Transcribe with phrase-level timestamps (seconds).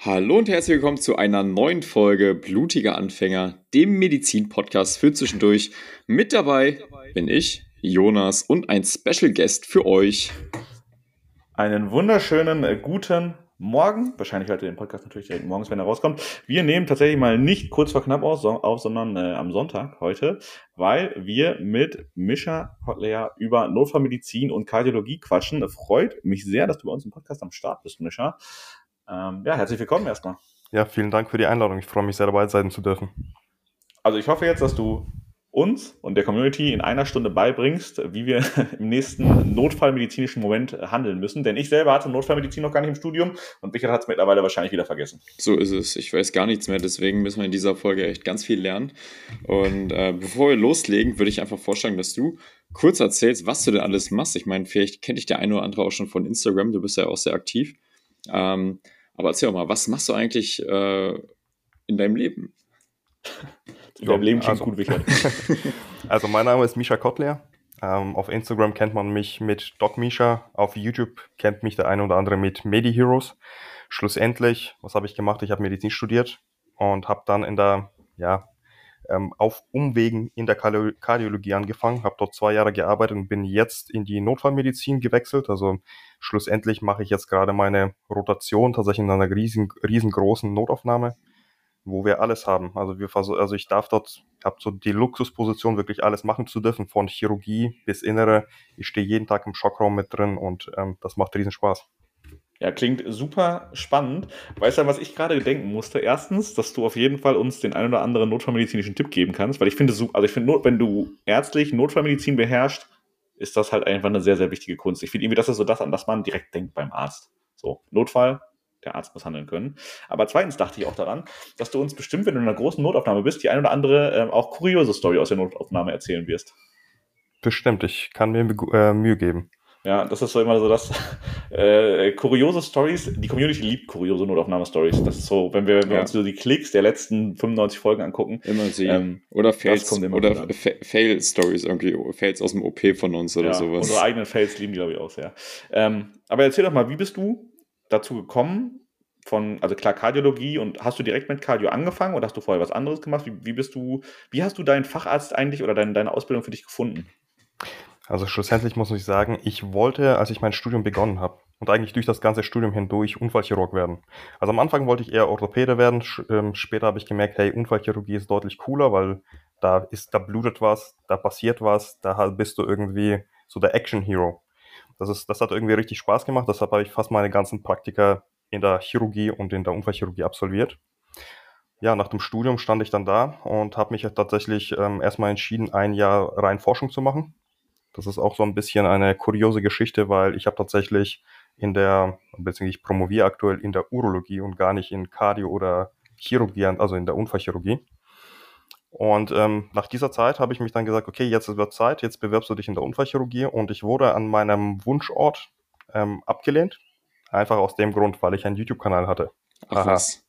[0.00, 5.72] Hallo und herzlich willkommen zu einer neuen Folge Blutiger Anfänger, dem Medizin-Podcast für zwischendurch.
[6.06, 6.78] Mit dabei
[7.14, 10.30] bin ich, Jonas, und ein Special Guest für euch.
[11.54, 14.12] Einen wunderschönen äh, guten Morgen.
[14.16, 16.22] Wahrscheinlich hört ihr den Podcast natürlich direkt morgens, wenn er rauskommt.
[16.46, 19.98] Wir nehmen tatsächlich mal nicht kurz vor knapp aus, so, auf, sondern äh, am Sonntag
[19.98, 20.38] heute,
[20.76, 25.68] weil wir mit Mischa Hotler über Notfallmedizin und Kardiologie quatschen.
[25.68, 28.38] Freut mich sehr, dass du bei uns im Podcast am Start bist, Mischa.
[29.10, 30.36] Ähm, ja, herzlich willkommen erstmal.
[30.70, 31.78] Ja, vielen Dank für die Einladung.
[31.78, 33.08] Ich freue mich sehr dabei sein zu dürfen.
[34.02, 35.06] Also ich hoffe jetzt, dass du
[35.50, 38.44] uns und der Community in einer Stunde beibringst, wie wir
[38.78, 41.42] im nächsten notfallmedizinischen Moment handeln müssen.
[41.42, 43.32] Denn ich selber hatte Notfallmedizin noch gar nicht im Studium
[43.62, 45.20] und Richard hat es mittlerweile wahrscheinlich wieder vergessen.
[45.38, 45.96] So ist es.
[45.96, 48.92] Ich weiß gar nichts mehr, deswegen müssen wir in dieser Folge echt ganz viel lernen.
[49.44, 52.38] Und äh, bevor wir loslegen, würde ich einfach vorschlagen, dass du
[52.74, 54.36] kurz erzählst, was du denn alles machst.
[54.36, 56.98] Ich meine, vielleicht kennt dich der eine oder andere auch schon von Instagram, du bist
[56.98, 57.74] ja auch sehr aktiv.
[58.30, 58.80] Ähm,
[59.18, 61.14] aber erzähl doch mal, was machst du eigentlich äh,
[61.86, 62.54] in deinem Leben?
[63.98, 65.04] In deinem Leben klingt also, gut, Richard.
[66.08, 67.42] also mein Name ist Misha Kotler.
[67.82, 70.48] Ähm, auf Instagram kennt man mich mit Doc Misha.
[70.54, 73.36] Auf YouTube kennt mich der eine oder andere mit Medi Heroes.
[73.88, 75.42] Schlussendlich, was habe ich gemacht?
[75.42, 76.40] Ich habe Medizin studiert
[76.76, 78.48] und habe dann in der, ja,
[79.08, 83.90] ähm, auf Umwegen in der Kardiologie angefangen, habe dort zwei Jahre gearbeitet und bin jetzt
[83.90, 85.48] in die Notfallmedizin gewechselt.
[85.48, 85.78] Also
[86.20, 91.16] schlussendlich mache ich jetzt gerade meine Rotation tatsächlich in einer riesen, riesengroßen Notaufnahme,
[91.84, 92.72] wo wir alles haben.
[92.76, 96.86] Also wir also ich darf dort, habe so die Luxusposition, wirklich alles machen zu dürfen,
[96.86, 98.46] von Chirurgie bis Innere.
[98.76, 101.88] Ich stehe jeden Tag im Schockraum mit drin und ähm, das macht riesen Spaß.
[102.60, 104.26] Ja, klingt super spannend.
[104.58, 106.00] Weißt du, was ich gerade denken musste?
[106.00, 109.60] Erstens, dass du auf jeden Fall uns den ein oder anderen notfallmedizinischen Tipp geben kannst,
[109.60, 112.88] weil ich finde, also ich finde, wenn du ärztlich Notfallmedizin beherrschst,
[113.36, 115.04] ist das halt einfach eine sehr, sehr wichtige Kunst.
[115.04, 117.30] Ich finde irgendwie, das ist so das, an das man direkt denkt beim Arzt.
[117.54, 118.40] So, Notfall,
[118.84, 119.76] der Arzt muss handeln können.
[120.08, 121.24] Aber zweitens dachte ich auch daran,
[121.58, 124.16] dass du uns bestimmt, wenn du in einer großen Notaufnahme bist, die ein oder andere
[124.16, 126.54] äh, auch kuriose Story aus der Notaufnahme erzählen wirst.
[127.40, 128.40] Bestimmt, ich kann mir
[128.72, 129.50] äh, Mühe geben.
[129.88, 130.90] Ja, das ist so immer so das
[131.50, 133.10] äh, kuriose Stories.
[133.16, 135.02] Die Community liebt kuriose Notaufnahme-Stories.
[135.02, 138.02] Das ist so, wenn wir, wenn wir uns so die Klicks der letzten 95 Folgen
[138.02, 138.42] angucken.
[138.44, 138.84] Immer sie.
[138.84, 140.46] Ähm, oder Fails, oder
[140.82, 143.86] Fail-Stories irgendwie, Fails aus dem OP von uns oder ja, sowas.
[143.86, 145.32] Unsere eigenen Fails lieben die, glaube ich, auch sehr.
[145.72, 147.50] Ähm, aber erzähl doch mal, wie bist du
[147.88, 148.86] dazu gekommen,
[149.24, 152.60] von, also klar, Kardiologie und hast du direkt mit Cardio angefangen oder hast du vorher
[152.60, 153.24] was anderes gemacht?
[153.24, 156.50] Wie, wie bist du, wie hast du deinen Facharzt eigentlich oder dein, deine Ausbildung für
[156.50, 157.06] dich gefunden?
[158.08, 161.92] Also schlussendlich muss ich sagen, ich wollte, als ich mein Studium begonnen habe und eigentlich
[161.92, 164.02] durch das ganze Studium hindurch Unfallchirurg werden.
[164.40, 168.14] Also am Anfang wollte ich eher Orthopäde werden, ähm, später habe ich gemerkt, hey, Unfallchirurgie
[168.14, 169.20] ist deutlich cooler, weil
[169.60, 174.00] da ist, da blutet was, da passiert was, da bist du irgendwie so der Action
[174.00, 174.42] Hero.
[174.98, 178.24] Das ist, das hat irgendwie richtig Spaß gemacht, deshalb habe ich fast meine ganzen Praktika
[178.48, 180.78] in der Chirurgie und in der Unfallchirurgie absolviert.
[181.80, 185.74] Ja, nach dem Studium stand ich dann da und habe mich tatsächlich ähm, erstmal entschieden,
[185.74, 187.34] ein Jahr rein Forschung zu machen
[187.98, 191.24] das ist auch so ein bisschen eine kuriose Geschichte, weil ich habe tatsächlich
[191.56, 195.90] in der, beziehungsweise ich promoviere aktuell in der Urologie und gar nicht in Cardio oder
[196.16, 197.84] Chirurgie, also in der Unfallchirurgie.
[198.90, 202.20] Und ähm, nach dieser Zeit habe ich mich dann gesagt, okay, jetzt wird Zeit, jetzt
[202.20, 205.50] bewirbst du dich in der Unfallchirurgie und ich wurde an meinem Wunschort
[205.92, 206.78] ähm, abgelehnt.
[207.32, 209.32] Einfach aus dem Grund, weil ich einen YouTube-Kanal hatte.
[209.68, 210.24] Ach was.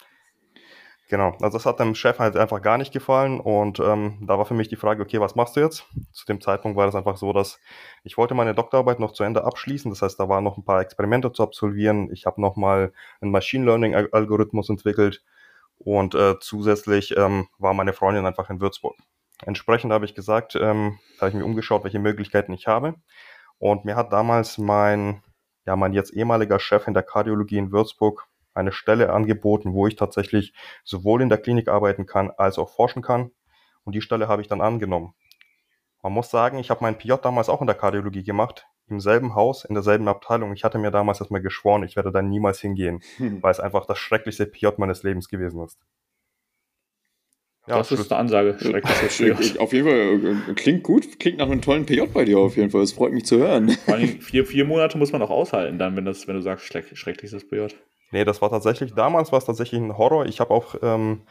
[1.10, 4.46] Genau, also das hat dem Chef halt einfach gar nicht gefallen und ähm, da war
[4.46, 5.88] für mich die Frage, okay, was machst du jetzt?
[6.12, 7.60] Zu dem Zeitpunkt war das einfach so, dass
[8.04, 10.82] ich wollte meine Doktorarbeit noch zu Ende abschließen, das heißt, da waren noch ein paar
[10.82, 12.12] Experimente zu absolvieren.
[12.14, 15.24] Ich habe nochmal einen Machine Learning-Algorithmus entwickelt
[15.80, 18.96] und äh, zusätzlich ähm, war meine Freundin einfach in Würzburg.
[19.44, 22.94] Entsprechend habe ich gesagt, ähm, habe ich mir umgeschaut, welche Möglichkeiten ich habe
[23.58, 25.24] und mir hat damals mein,
[25.66, 28.28] ja, mein jetzt ehemaliger Chef in der Kardiologie in Würzburg
[28.60, 30.54] eine Stelle angeboten, wo ich tatsächlich
[30.84, 33.32] sowohl in der Klinik arbeiten kann als auch forschen kann.
[33.84, 35.14] Und die Stelle habe ich dann angenommen.
[36.02, 39.36] Man muss sagen, ich habe meinen PJ damals auch in der Kardiologie gemacht, im selben
[39.36, 40.54] Haus, in derselben Abteilung.
[40.54, 43.44] Ich hatte mir damals erstmal geschworen, ich werde da niemals hingehen, hm.
[43.44, 45.80] weil es einfach das schrecklichste PJ meines Lebens gewesen ist.
[47.68, 48.58] Ja, das ist eine Ansage.
[48.60, 49.60] Schrecklich.
[49.60, 52.72] auf jeden Fall äh, klingt gut, klingt nach einem tollen PJ bei dir auf jeden
[52.72, 52.82] Fall.
[52.82, 53.70] Es freut mich zu hören.
[53.70, 56.66] Vor allem vier, vier Monate muss man auch aushalten, dann, wenn, das, wenn du sagst,
[56.66, 57.68] schreckliches PJ.
[58.12, 60.26] Nee, das war tatsächlich, damals war es tatsächlich ein Horror.
[60.26, 61.22] Ich habe auch ähm,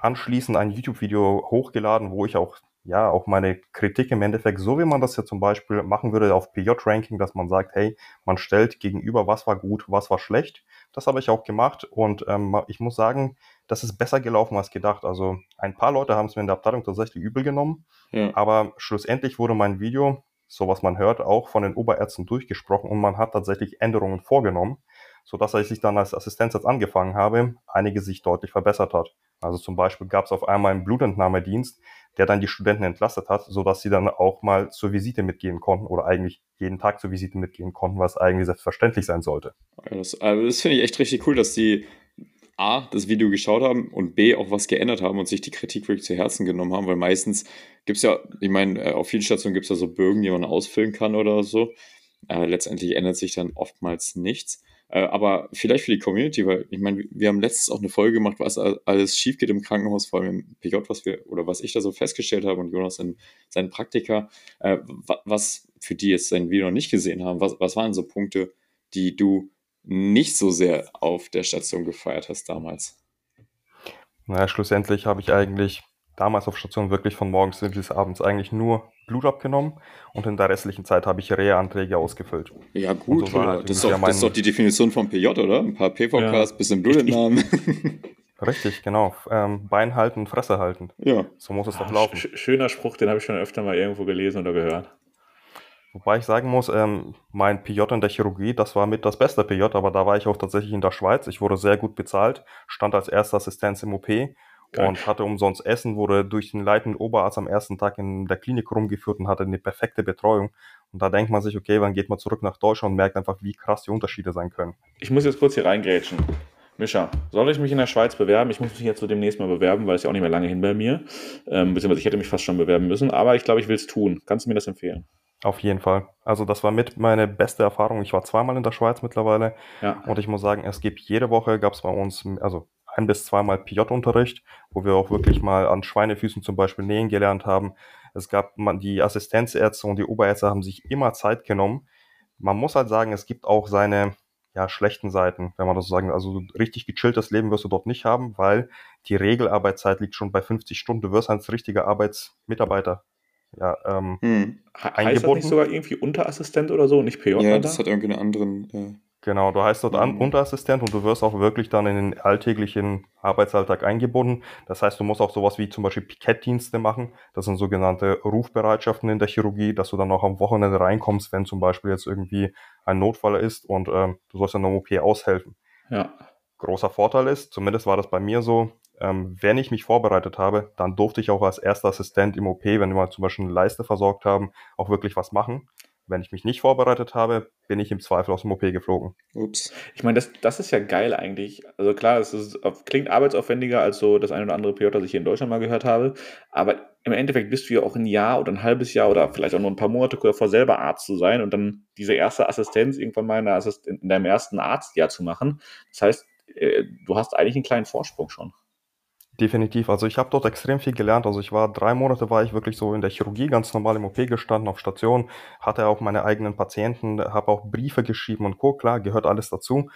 [0.00, 4.84] anschließend ein YouTube-Video hochgeladen, wo ich auch, ja, auch meine Kritik im Endeffekt, so wie
[4.84, 7.96] man das ja zum Beispiel machen würde auf PJ-Ranking, dass man sagt, hey,
[8.26, 10.62] man stellt gegenüber, was war gut, was war schlecht.
[10.92, 13.36] Das habe ich auch gemacht und ähm, ich muss sagen,
[13.66, 15.06] das ist besser gelaufen als gedacht.
[15.06, 18.30] Also ein paar Leute haben es mir in der Abteilung tatsächlich übel genommen, ja.
[18.34, 23.00] aber schlussendlich wurde mein Video, so was man hört, auch von den Oberärzten durchgesprochen und
[23.00, 24.82] man hat tatsächlich Änderungen vorgenommen
[25.24, 29.14] sodass als ich dann als Assistenzarzt angefangen habe, einige sich deutlich verbessert hat.
[29.40, 31.80] Also zum Beispiel gab es auf einmal einen Blutentnahmedienst,
[32.16, 35.86] der dann die Studenten entlastet hat, sodass sie dann auch mal zur Visite mitgehen konnten
[35.86, 39.54] oder eigentlich jeden Tag zur Visite mitgehen konnten, was eigentlich selbstverständlich sein sollte.
[39.90, 41.86] das, also das finde ich echt richtig cool, dass die
[42.56, 45.88] A, das Video geschaut haben und B, auch was geändert haben und sich die Kritik
[45.88, 47.44] wirklich zu Herzen genommen haben, weil meistens
[47.84, 50.30] gibt es ja, ich meine, äh, auf vielen Stationen gibt es ja so Bögen, die
[50.30, 51.72] man ausfüllen kann oder so.
[52.28, 54.62] Äh, letztendlich ändert sich dann oftmals nichts.
[54.88, 58.14] Äh, aber vielleicht für die Community, weil ich meine, wir haben letztens auch eine Folge
[58.14, 61.60] gemacht, was alles schief geht im Krankenhaus, vor allem im PJ, was wir oder was
[61.60, 63.16] ich da so festgestellt habe und Jonas in
[63.48, 64.28] seinen Praktika,
[64.60, 64.78] äh,
[65.24, 68.52] was für die jetzt sein Video noch nicht gesehen haben, was, was waren so Punkte,
[68.94, 69.50] die du
[69.82, 72.96] nicht so sehr auf der Station gefeiert hast damals?
[74.26, 75.82] Naja, schlussendlich habe ich eigentlich
[76.16, 79.74] damals auf Station wirklich von morgens bis abends eigentlich nur Blut abgenommen
[80.12, 82.52] und in der restlichen Zeit habe ich Reha-Anträge ausgefüllt.
[82.72, 85.60] Ja, gut, so halt das, ist doch, das ist doch die Definition vom PJ, oder?
[85.60, 86.56] Ein paar PVKs, ja.
[86.56, 87.44] bisschen Blutentnahmen.
[88.46, 89.14] Richtig, genau.
[89.30, 90.90] Ähm, Bein halten, Fresse halten.
[90.98, 91.24] Ja.
[91.38, 92.16] So muss es ah, doch laufen.
[92.16, 94.90] schöner Spruch, den habe ich schon öfter mal irgendwo gelesen oder gehört.
[95.92, 99.44] Wobei ich sagen muss, ähm, mein PJ in der Chirurgie, das war mit das beste
[99.44, 101.28] PJ, aber da war ich auch tatsächlich in der Schweiz.
[101.28, 104.08] Ich wurde sehr gut bezahlt, stand als erster Assistenz im OP
[104.74, 104.88] Geil.
[104.88, 108.70] und hatte umsonst Essen, wurde durch den leitenden Oberarzt am ersten Tag in der Klinik
[108.70, 110.50] rumgeführt und hatte eine perfekte Betreuung.
[110.92, 113.38] Und da denkt man sich, okay, wann geht man zurück nach Deutschland und merkt einfach,
[113.40, 114.74] wie krass die Unterschiede sein können.
[115.00, 116.18] Ich muss jetzt kurz hier reingrätschen.
[116.76, 118.50] Mischa, soll ich mich in der Schweiz bewerben?
[118.50, 120.48] Ich muss mich jetzt so demnächst mal bewerben, weil es ja auch nicht mehr lange
[120.48, 121.04] hin bei mir.
[121.46, 123.86] Ähm, beziehungsweise ich hätte mich fast schon bewerben müssen, aber ich glaube, ich will es
[123.86, 124.22] tun.
[124.26, 125.06] Kannst du mir das empfehlen?
[125.44, 126.08] Auf jeden Fall.
[126.24, 128.02] Also das war mit meine beste Erfahrung.
[128.02, 130.02] Ich war zweimal in der Schweiz mittlerweile ja.
[130.06, 133.24] und ich muss sagen, es gibt jede Woche gab es bei uns also ein bis
[133.24, 137.74] zweimal PJ-Unterricht, wo wir auch wirklich mal an Schweinefüßen zum Beispiel nähen gelernt haben.
[138.14, 141.88] Es gab man, die Assistenzärzte und die Oberärzte haben sich immer Zeit genommen.
[142.38, 144.14] Man muss halt sagen, es gibt auch seine
[144.54, 146.14] ja, schlechten Seiten, wenn man das so sagen will.
[146.14, 148.68] Also richtig gechilltes Leben wirst du dort nicht haben, weil
[149.06, 151.02] die Regelarbeitszeit liegt schon bei 50 Stunden.
[151.02, 153.04] Du wirst als richtiger Arbeitsmitarbeiter
[153.60, 154.58] ja, ähm, hm.
[154.76, 157.40] Heißt das nicht sogar irgendwie Unterassistent oder so, nicht PJ?
[157.40, 159.00] Ja, das hat irgendeinen anderen.
[159.24, 163.06] Genau, du heißt dort an, Unterassistent und du wirst auch wirklich dann in den alltäglichen
[163.22, 164.44] Arbeitsalltag eingebunden.
[164.66, 167.14] Das heißt, du musst auch sowas wie zum Beispiel Pikettdienste machen.
[167.32, 171.46] Das sind sogenannte Rufbereitschaften in der Chirurgie, dass du dann auch am Wochenende reinkommst, wenn
[171.46, 172.54] zum Beispiel jetzt irgendwie
[172.84, 175.56] ein Notfall ist und ähm, du sollst dann am OP aushelfen.
[175.88, 176.12] Ja.
[176.58, 180.70] Großer Vorteil ist, zumindest war das bei mir so, ähm, wenn ich mich vorbereitet habe,
[180.76, 183.54] dann durfte ich auch als erster Assistent im OP, wenn wir mal zum Beispiel eine
[183.54, 185.66] Leiste versorgt haben, auch wirklich was machen.
[186.06, 189.14] Wenn ich mich nicht vorbereitet habe, bin ich im Zweifel aus dem OP geflogen.
[189.34, 189.72] Ups.
[189.94, 191.62] Ich meine, das, das ist ja geil eigentlich.
[191.78, 195.12] Also klar, es ist, klingt arbeitsaufwendiger als so das eine oder andere PJ, das ich
[195.12, 196.14] hier in Deutschland mal gehört habe.
[196.50, 199.54] Aber im Endeffekt bist du ja auch ein Jahr oder ein halbes Jahr oder vielleicht
[199.54, 202.98] auch nur ein paar Monate davor selber Arzt zu sein und dann diese erste Assistenz
[202.98, 205.60] irgendwann mal in, Assist in deinem ersten Arztjahr zu machen.
[205.90, 208.52] Das heißt, äh, du hast eigentlich einen kleinen Vorsprung schon.
[209.40, 209.90] Definitiv.
[209.90, 211.26] Also ich habe dort extrem viel gelernt.
[211.26, 214.04] Also ich war drei Monate war ich wirklich so in der Chirurgie ganz normal im
[214.04, 215.28] OP gestanden auf Station,
[215.58, 218.74] hatte auch meine eigenen Patienten, habe auch Briefe geschrieben und Co.
[218.74, 219.90] Klar, gehört alles dazu.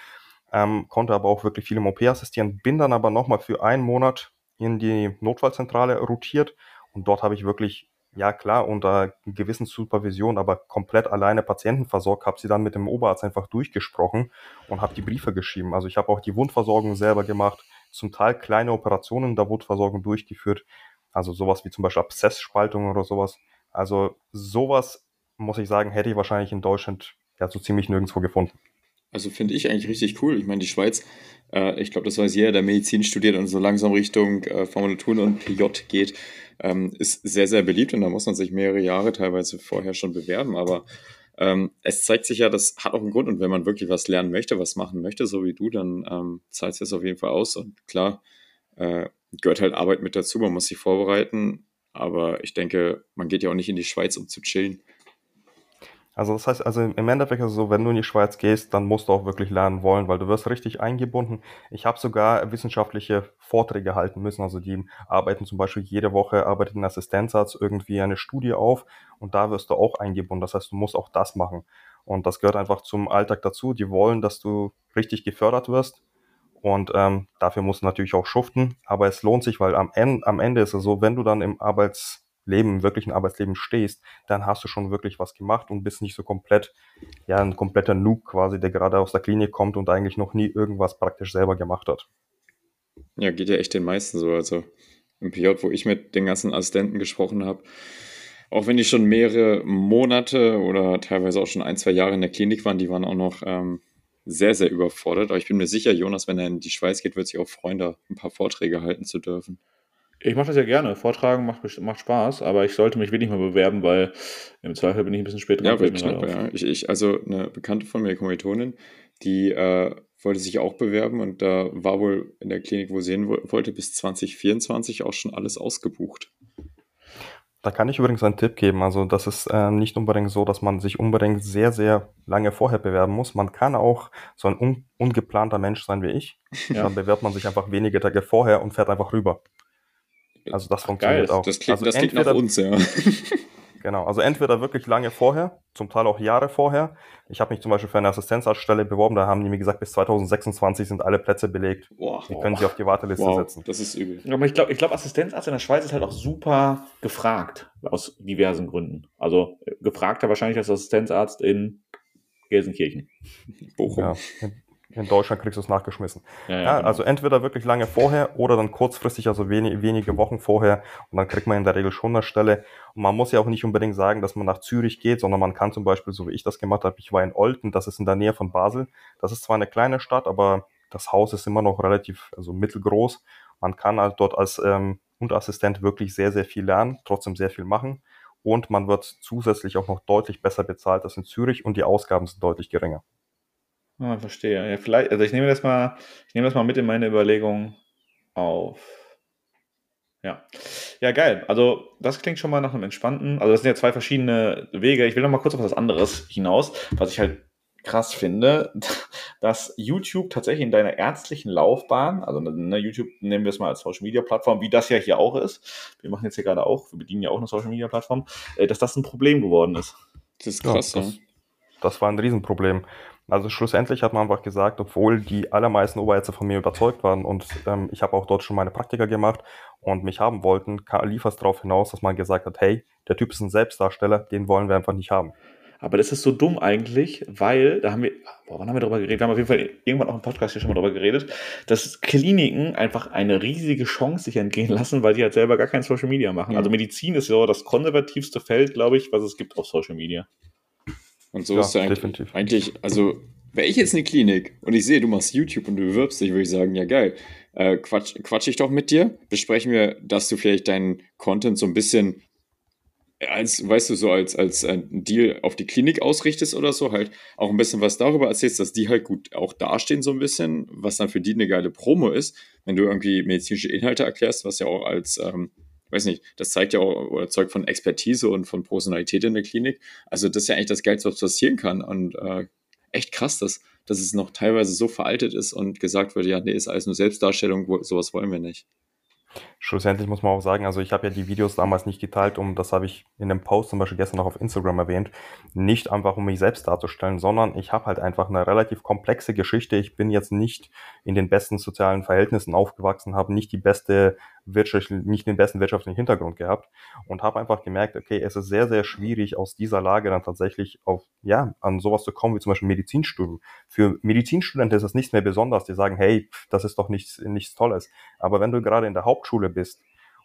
[0.53, 2.59] Ähm, konnte aber auch wirklich viel im OP assistieren.
[2.65, 6.57] Bin dann aber nochmal für einen Monat in die Notfallzentrale rotiert
[6.93, 12.27] und dort habe ich wirklich ja klar, unter gewissen Supervision, aber komplett alleine Patienten versorgt,
[12.27, 14.33] habe sie dann mit dem Oberarzt einfach durchgesprochen
[14.69, 15.75] und habe die Briefe geschrieben.
[15.75, 20.65] Also ich habe auch die Wundversorgung selber gemacht, zum Teil kleine Operationen der Wundversorgung durchgeführt,
[21.13, 23.39] also sowas wie zum Beispiel Abszessspaltung oder sowas.
[23.71, 28.59] Also sowas, muss ich sagen, hätte ich wahrscheinlich in Deutschland ja so ziemlich nirgendwo gefunden.
[29.11, 30.39] Also finde ich eigentlich richtig cool.
[30.39, 31.05] Ich meine, die Schweiz,
[31.53, 35.19] äh, ich glaube, das weiß jeder, der Medizin studiert und so langsam Richtung äh, Formulaturen
[35.21, 36.15] und PJ geht,
[36.61, 40.13] ähm, ist sehr, sehr beliebt und da muss man sich mehrere Jahre teilweise vorher schon
[40.13, 40.57] bewerben.
[40.57, 40.85] Aber
[41.39, 44.09] ähm, es zeigt sich ja, das hat auch einen Grund und wenn man wirklich was
[44.09, 47.31] lernen möchte, was machen möchte, so wie du, dann ähm, zahlt es auf jeden Fall
[47.31, 47.57] aus.
[47.57, 48.23] Und klar,
[48.77, 49.09] äh,
[49.41, 51.65] gehört halt Arbeit mit dazu, man muss sich vorbereiten.
[51.93, 54.83] Aber ich denke, man geht ja auch nicht in die Schweiz, um zu chillen.
[56.19, 58.75] Also das heißt, also im Endeffekt ist es so, wenn du in die Schweiz gehst,
[58.75, 61.43] dann musst du auch wirklich lernen wollen, weil du wirst richtig eingebunden.
[61.71, 64.43] Ich habe sogar wissenschaftliche Vorträge halten müssen.
[64.43, 68.85] Also die arbeiten zum Beispiel jede Woche, arbeitet ein Assistenzarzt irgendwie eine Studie auf
[69.21, 70.41] und da wirst du auch eingebunden.
[70.41, 71.65] Das heißt, du musst auch das machen.
[72.05, 73.73] Und das gehört einfach zum Alltag dazu.
[73.73, 76.03] Die wollen, dass du richtig gefördert wirst.
[76.63, 78.77] Und ähm, dafür musst du natürlich auch schuften.
[78.87, 81.43] Aber es lohnt sich, weil am Ende, am Ende ist es so, wenn du dann
[81.43, 85.85] im Arbeits Leben, im wirklichen Arbeitsleben stehst, dann hast du schon wirklich was gemacht und
[85.85, 86.75] bist nicht so komplett,
[87.27, 90.47] ja, ein kompletter Noob quasi, der gerade aus der Klinik kommt und eigentlich noch nie
[90.47, 92.09] irgendwas praktisch selber gemacht hat.
[93.17, 94.33] Ja, geht ja echt den meisten so.
[94.33, 94.65] Also
[95.21, 97.63] im PJ, wo ich mit den ganzen Assistenten gesprochen habe,
[98.51, 102.31] auch wenn die schon mehrere Monate oder teilweise auch schon ein, zwei Jahre in der
[102.31, 103.83] Klinik waren, die waren auch noch ähm,
[104.25, 105.31] sehr, sehr überfordert.
[105.31, 107.49] Aber ich bin mir sicher, Jonas, wenn er in die Schweiz geht, wird sich auch
[107.49, 109.59] freuen, da ein paar Vorträge halten zu dürfen.
[110.21, 110.97] Ich mache das ja gerne.
[110.97, 114.13] Vortragen macht, macht Spaß, aber ich sollte mich wirklich mal bewerben, weil
[114.63, 115.67] im Zweifel bin ich ein bisschen spät dran.
[115.67, 116.49] Ja, wird knapp, ja.
[116.53, 118.75] Ich, ich, also eine Bekannte von mir, Kommilitonin,
[119.23, 123.13] die äh, wollte sich auch bewerben und da war wohl in der Klinik, wo sie
[123.13, 126.33] hin wollte, bis 2024 auch schon alles ausgebucht.
[127.63, 128.83] Da kann ich übrigens einen Tipp geben.
[128.83, 132.79] Also das ist äh, nicht unbedingt so, dass man sich unbedingt sehr, sehr lange vorher
[132.79, 133.35] bewerben muss.
[133.35, 136.41] Man kann auch so ein un ungeplanter Mensch sein wie ich.
[136.69, 136.85] Ja.
[136.85, 139.43] Dann bewerbt man sich einfach wenige Tage vorher und fährt einfach rüber.
[140.53, 141.37] Also das funktioniert Geil.
[141.37, 141.43] auch.
[141.43, 142.71] Das klingt, also das klingt nach uns, ja.
[143.83, 146.97] Genau, also entweder wirklich lange vorher, zum Teil auch Jahre vorher.
[147.29, 149.93] Ich habe mich zum Beispiel für eine Assistenzarztstelle beworben, da haben die mir gesagt, bis
[149.93, 151.89] 2026 sind alle Plätze belegt.
[151.97, 153.63] Boah, die können sie auf die Warteliste wow, setzen.
[153.67, 154.21] Das ist übel.
[154.33, 158.17] Aber ich glaube, ich glaub, Assistenzarzt in der Schweiz ist halt auch super gefragt, aus
[158.19, 159.07] diversen Gründen.
[159.17, 161.83] Also gefragter wahrscheinlich als Assistenzarzt in
[162.51, 163.09] Gelsenkirchen.
[163.77, 164.05] Bochum.
[164.05, 164.15] Ja,
[164.99, 166.23] in Deutschland kriegst du es nachgeschmissen.
[166.49, 166.89] Ja, ja, ja genau.
[166.89, 171.29] Also entweder wirklich lange vorher oder dann kurzfristig, also wenig, wenige Wochen vorher und dann
[171.29, 172.65] kriegt man in der Regel schon eine Stelle.
[172.95, 175.55] Und man muss ja auch nicht unbedingt sagen, dass man nach Zürich geht, sondern man
[175.55, 177.99] kann zum Beispiel, so wie ich das gemacht habe, ich war in Olten, das ist
[178.01, 178.89] in der Nähe von Basel.
[179.21, 183.25] Das ist zwar eine kleine Stadt, aber das Haus ist immer noch relativ, also mittelgroß.
[183.61, 187.65] Man kann halt dort als ähm, Hundassistent wirklich sehr, sehr viel lernen, trotzdem sehr viel
[187.65, 188.03] machen.
[188.43, 192.27] Und man wird zusätzlich auch noch deutlich besser bezahlt als in Zürich und die Ausgaben
[192.27, 193.03] sind deutlich geringer.
[193.99, 194.71] Ah, verstehe.
[194.71, 195.97] Ja, vielleicht, also ich nehme das mal,
[196.29, 197.75] ich nehme das mal mit in meine Überlegung
[198.35, 198.81] auf.
[200.23, 200.45] Ja.
[201.01, 201.45] Ja, geil.
[201.49, 203.39] Also, das klingt schon mal nach einem entspannten.
[203.39, 205.07] Also, das sind ja zwei verschiedene Wege.
[205.07, 207.45] Ich will noch mal kurz auf was anderes hinaus, was ich halt
[207.85, 208.73] krass finde,
[209.41, 213.81] dass YouTube tatsächlich in deiner ärztlichen Laufbahn, also ne, YouTube nehmen wir es mal als
[213.81, 215.97] Social Media Plattform, wie das ja hier auch ist.
[216.01, 218.27] Wir machen jetzt hier gerade auch, wir bedienen ja auch eine Social Media Plattform,
[218.57, 219.97] äh, dass das ein Problem geworden ist.
[220.39, 221.03] Das ist krass, ja.
[221.03, 221.19] Das,
[221.81, 222.85] das war ein Riesenproblem.
[223.31, 227.47] Also schlussendlich hat man einfach gesagt, obwohl die allermeisten Oberärzte von mir überzeugt waren und
[227.67, 229.41] ähm, ich habe auch dort schon meine Praktika gemacht
[229.81, 233.31] und mich haben wollten, lief es darauf hinaus, dass man gesagt hat, hey, der Typ
[233.31, 235.33] ist ein Selbstdarsteller, den wollen wir einfach nicht haben.
[235.81, 238.13] Aber das ist so dumm eigentlich, weil, da haben wir,
[238.47, 239.21] boah, wann haben wir darüber geredet?
[239.21, 241.33] Wir haben auf jeden Fall irgendwann auch im Podcast hier schon mal darüber geredet,
[241.67, 245.83] dass Kliniken einfach eine riesige Chance sich entgehen lassen, weil die halt selber gar kein
[245.83, 246.53] Social Media machen.
[246.53, 246.59] Ja.
[246.59, 250.27] Also Medizin ist so das konservativste Feld, glaube ich, was es gibt auf Social Media.
[251.31, 253.21] Und so ja, ist ja eigentlich, eigentlich, also
[253.53, 256.31] wäre ich jetzt eine Klinik und ich sehe, du machst YouTube und du bewirbst dich,
[256.31, 257.15] würde ich sagen, ja geil.
[257.53, 259.19] Äh, quatsch, quatsch ich doch mit dir.
[259.29, 262.23] Besprechen wir, dass du vielleicht deinen Content so ein bisschen
[263.27, 267.11] als, weißt du, so als, als ein Deal auf die Klinik ausrichtest oder so, halt
[267.37, 270.67] auch ein bisschen was darüber erzählst, dass die halt gut auch dastehen, so ein bisschen,
[270.71, 274.61] was dann für die eine geile Promo ist, wenn du irgendwie medizinische Inhalte erklärst, was
[274.61, 275.51] ja auch als ähm,
[275.91, 279.43] weiß nicht, das zeigt ja auch oder zeugt von Expertise und von Personalität in der
[279.43, 279.81] Klinik.
[280.07, 281.83] Also das ist ja eigentlich das Geilste, was passieren kann.
[281.83, 282.47] Und äh,
[282.93, 286.53] echt krass, dass, dass es noch teilweise so veraltet ist und gesagt wird, ja, nee,
[286.53, 288.67] ist alles nur Selbstdarstellung, sowas wollen wir nicht.
[289.69, 292.55] Schlussendlich muss man auch sagen, also ich habe ja die Videos damals nicht geteilt, um,
[292.55, 295.11] das habe ich in einem Post zum Beispiel gestern noch auf Instagram erwähnt,
[295.53, 299.77] nicht einfach um mich selbst darzustellen, sondern ich habe halt einfach eine relativ komplexe Geschichte.
[299.77, 300.71] Ich bin jetzt nicht
[301.05, 304.17] in den besten sozialen Verhältnissen aufgewachsen, habe nicht die beste
[304.55, 306.69] wirtschaftlich, nicht den besten wirtschaftlichen Hintergrund gehabt
[307.07, 310.81] und habe einfach gemerkt, okay, es ist sehr, sehr schwierig, aus dieser Lage dann tatsächlich
[310.85, 313.41] auf, ja, an sowas zu kommen, wie zum Beispiel Medizinstudium.
[313.69, 317.55] Für Medizinstudenten ist es nicht mehr besonders, die sagen, hey, das ist doch nichts, nichts
[317.55, 317.91] Tolles.
[318.19, 319.58] Aber wenn du gerade in der Hauptschule bist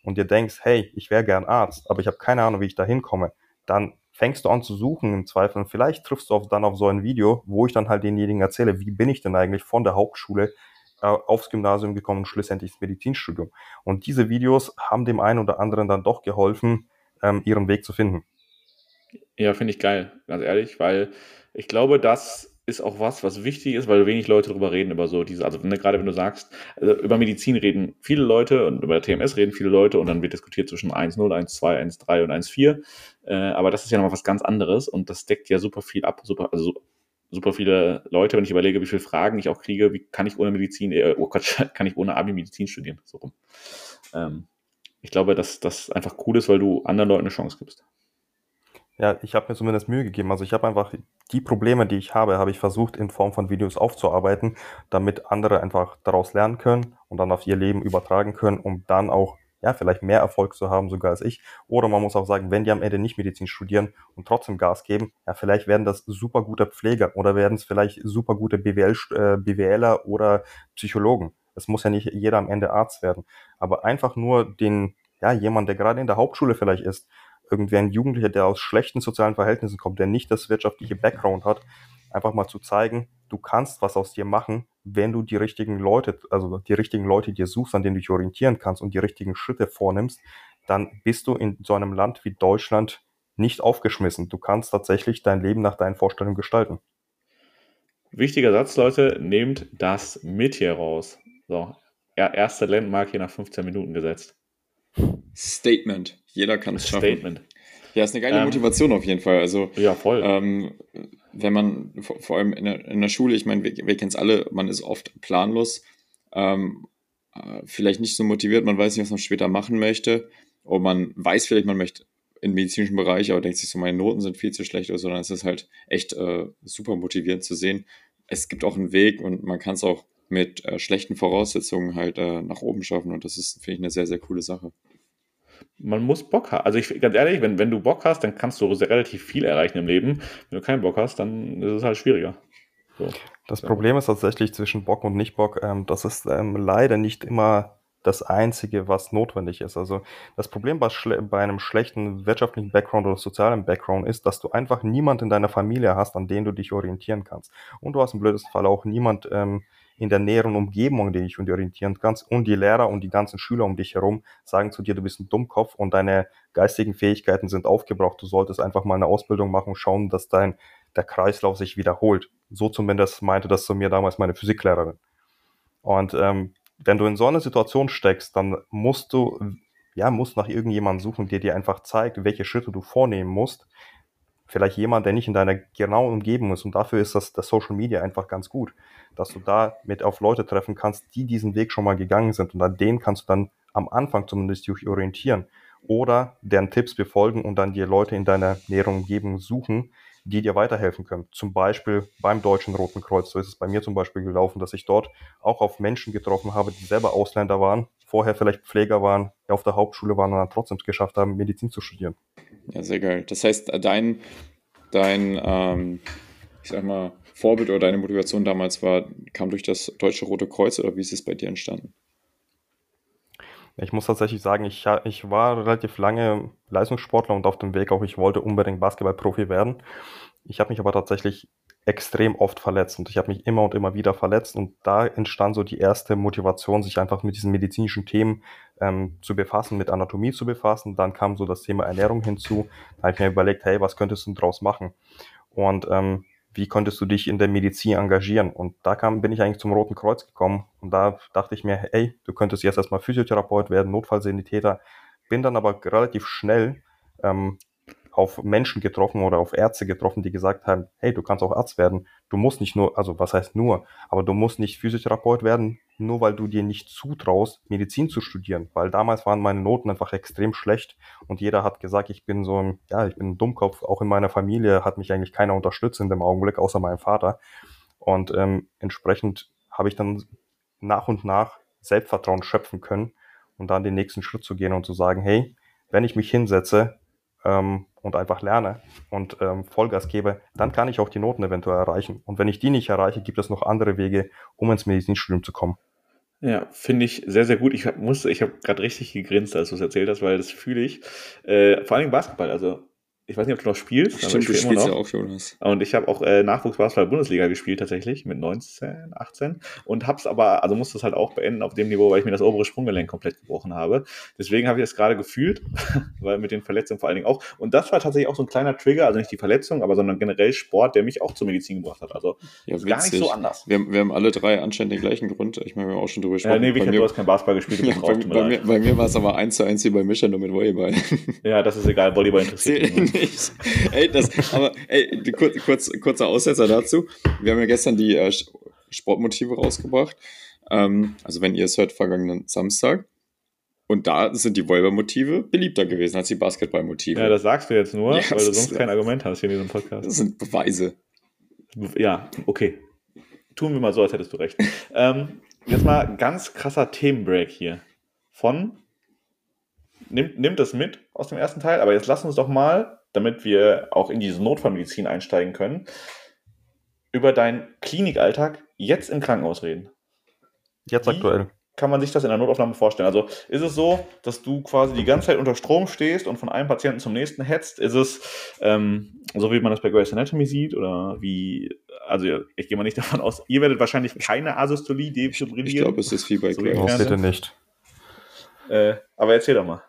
[0.03, 2.75] und dir denkst, hey, ich wäre gern Arzt, aber ich habe keine Ahnung, wie ich
[2.75, 3.31] da hinkomme,
[3.65, 6.77] dann fängst du an zu suchen im Zweifel und vielleicht triffst du auf, dann auf
[6.77, 9.83] so ein Video, wo ich dann halt denjenigen erzähle, wie bin ich denn eigentlich von
[9.83, 10.53] der Hauptschule
[11.01, 13.51] äh, aufs Gymnasium gekommen und schlussendlich ins Medizinstudium.
[13.83, 16.89] Und diese Videos haben dem einen oder anderen dann doch geholfen,
[17.21, 18.23] ähm, ihren Weg zu finden.
[19.37, 21.11] Ja, finde ich geil, ganz ehrlich, weil
[21.53, 25.07] ich glaube, das ist auch was, was wichtig ist, weil wenig Leute darüber reden, über
[25.07, 28.83] so diese, also wenn, gerade wenn du sagst, also über Medizin reden viele Leute und
[28.83, 32.81] über TMS reden viele Leute und dann wird diskutiert zwischen 1.0, 1.2, 1.3 und 1.4,
[33.25, 36.05] äh, aber das ist ja nochmal was ganz anderes und das deckt ja super viel
[36.05, 36.73] ab, super, also
[37.31, 40.39] super viele Leute, wenn ich überlege, wie viele Fragen ich auch kriege, wie kann ich
[40.39, 42.99] ohne Medizin, äh, oh Gott, kann ich ohne Abi Medizin studieren?
[43.03, 43.33] So rum.
[44.13, 44.47] Ähm,
[45.01, 47.83] ich glaube, dass das einfach cool ist, weil du anderen Leuten eine Chance gibst.
[48.99, 50.31] Ja, ich habe mir zumindest Mühe gegeben.
[50.31, 50.93] Also ich habe einfach
[51.31, 54.55] die Probleme, die ich habe, habe ich versucht in Form von Videos aufzuarbeiten,
[54.89, 59.09] damit andere einfach daraus lernen können und dann auf ihr Leben übertragen können, um dann
[59.09, 61.41] auch ja, vielleicht mehr Erfolg zu haben sogar als ich.
[61.67, 64.83] Oder man muss auch sagen, wenn die am Ende nicht Medizin studieren und trotzdem Gas
[64.83, 68.95] geben, ja, vielleicht werden das super gute Pfleger oder werden es vielleicht super gute BWL,
[69.15, 70.43] äh, BWLer oder
[70.75, 71.33] Psychologen.
[71.55, 73.25] Es muss ja nicht jeder am Ende Arzt werden.
[73.57, 77.07] Aber einfach nur den, ja, jemand, der gerade in der Hauptschule vielleicht ist,
[77.53, 81.61] irgendwie ein Jugendlicher, der aus schlechten sozialen Verhältnissen kommt, der nicht das wirtschaftliche Background hat,
[82.11, 86.19] einfach mal zu zeigen, du kannst was aus dir machen, wenn du die richtigen Leute,
[86.29, 89.35] also die richtigen Leute dir suchst, an denen du dich orientieren kannst und die richtigen
[89.35, 90.19] Schritte vornimmst,
[90.67, 93.01] dann bist du in so einem Land wie Deutschland
[93.35, 94.29] nicht aufgeschmissen.
[94.29, 96.79] Du kannst tatsächlich dein Leben nach deinen Vorstellungen gestalten.
[98.11, 101.17] Wichtiger Satz, Leute, nehmt das mit hier raus.
[101.47, 101.75] So,
[102.15, 104.35] erste Landmark hier nach 15 Minuten gesetzt.
[105.35, 106.17] Statement.
[106.27, 107.05] Jeder kann es schaffen.
[107.05, 107.41] Statement.
[107.93, 109.39] Ja, ist eine geile ähm, Motivation auf jeden Fall.
[109.39, 110.21] Also, ja, voll.
[110.23, 110.73] Ähm,
[111.31, 114.09] wenn man, vor, vor allem in der, in der, Schule, ich meine, wir, wir kennen
[114.09, 115.83] es alle, man ist oft planlos,
[116.33, 116.87] ähm,
[117.35, 120.29] äh, vielleicht nicht so motiviert, man weiß nicht, was man später machen möchte.
[120.63, 122.05] Oder man weiß vielleicht, man möchte
[122.41, 125.09] im medizinischen Bereich, aber denkt sich so, meine Noten sind viel zu schlecht oder so,
[125.09, 127.85] dann ist es halt echt äh, super motivierend zu sehen.
[128.27, 132.17] Es gibt auch einen Weg und man kann es auch mit äh, schlechten Voraussetzungen halt
[132.17, 134.71] äh, nach oben schaffen und das ist, finde ich, eine sehr, sehr coole Sache
[135.77, 136.65] man muss Bock haben.
[136.65, 139.77] Also ich, ganz ehrlich, wenn, wenn du Bock hast, dann kannst du relativ viel erreichen
[139.77, 140.21] im Leben.
[140.49, 142.35] Wenn du keinen Bock hast, dann ist es halt schwieriger.
[142.97, 143.09] So.
[143.47, 147.79] Das Problem ist tatsächlich zwischen Bock und Nicht-Bock, ähm, das ist ähm, leider nicht immer
[148.03, 149.77] das Einzige, was notwendig ist.
[149.77, 150.01] Also
[150.35, 150.89] das Problem bei,
[151.21, 155.49] bei, einem schlechten wirtschaftlichen Background oder sozialen Background ist, dass du einfach niemand in deiner
[155.49, 157.51] Familie hast, an den du dich orientieren kannst.
[157.79, 159.63] Und du hast im blödesten Fall auch niemand ähm,
[159.97, 162.29] in der näheren Umgebung, an den dich orientieren kannst.
[162.29, 165.19] Und die Lehrer und die ganzen Schüler um dich herum sagen zu dir, du bist
[165.19, 168.21] ein Dummkopf und deine geistigen Fähigkeiten sind aufgebraucht.
[168.21, 170.55] Du solltest einfach mal eine Ausbildung machen und schauen, dass dein
[170.95, 172.29] der Kreislauf sich wiederholt.
[172.49, 174.99] So zumindest meinte das zu mir damals meine Physiklehrerin.
[175.81, 179.39] Und ähm, wenn du in so einer Situation steckst, dann musst du,
[179.95, 183.67] ja, musst nach irgendjemandem suchen, der dir einfach zeigt, welche Schritte du vornehmen musst.
[184.53, 186.63] Vielleicht jemand, der nicht in deiner genauen Umgebung ist.
[186.63, 188.75] Und dafür ist das, das Social Media einfach ganz gut,
[189.15, 192.53] dass du da mit auf Leute treffen kannst, die diesen Weg schon mal gegangen sind.
[192.53, 195.47] Und an denen kannst du dann am Anfang zumindest dich orientieren
[195.81, 199.91] oder deren Tipps befolgen und dann dir Leute in deiner näheren Umgebung suchen,
[200.23, 201.27] die dir weiterhelfen können.
[201.31, 203.31] Zum Beispiel beim Deutschen Roten Kreuz.
[203.31, 205.09] So ist es bei mir zum Beispiel gelaufen, dass ich dort
[205.41, 209.75] auch auf Menschen getroffen habe, die selber Ausländer waren, vorher vielleicht Pfleger waren, auf der
[209.75, 212.15] Hauptschule waren und dann trotzdem geschafft haben, Medizin zu studieren.
[212.67, 213.23] Ja, sehr geil.
[213.27, 214.19] Das heißt, dein,
[214.91, 215.99] dein ähm,
[216.61, 220.77] ich sag mal, Vorbild oder deine Motivation damals war, kam durch das Deutsche Rote Kreuz
[220.77, 221.95] oder wie ist es bei dir entstanden?
[223.77, 228.03] Ich muss tatsächlich sagen, ich, ich war relativ lange Leistungssportler und auf dem Weg auch,
[228.03, 229.81] ich wollte unbedingt Basketballprofi werden.
[230.45, 231.49] Ich habe mich aber tatsächlich
[231.85, 235.55] extrem oft verletzt und ich habe mich immer und immer wieder verletzt und da entstand
[235.55, 238.43] so die erste Motivation, sich einfach mit diesen medizinischen Themen
[238.79, 240.95] ähm, zu befassen, mit Anatomie zu befassen.
[240.95, 242.69] Dann kam so das Thema Ernährung hinzu.
[242.97, 244.93] Da habe ich mir überlegt, hey, was könntest du draus machen?
[245.49, 248.51] Und ähm, wie konntest du dich in der Medizin engagieren?
[248.51, 251.87] Und da kam, bin ich eigentlich zum Roten Kreuz gekommen und da dachte ich mir,
[251.91, 254.79] hey, du könntest jetzt erstmal Physiotherapeut werden, Notfallsanitäter.
[255.29, 256.83] Bin dann aber relativ schnell
[257.23, 257.57] ähm,
[258.13, 261.79] auf Menschen getroffen oder auf Ärzte getroffen, die gesagt haben, hey, du kannst auch Arzt
[261.79, 262.07] werden.
[262.29, 266.21] Du musst nicht nur, also was heißt nur, aber du musst nicht Physiotherapeut werden, nur
[266.21, 268.69] weil du dir nicht zutraust, Medizin zu studieren.
[268.75, 270.95] Weil damals waren meine Noten einfach extrem schlecht
[271.27, 273.81] und jeder hat gesagt, ich bin so ein, ja, ich bin ein Dummkopf.
[273.81, 277.39] Auch in meiner Familie hat mich eigentlich keiner unterstützt in dem Augenblick, außer mein Vater.
[277.97, 280.23] Und ähm, entsprechend habe ich dann
[280.81, 283.13] nach und nach Selbstvertrauen schöpfen können
[283.57, 285.55] und dann den nächsten Schritt zu gehen und zu sagen, hey,
[285.89, 286.99] wenn ich mich hinsetze,
[287.45, 291.77] ähm, und einfach lerne und ähm, Vollgas gebe, dann kann ich auch die Noten eventuell
[291.77, 292.21] erreichen.
[292.25, 295.51] Und wenn ich die nicht erreiche, gibt es noch andere Wege, um ins Medizinstudium zu
[295.51, 295.77] kommen.
[296.41, 297.73] Ja, finde ich sehr, sehr gut.
[297.73, 300.51] Ich hab, musste, ich habe gerade richtig gegrinst, als du es erzählt hast, weil das
[300.51, 300.99] fühle ich.
[301.43, 302.51] Äh, vor allem Basketball.
[302.51, 302.81] Also
[303.25, 304.17] ich weiß nicht, ob du noch spielst.
[304.17, 305.55] Stimmt, du spielst ja auch Jonas.
[305.61, 310.75] Und ich habe auch äh, Nachwuchsbasketball-Bundesliga gespielt tatsächlich mit 19, 18 und hab's aber, also
[310.75, 313.39] musste es halt auch beenden auf dem Niveau, weil ich mir das obere Sprunggelenk komplett
[313.39, 314.03] gebrochen habe.
[314.37, 315.61] Deswegen habe ich das gerade gefühlt,
[316.19, 317.41] weil mit den Verletzungen vor allen Dingen auch.
[317.57, 320.19] Und das war tatsächlich auch so ein kleiner Trigger, also nicht die Verletzung, aber sondern
[320.19, 322.13] generell Sport, der mich auch zur Medizin gebracht hat.
[322.13, 323.63] Also ja, gar nicht so anders.
[323.67, 325.59] Wir, wir, haben alle drei anscheinend den gleichen Grund.
[325.63, 326.55] Ich meine, wir haben auch schon drüber gesprochen.
[326.55, 327.83] Ja, nee, Victor, du hast kein Basketball gespielt.
[327.93, 330.27] Ja, bei, bei, mir, bei mir war es aber eins zu eins wie bei Mischa,
[330.27, 330.93] nur mit Volleyball.
[331.43, 332.15] ja, das ist egal.
[332.15, 333.51] Volleyball interessiert mich nicht.
[333.91, 337.07] ey, das, aber ey, kurz, kurz, kurzer Aussetzer dazu.
[337.41, 338.31] Wir haben ja gestern die äh,
[338.89, 340.15] Sportmotive rausgebracht.
[340.71, 343.05] Ähm, also wenn ihr es hört, vergangenen Samstag.
[343.87, 347.19] Und da sind die Volleyball-Motive beliebter gewesen als die Basketball-Motive.
[347.19, 349.57] Ja, das sagst du jetzt nur, ja, weil du sonst kein Argument hast hier in
[349.57, 350.07] diesem Podcast.
[350.07, 350.95] Das sind Beweise.
[351.97, 352.79] Ja, okay.
[353.55, 354.57] Tun wir mal so, als hättest du recht.
[354.93, 357.81] ähm, jetzt mal ganz krasser Themenbreak hier.
[358.31, 358.79] Von,
[360.09, 363.45] nimmt, nimmt das mit aus dem ersten Teil, aber jetzt lass uns doch mal damit
[363.45, 365.85] wir auch in diese Notfallmedizin einsteigen können,
[367.11, 369.89] über deinen Klinikalltag jetzt im Krankenhaus reden.
[370.85, 371.47] Jetzt Wie aktuell.
[371.75, 373.07] Kann man sich das in der Notaufnahme vorstellen?
[373.07, 376.49] Also ist es so, dass du quasi die ganze Zeit unter Strom stehst und von
[376.49, 377.79] einem Patienten zum nächsten hetzt?
[377.79, 380.75] Ist es ähm, so, wie man das bei Grey's Anatomy sieht?
[380.75, 381.71] Oder wie
[382.07, 385.67] also ich gehe mal nicht davon aus, ihr werdet wahrscheinlich keine Asystolie defibrillieren.
[385.67, 386.77] Ich glaube, es ist wie bei So Grace.
[386.77, 387.55] Oh, Ja, bitte nicht.
[388.69, 389.83] Äh, aber erzähl doch mal.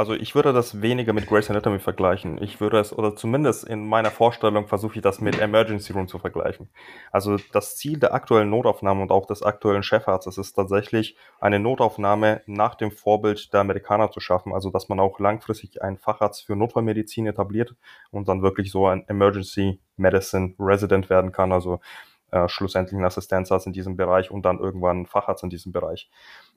[0.00, 2.42] Also ich würde das weniger mit Grey's Anatomy vergleichen.
[2.42, 6.18] Ich würde es, oder zumindest in meiner Vorstellung versuche ich das mit Emergency Room zu
[6.18, 6.70] vergleichen.
[7.12, 12.40] Also das Ziel der aktuellen Notaufnahme und auch des aktuellen Chefarztes ist tatsächlich, eine Notaufnahme
[12.46, 14.54] nach dem Vorbild der Amerikaner zu schaffen.
[14.54, 17.76] Also dass man auch langfristig einen Facharzt für Notfallmedizin etabliert
[18.10, 21.52] und dann wirklich so ein Emergency Medicine Resident werden kann.
[21.52, 21.78] Also
[22.30, 26.08] äh, schlussendlich ein Assistenzarzt in diesem Bereich und dann irgendwann ein Facharzt in diesem Bereich.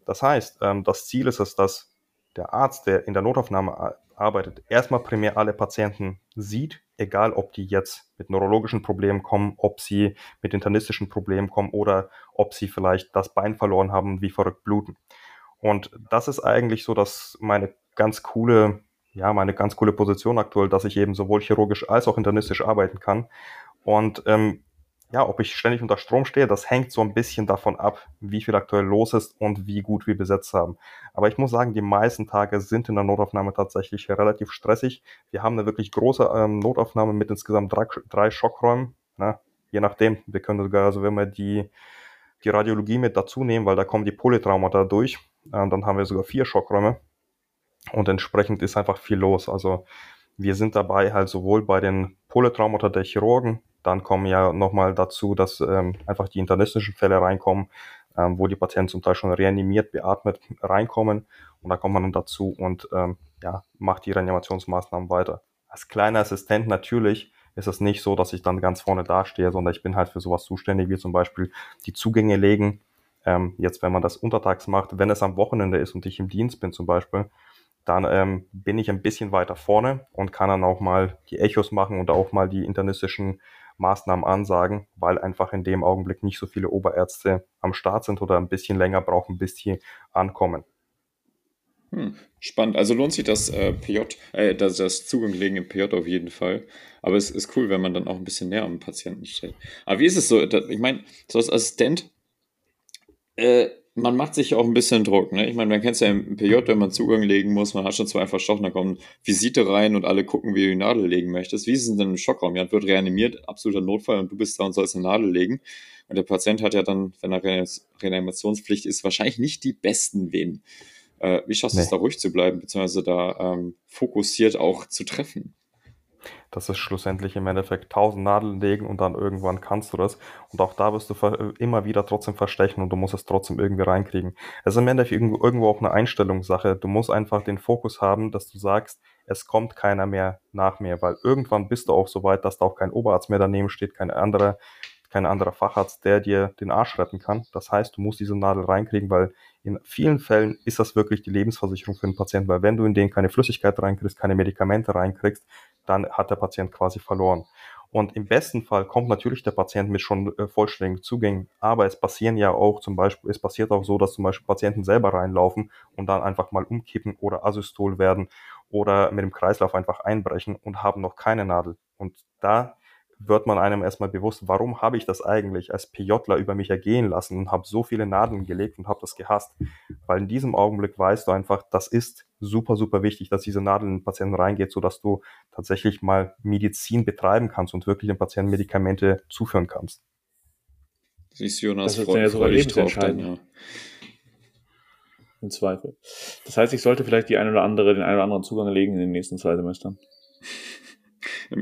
[0.06, 1.93] Das heißt, ähm, das Ziel ist es, dass
[2.36, 7.65] der Arzt, der in der Notaufnahme arbeitet, erstmal primär alle Patienten sieht, egal ob die
[7.65, 13.15] jetzt mit neurologischen Problemen kommen, ob sie mit internistischen Problemen kommen oder ob sie vielleicht
[13.15, 14.98] das Bein verloren haben wie verrückt bluten.
[15.60, 20.69] Und das ist eigentlich so, dass meine ganz coole, ja, meine ganz coole Position aktuell,
[20.69, 23.28] dass ich eben sowohl chirurgisch als auch internistisch arbeiten kann.
[23.84, 24.63] Und ähm,
[25.13, 28.41] ja, ob ich ständig unter Strom stehe, das hängt so ein bisschen davon ab, wie
[28.41, 30.76] viel aktuell los ist und wie gut wir besetzt haben.
[31.13, 35.04] Aber ich muss sagen, die meisten Tage sind in der Notaufnahme tatsächlich relativ stressig.
[35.30, 38.95] Wir haben eine wirklich große ähm, Notaufnahme mit insgesamt drei, drei Schockräumen.
[39.17, 39.38] Ne?
[39.69, 41.69] Je nachdem, wir können sogar, also wenn wir die,
[42.43, 45.19] die Radiologie mit dazu nehmen, weil da kommen die Polytraumata durch,
[45.54, 46.97] ähm, dann haben wir sogar vier Schockräume.
[47.91, 49.47] Und entsprechend ist einfach viel los.
[49.47, 49.86] Also
[50.38, 55.36] wir sind dabei halt sowohl bei den Polytraumata der Chirurgen, dann kommen ja nochmal dazu,
[55.36, 57.69] dass ähm, einfach die internistischen Fälle reinkommen,
[58.17, 61.28] ähm, wo die Patienten zum Teil schon reanimiert, beatmet reinkommen.
[61.62, 65.41] Und da kommt man dann dazu und ähm, ja, macht die Reanimationsmaßnahmen weiter.
[65.67, 69.74] Als kleiner Assistent natürlich ist es nicht so, dass ich dann ganz vorne dastehe, sondern
[69.74, 71.52] ich bin halt für sowas zuständig, wie zum Beispiel
[71.86, 72.82] die Zugänge legen.
[73.26, 76.30] Ähm, jetzt, wenn man das untertags macht, wenn es am Wochenende ist und ich im
[76.30, 77.30] Dienst bin zum Beispiel,
[77.86, 81.72] dann ähm, bin ich ein bisschen weiter vorne und kann dann auch mal die Echos
[81.72, 83.41] machen und auch mal die internistischen
[83.84, 88.38] Maßnahmen ansagen, weil einfach in dem Augenblick nicht so viele Oberärzte am Start sind oder
[88.38, 89.80] ein bisschen länger brauchen, bis die
[90.12, 90.63] ankommen.
[91.91, 92.76] Hm, spannend.
[92.76, 94.00] Also lohnt sich das äh, PJ,
[94.32, 96.65] äh, das, das Zuganglegen im PJ auf jeden Fall.
[97.04, 99.54] Aber es ist cool, wenn man dann auch ein bisschen näher am Patienten steht.
[99.86, 100.41] Aber wie ist es so?
[100.41, 102.10] Ich meine, so als Assistent,
[103.36, 105.32] äh, man macht sich auch ein bisschen Druck.
[105.32, 105.48] Ne?
[105.48, 107.94] Ich meine, man kennt es ja im PJ, wenn man Zugang legen muss, man hat
[107.94, 111.32] schon zwei verstochen, da kommen Visite rein und alle gucken, wie du die Nadel legen
[111.32, 111.68] möchtest.
[111.68, 112.56] Wie ist es denn im Schockraum?
[112.56, 115.62] Ja, wird reanimiert, absoluter Notfall und du bist da und sollst eine Nadel legen.
[116.08, 117.42] Und der Patient hat ja dann, wenn er
[118.02, 120.64] Reanimationspflicht ist, wahrscheinlich nicht die besten Venen.
[121.20, 121.84] Äh, wie schaffst du Nee.
[121.86, 125.54] es da ruhig zu bleiben, beziehungsweise da ähm, fokussiert auch zu treffen?
[126.54, 130.20] Das ist schlussendlich im Endeffekt tausend Nadeln legen und dann irgendwann kannst du das.
[130.50, 131.16] Und auch da wirst du
[131.58, 134.36] immer wieder trotzdem verstechen und du musst es trotzdem irgendwie reinkriegen.
[134.63, 136.76] Es ist im Endeffekt irgendwo, irgendwo auch eine Einstellungssache.
[136.76, 141.02] Du musst einfach den Fokus haben, dass du sagst, es kommt keiner mehr nach mir,
[141.02, 143.96] weil irgendwann bist du auch so weit, dass da auch kein Oberarzt mehr daneben steht,
[143.96, 144.58] kein anderer,
[145.10, 147.46] kein anderer Facharzt, der dir den Arsch retten kann.
[147.52, 151.30] Das heißt, du musst diese Nadel reinkriegen, weil in vielen Fällen ist das wirklich die
[151.30, 155.46] Lebensversicherung für den Patienten, weil wenn du in den keine Flüssigkeit reinkriegst, keine Medikamente reinkriegst,
[155.86, 157.46] dann hat der Patient quasi verloren.
[157.93, 162.00] Und im besten Fall kommt natürlich der Patient mit schon äh, vollständigen Zugängen, aber es
[162.00, 165.72] passieren ja auch zum Beispiel, es passiert auch so, dass zum Beispiel Patienten selber reinlaufen
[165.96, 168.30] und dann einfach mal umkippen oder asystol werden
[168.72, 171.78] oder mit dem Kreislauf einfach einbrechen und haben noch keine Nadel.
[171.98, 172.78] Und da
[173.26, 177.10] wird man einem erstmal bewusst, warum habe ich das eigentlich als PJler über mich ergehen
[177.10, 179.54] lassen und habe so viele Nadeln gelegt und habe das gehasst.
[180.08, 183.88] Weil in diesem Augenblick weißt du einfach, das ist super, super wichtig, dass diese Nadel
[183.88, 188.52] in den Patienten reingeht, sodass du tatsächlich mal Medizin betreiben kannst und wirklich dem Patienten
[188.52, 190.04] Medikamente zuführen kannst.
[191.34, 193.42] Siehst du, Jonas, Das ist ja sogar drauf dann, lebensentscheidend.
[195.42, 195.98] Im Zweifel.
[196.46, 198.94] Das heißt, ich sollte vielleicht die ein oder andere, den einen oder anderen Zugang legen
[198.94, 199.98] in den nächsten zwei Semestern.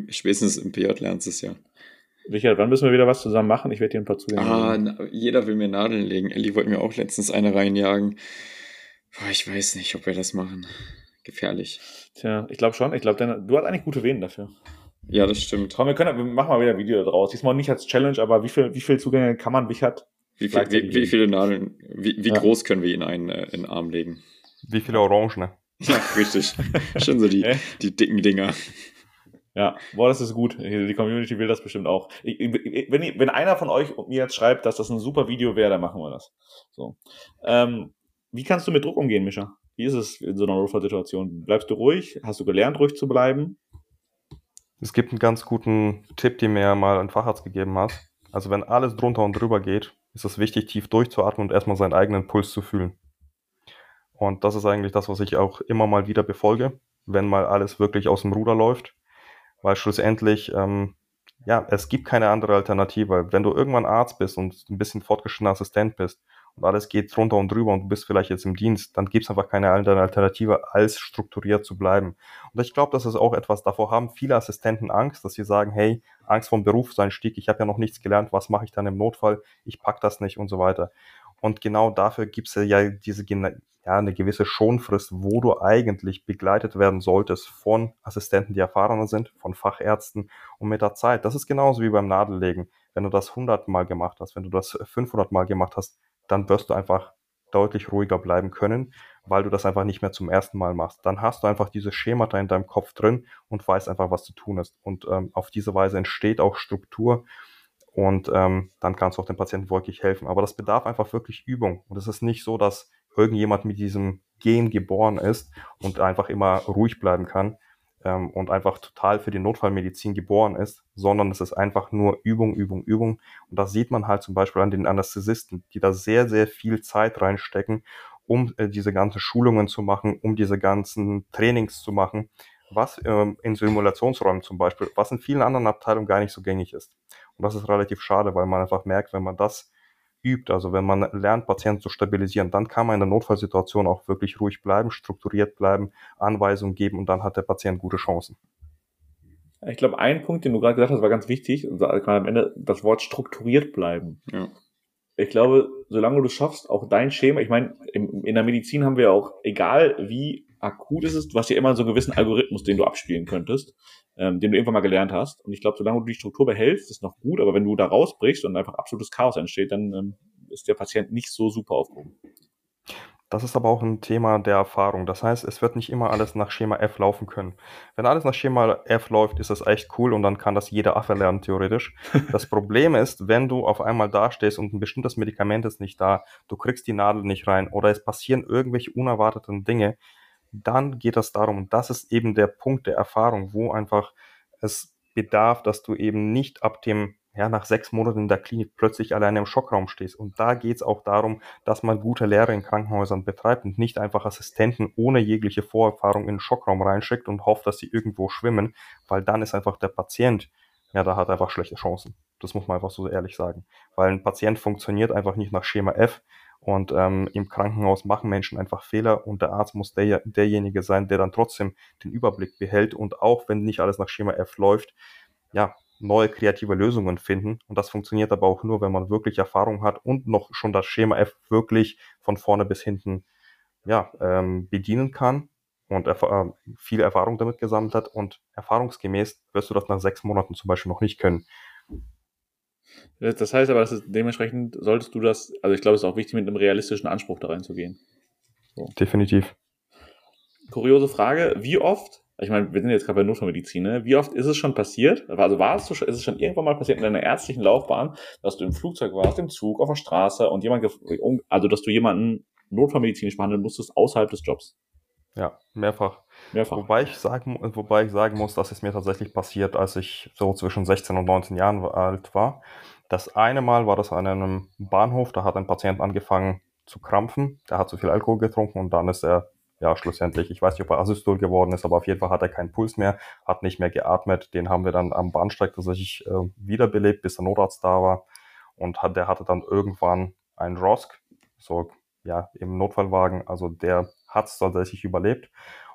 [0.09, 1.55] Spätestens im PJ lernst du es ja.
[2.31, 3.71] Richard, wann müssen wir wieder was zusammen machen?
[3.71, 4.95] Ich werde dir ein paar Zugänge Ah, legen.
[4.97, 6.29] na, jeder will mir Nadeln legen.
[6.31, 8.17] Ellie wollte mir auch letztens eine reinjagen.
[9.19, 10.65] Boah, ich weiß nicht, ob wir das machen.
[11.23, 11.79] Gefährlich.
[12.15, 12.93] Tja, ich glaube schon.
[12.93, 14.49] Ich glaube, du hast eigentlich gute Venen dafür.
[15.09, 15.73] Ja, das stimmt.
[15.75, 17.31] Komm, wir, können, wir machen mal wieder ein Video daraus.
[17.31, 20.05] Diesmal nicht als Challenge, aber wie viel, wie viel Zugänge kann man Richard?
[20.37, 22.35] Wie, viel, wie, wie viele Nadeln, wie, wie Ja.
[22.35, 24.23] groß können wir ihn einen äh, in den Arm legen?
[24.67, 25.39] Wie viele Orangen?
[25.39, 25.51] ne?
[25.81, 26.53] Ja, richtig.
[27.03, 27.43] Schon so die,
[27.81, 28.53] die dicken Dinger.
[29.53, 30.57] Ja, boah, das ist gut.
[30.57, 32.09] Die Community will das bestimmt auch.
[32.23, 35.81] Wenn, wenn einer von euch mir jetzt schreibt, dass das ein super Video wäre, dann
[35.81, 36.33] machen wir das.
[36.71, 36.95] So.
[37.43, 37.93] Ähm,
[38.31, 39.57] wie kannst du mit Druck umgehen, Mischa?
[39.75, 41.43] Wie ist es in so einer Notfallsituation?
[41.43, 42.19] Bleibst du ruhig?
[42.23, 43.57] Hast du gelernt, ruhig zu bleiben?
[44.79, 47.91] Es gibt einen ganz guten Tipp, den mir mal ein Facharzt gegeben hat.
[48.31, 51.93] Also wenn alles drunter und drüber geht, ist es wichtig, tief durchzuatmen und erstmal seinen
[51.93, 52.97] eigenen Puls zu fühlen.
[54.13, 57.79] Und das ist eigentlich das, was ich auch immer mal wieder befolge, wenn mal alles
[57.79, 58.95] wirklich aus dem Ruder läuft.
[59.61, 60.95] Weil schlussendlich, ähm,
[61.45, 63.31] ja, es gibt keine andere Alternative.
[63.31, 66.21] Wenn du irgendwann Arzt bist und ein bisschen fortgeschrittener Assistent bist
[66.55, 69.23] und alles geht drunter und drüber und du bist vielleicht jetzt im Dienst, dann gibt
[69.25, 72.15] es einfach keine andere Alternative, als strukturiert zu bleiben.
[72.53, 75.71] Und ich glaube, das ist auch etwas, davor haben viele Assistenten Angst, dass sie sagen,
[75.71, 78.97] hey, Angst vom Berufseinstieg, ich habe ja noch nichts gelernt, was mache ich dann im
[78.97, 80.91] Notfall, ich pack das nicht und so weiter.
[81.41, 83.25] Und genau dafür gibt es ja diese
[83.85, 89.33] ja, eine gewisse Schonfrist, wo du eigentlich begleitet werden solltest von Assistenten, die erfahrener sind,
[89.39, 91.25] von Fachärzten und mit der Zeit.
[91.25, 92.69] Das ist genauso wie beim Nadellegen.
[92.93, 96.47] Wenn du das 100 Mal gemacht hast, wenn du das 500 Mal gemacht hast, dann
[96.47, 97.13] wirst du einfach
[97.51, 98.93] deutlich ruhiger bleiben können,
[99.25, 101.05] weil du das einfach nicht mehr zum ersten Mal machst.
[101.05, 104.33] Dann hast du einfach diese Schemata in deinem Kopf drin und weißt einfach, was zu
[104.33, 104.75] tun ist.
[104.83, 107.25] Und ähm, auf diese Weise entsteht auch Struktur
[107.91, 110.27] und ähm, dann kannst du auch dem Patienten wirklich helfen.
[110.27, 111.83] Aber das bedarf einfach wirklich Übung.
[111.87, 115.51] Und es ist nicht so, dass irgendjemand mit diesem Gen geboren ist
[115.81, 117.57] und einfach immer ruhig bleiben kann
[118.03, 122.55] ähm, und einfach total für die Notfallmedizin geboren ist, sondern es ist einfach nur Übung,
[122.55, 123.21] Übung, Übung.
[123.49, 126.81] Und das sieht man halt zum Beispiel an den Anästhesisten, die da sehr, sehr viel
[126.81, 127.83] Zeit reinstecken,
[128.25, 132.29] um äh, diese ganzen Schulungen zu machen, um diese ganzen Trainings zu machen,
[132.71, 136.73] was ähm, in Simulationsräumen zum Beispiel, was in vielen anderen Abteilungen gar nicht so gängig
[136.73, 136.95] ist.
[137.41, 139.71] Und das ist relativ schade, weil man einfach merkt, wenn man das
[140.21, 144.07] übt, also wenn man lernt, Patienten zu stabilisieren, dann kann man in der Notfallsituation auch
[144.07, 148.37] wirklich ruhig bleiben, strukturiert bleiben, Anweisungen geben und dann hat der Patient gute Chancen.
[149.65, 152.53] Ich glaube, ein Punkt, den du gerade gesagt hast, war ganz wichtig, und am Ende
[152.55, 154.21] das Wort strukturiert bleiben.
[154.31, 154.47] Ja.
[155.17, 159.11] Ich glaube, solange du schaffst, auch dein Schema, ich meine, in der Medizin haben wir
[159.11, 162.77] auch, egal wie akut ist es, du hast ja immer so einen gewissen Algorithmus, den
[162.77, 163.73] du abspielen könntest
[164.17, 165.43] ähm, den du irgendwann mal gelernt hast.
[165.45, 167.85] Und ich glaube, solange du die Struktur behältst, ist noch gut, aber wenn du da
[167.85, 170.15] rausbrichst und einfach absolutes Chaos entsteht, dann ähm,
[170.49, 172.19] ist der Patient nicht so super aufgehoben.
[173.31, 175.05] Das ist aber auch ein Thema der Erfahrung.
[175.05, 177.53] Das heißt, es wird nicht immer alles nach Schema F laufen können.
[177.95, 180.97] Wenn alles nach Schema F läuft, ist das echt cool und dann kann das jeder
[180.97, 181.95] Affe lernen, theoretisch.
[182.33, 186.25] Das Problem ist, wenn du auf einmal dastehst und ein bestimmtes Medikament ist nicht da,
[186.49, 189.97] du kriegst die Nadel nicht rein oder es passieren irgendwelche unerwarteten Dinge,
[190.51, 194.11] dann geht es darum, und das ist eben der Punkt der Erfahrung, wo einfach
[194.59, 198.75] es bedarf, dass du eben nicht ab dem, ja, nach sechs Monaten in der Klinik
[198.75, 200.15] plötzlich alleine im Schockraum stehst.
[200.15, 203.97] Und da geht es auch darum, dass man gute Lehre in Krankenhäusern betreibt und nicht
[203.97, 208.75] einfach Assistenten ohne jegliche Vorerfahrung in den Schockraum reinschickt und hofft, dass sie irgendwo schwimmen,
[209.07, 210.49] weil dann ist einfach der Patient,
[210.93, 212.15] ja, da hat einfach schlechte Chancen.
[212.39, 213.65] Das muss man einfach so ehrlich sagen.
[213.95, 216.21] Weil ein Patient funktioniert einfach nicht nach Schema F,
[216.61, 221.07] und ähm, im Krankenhaus machen Menschen einfach Fehler und der Arzt muss der, derjenige sein,
[221.07, 224.93] der dann trotzdem den Überblick behält und auch wenn nicht alles nach Schema F läuft,
[225.53, 227.59] ja, neue kreative Lösungen finden.
[227.67, 230.85] Und das funktioniert aber auch nur, wenn man wirklich Erfahrung hat und noch schon das
[230.85, 233.25] Schema F wirklich von vorne bis hinten
[233.85, 235.49] ja, ähm, bedienen kann
[235.87, 236.45] und erf äh,
[236.77, 238.07] viel Erfahrung damit gesammelt hat.
[238.07, 241.45] Und erfahrungsgemäß wirst du das nach sechs Monaten zum Beispiel noch nicht können.
[243.19, 246.33] Das heißt aber, dass dementsprechend solltest du das, also ich glaube, es ist auch wichtig,
[246.33, 247.99] mit einem realistischen Anspruch da reinzugehen.
[248.75, 248.89] So.
[248.99, 249.55] Definitiv.
[250.71, 254.03] Kuriose Frage, wie oft, ich meine, wir sind jetzt gerade bei Notfallmedizin, ne?
[254.03, 256.97] wie oft ist es schon passiert, also war es, ist es schon irgendwann mal passiert
[256.97, 260.63] in deiner ärztlichen Laufbahn, dass du im Flugzeug warst, im Zug, auf der Straße und
[260.63, 260.85] jemand,
[261.49, 264.75] also dass du jemanden notfallmedizinisch behandeln musstest außerhalb des Jobs?
[265.35, 266.19] Ja, mehrfach.
[266.51, 266.77] Mehrfach.
[266.77, 270.53] Wobei ich, sagen, wobei ich sagen muss, dass es mir tatsächlich passiert, als ich so
[270.53, 272.61] zwischen 16 und 19 Jahren alt war.
[273.07, 277.59] Das eine Mal war das an einem Bahnhof, da hat ein Patient angefangen zu krampfen.
[277.69, 279.51] Der hat zu viel Alkohol getrunken und dann ist er,
[279.81, 282.43] ja, schlussendlich, ich weiß nicht, ob er Asystol geworden ist, aber auf jeden Fall hat
[282.43, 284.53] er keinen Puls mehr, hat nicht mehr geatmet.
[284.53, 288.25] Den haben wir dann am Bahnsteig tatsächlich äh, wiederbelebt, bis der Notarzt da war.
[288.75, 291.19] Und hat, der hatte dann irgendwann einen Rosk,
[291.57, 291.89] so
[292.23, 293.47] ja, im Notfallwagen.
[293.47, 295.49] Also der hat es tatsächlich überlebt.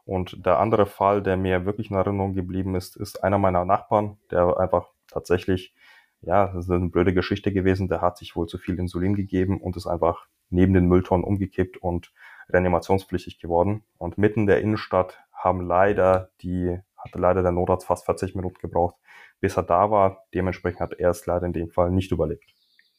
[0.05, 4.18] Und der andere Fall, der mir wirklich in Erinnerung geblieben ist, ist einer meiner Nachbarn,
[4.33, 5.75] der einfach tatsächlich,
[6.22, 9.61] ja, das ist eine blöde Geschichte gewesen, der hat sich wohl zu viel Insulin gegeben
[9.61, 12.12] und ist einfach neben den Mülltonnen umgekippt und
[12.48, 13.85] reanimationspflichtig geworden.
[13.98, 18.59] Und mitten in der Innenstadt haben leider die, hatte leider der Notarzt fast 40 Minuten
[18.61, 18.96] gebraucht,
[19.40, 20.24] bis er da war.
[20.35, 22.44] Dementsprechend hat er es leider in dem Fall nicht überlebt.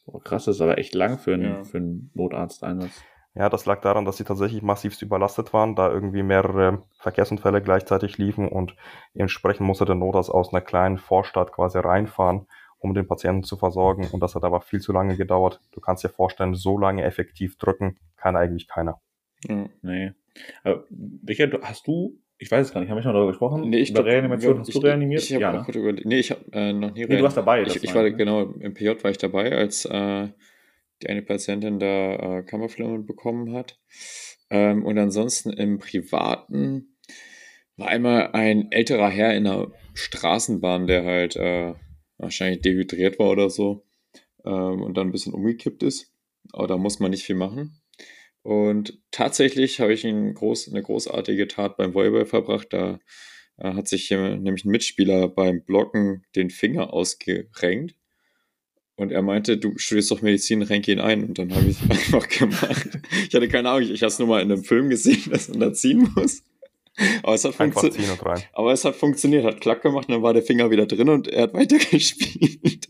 [0.06, 1.64] Oh, krass, das ist aber echt lang für einen, ja.
[1.64, 3.04] für einen Notarzteinsatz.
[3.38, 8.18] Ja, das lag daran, dass sie tatsächlich massivst überlastet waren, da irgendwie mehrere Verkehrsunfälle gleichzeitig
[8.18, 8.76] liefen und
[9.14, 12.48] entsprechend musste der Notarzt aus einer kleinen Vorstadt quasi reinfahren,
[12.80, 15.62] um den Patienten zu versorgen und das hat aber viel zu lange gedauert.
[15.72, 19.02] Du kannst dir vorstellen, so lange effektiv drücken kann eigentlich keiner.
[19.46, 20.12] Hm, nee.
[20.64, 20.86] Aber,
[21.28, 23.70] Richard, hast du ich weiß es gar nicht, haben wir schon darüber gesprochen?
[23.70, 25.24] Nee, ich Über glaub, Reanimation hast ich, du reanimiert?
[25.24, 25.96] Ich, ich ja, ne?
[26.04, 27.64] Nee, ich habe äh, noch nie Nee, du warst dabei.
[27.64, 28.16] Ich, ich war, ne?
[28.16, 30.28] genau, im PJ war ich dabei, als äh,
[31.02, 33.80] die eine Patientin da äh, Kammerflimmen bekommen hat.
[34.52, 36.96] Ähm, und ansonsten im Privaten
[37.76, 41.74] war einmal ein älterer Herr in einer Straßenbahn, der halt äh,
[42.20, 43.84] wahrscheinlich dehydriert war oder so
[44.46, 46.14] ähm, und dann ein bisschen umgekippt ist.
[46.54, 47.80] Aber da muss man nicht viel machen.
[48.48, 52.72] Und tatsächlich habe ich ein groß, eine großartige Tat beim Volleyball verbracht.
[52.72, 52.98] Da
[53.58, 57.96] äh, hat sich hier nämlich ein Mitspieler beim Blocken den Finger ausgerenkt.
[58.96, 61.26] Und er meinte, du studierst doch Medizin, renk ihn ein.
[61.26, 62.88] Und dann habe ich einfach gemacht.
[63.28, 65.60] Ich hatte keine Ahnung, ich habe es nur mal in einem Film gesehen, dass man
[65.60, 66.42] da ziehen muss.
[67.24, 68.18] Aber es hat funktioniert.
[68.54, 71.28] Aber es hat funktioniert, hat Klack gemacht und dann war der Finger wieder drin und
[71.28, 72.88] er hat weitergespielt.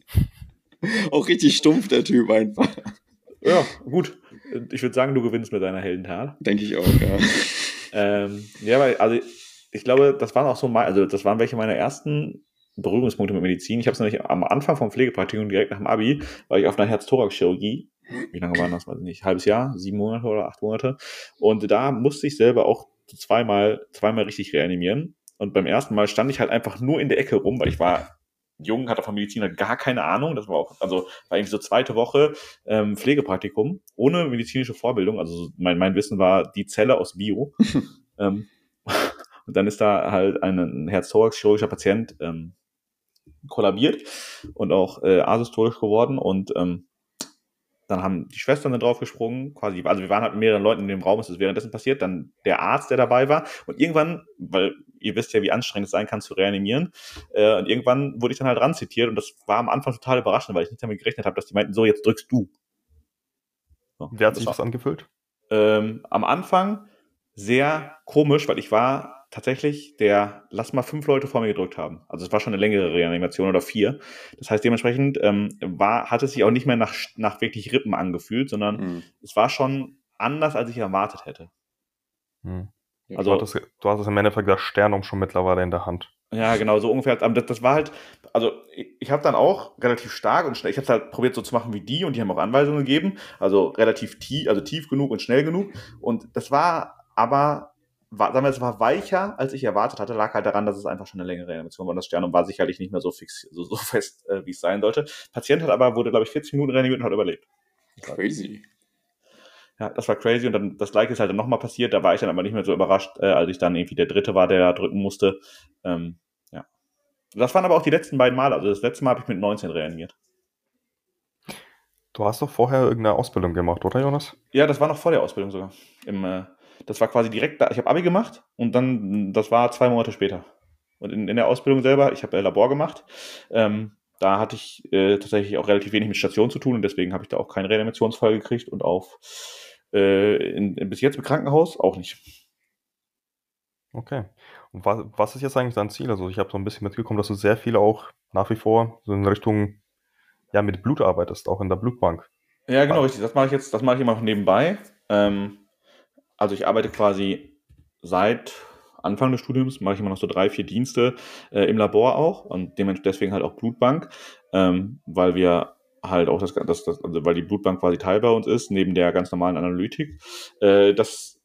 [1.09, 2.69] Auch richtig stumpf, der Typ einfach.
[3.41, 4.19] Ja, gut.
[4.71, 6.37] Ich würde sagen, du gewinnst mit deiner Heldentat.
[6.39, 7.17] Denke ich auch, ja.
[7.93, 9.19] ähm, ja, weil, also
[9.71, 13.43] ich glaube, das waren auch so mal, also das waren welche meiner ersten Berührungspunkte mit
[13.43, 13.79] Medizin.
[13.79, 16.79] Ich habe es nämlich am Anfang vom Pflegepraktikum direkt nach dem Abi, war ich auf
[16.79, 17.89] einer Herz-Thorax-Chirurgie.
[18.31, 18.87] Wie lange war das?
[18.87, 19.23] Weiß ich nicht.
[19.25, 20.97] Halbes Jahr, sieben Monate oder acht Monate.
[21.39, 25.15] Und da musste ich selber auch zweimal, zweimal richtig reanimieren.
[25.37, 27.79] Und beim ersten Mal stand ich halt einfach nur in der Ecke rum, weil ich
[27.79, 28.16] war
[28.59, 30.35] jung, hatte von Medizin halt gar keine Ahnung.
[30.35, 32.33] Das war auch, also war irgendwie so zweite Woche
[32.65, 35.19] ähm, Pflegepraktikum, ohne medizinische Vorbildung.
[35.19, 37.53] Also mein, mein Wissen war die Zelle aus Bio.
[38.19, 38.47] ähm,
[39.45, 42.53] und dann ist da halt ein Herz-Thorax-chirurgischer Patient ähm,
[43.47, 44.03] kollabiert
[44.53, 46.17] und auch äh, asystolisch geworden.
[46.17, 46.87] Und ähm,
[47.87, 50.87] dann haben die Schwestern dann draufgesprungen, quasi, also wir waren halt mit mehreren Leuten in
[50.89, 54.75] dem Raum, es ist währenddessen passiert, dann der Arzt, der dabei war und irgendwann, weil
[54.99, 56.91] ihr wisst ja, wie anstrengend es sein kann zu reanimieren,
[57.33, 60.19] äh, und irgendwann wurde ich dann halt ran zitiert und das war am Anfang total
[60.19, 62.49] überraschend, weil ich nicht damit gerechnet habe, dass die meinten, so, jetzt drückst du.
[63.99, 65.09] So, Wer hat sich das, das angefüllt?
[65.49, 66.87] Ähm, am Anfang
[67.33, 72.01] sehr komisch, weil ich war tatsächlich der, lass mal fünf Leute vor mir gedrückt haben.
[72.07, 73.99] Also es war schon eine längere Reanimation oder vier.
[74.37, 77.93] Das heißt, dementsprechend ähm, war, hat es sich auch nicht mehr nach, nach wirklich Rippen
[77.93, 79.03] angefühlt, sondern mhm.
[79.21, 81.49] es war schon anders, als ich erwartet hätte.
[82.43, 82.69] Mhm.
[83.15, 86.11] Also, du hattest, du hattest im Endeffekt das Sternum schon mittlerweile in der Hand.
[86.33, 87.21] Ja, genau, so ungefähr.
[87.21, 87.91] Aber das, das war halt,
[88.33, 91.41] also ich, ich habe dann auch relativ stark und schnell, ich habe halt probiert so
[91.41, 94.89] zu machen wie die und die haben auch Anweisungen gegeben, also relativ tief, also tief
[94.89, 95.71] genug und schnell genug.
[96.01, 97.71] Und das war aber
[98.09, 100.85] war, sagen wir, es war weicher, als ich erwartet hatte, lag halt daran, dass es
[100.85, 101.91] einfach schon eine längere Reanimation war.
[101.91, 104.59] Und das Sternum war sicherlich nicht mehr so fix, so, so fest, äh, wie es
[104.59, 105.05] sein sollte.
[105.33, 107.45] Patient hat aber, wurde, glaube ich, 40 Minuten reanimiert und hat überlebt.
[108.01, 108.63] Crazy.
[109.79, 110.47] Ja, das war crazy.
[110.47, 111.93] Und dann das gleiche ist halt dann nochmal passiert.
[111.93, 114.07] Da war ich dann aber nicht mehr so überrascht, äh, als ich dann irgendwie der
[114.07, 115.39] Dritte war, der da drücken musste.
[115.83, 116.17] Ähm,
[116.51, 116.65] ja.
[117.33, 118.55] Das waren aber auch die letzten beiden Male.
[118.55, 120.17] Also das letzte Mal habe ich mit 19 reanimiert.
[122.13, 124.35] Du hast doch vorher irgendeine Ausbildung gemacht, oder Jonas?
[124.51, 125.71] Ja, das war noch vor der Ausbildung sogar.
[126.07, 126.45] Im, äh,
[126.85, 127.69] das war quasi direkt da.
[127.71, 130.45] Ich habe Abi gemacht und dann, das war zwei Monate später.
[130.99, 133.03] Und in, in der Ausbildung selber, ich habe äh, Labor gemacht.
[133.49, 137.13] Ähm, da hatte ich äh, tatsächlich auch relativ wenig mit Station zu tun und deswegen
[137.13, 139.19] habe ich da auch keinen Reanimationsfall gekriegt und auf
[139.93, 142.47] äh, in, in, bis jetzt im Krankenhaus auch nicht.
[143.93, 144.25] Okay.
[144.71, 146.09] Und was, was ist jetzt eigentlich dein Ziel?
[146.09, 149.01] Also ich habe so ein bisschen mitgekommen, dass du sehr viel auch nach wie vor
[149.05, 149.81] so in Richtung
[150.51, 152.27] ja mit Blut arbeitest, auch in der Blutbank.
[152.67, 153.21] Ja, genau, richtig.
[153.21, 154.77] Das mache ich jetzt, das mache ich immer noch nebenbei.
[155.09, 155.66] Ähm,
[156.37, 157.57] also ich arbeite quasi
[158.01, 158.53] seit
[159.03, 161.15] Anfang des Studiums, mache ich immer noch so drei, vier Dienste
[161.51, 164.09] äh, im Labor auch und deswegen halt auch Blutbank,
[164.53, 168.29] ähm, weil wir halt auch das, das, das, also weil die Blutbank quasi Teil bei
[168.29, 170.21] uns ist, neben der ganz normalen Analytik.
[170.61, 171.39] Äh, das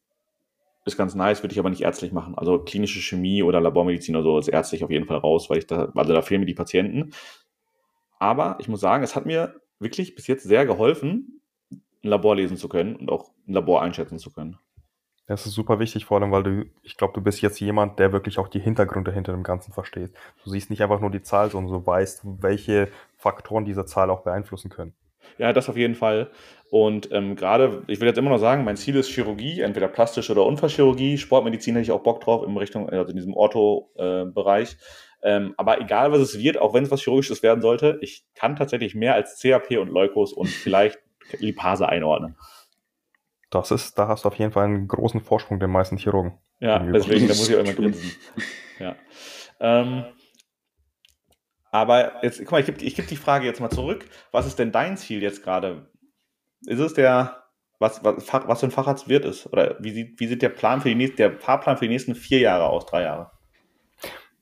[0.85, 2.35] ist ganz nice, würde ich aber nicht ärztlich machen.
[2.37, 5.67] Also klinische Chemie oder Labormedizin oder so ist ärztlich auf jeden Fall raus, weil ich
[5.67, 7.11] da, also da fehlen mir die Patienten.
[8.19, 12.57] Aber ich muss sagen, es hat mir wirklich bis jetzt sehr geholfen, ein Labor lesen
[12.57, 14.57] zu können und auch ein Labor einschätzen zu können.
[15.25, 18.11] Das ist super wichtig, vor allem, weil du, ich glaube, du bist jetzt jemand, der
[18.11, 20.11] wirklich auch die Hintergründe hinter dem Ganzen versteht.
[20.43, 24.23] Du siehst nicht einfach nur die Zahl, sondern du weißt, welche Faktoren diese Zahl auch
[24.23, 24.93] beeinflussen können.
[25.37, 26.29] Ja, das auf jeden Fall.
[26.69, 30.33] Und ähm, gerade, ich will jetzt immer noch sagen, mein Ziel ist Chirurgie, entweder plastische
[30.33, 31.17] oder Unfallchirurgie.
[31.17, 34.77] Sportmedizin hätte ich auch Bock drauf in Richtung, also in diesem Ortho-Bereich.
[35.21, 38.25] Äh, ähm, aber egal, was es wird, auch wenn es was Chirurgisches werden sollte, ich
[38.35, 40.99] kann tatsächlich mehr als CAP und Leukos und vielleicht
[41.39, 42.35] Lipase einordnen.
[43.53, 46.39] Das ist, da hast du auf jeden Fall einen großen Vorsprung den meisten Chirurgen.
[46.59, 48.11] Ja, deswegen, da muss ich auch immer grinsen.
[48.79, 48.95] Ja.
[49.59, 50.05] Ähm,
[51.71, 54.09] aber jetzt, guck mal, ich gebe geb die Frage jetzt mal zurück.
[54.31, 55.91] Was ist denn dein Ziel jetzt gerade?
[56.65, 57.43] Ist es der,
[57.79, 59.51] was, was, was für ein Facharzt wird es?
[59.51, 62.15] Oder wie sieht, wie sieht der Plan für die nächsten, der Fahrplan für die nächsten
[62.15, 63.31] vier Jahre aus, drei Jahre?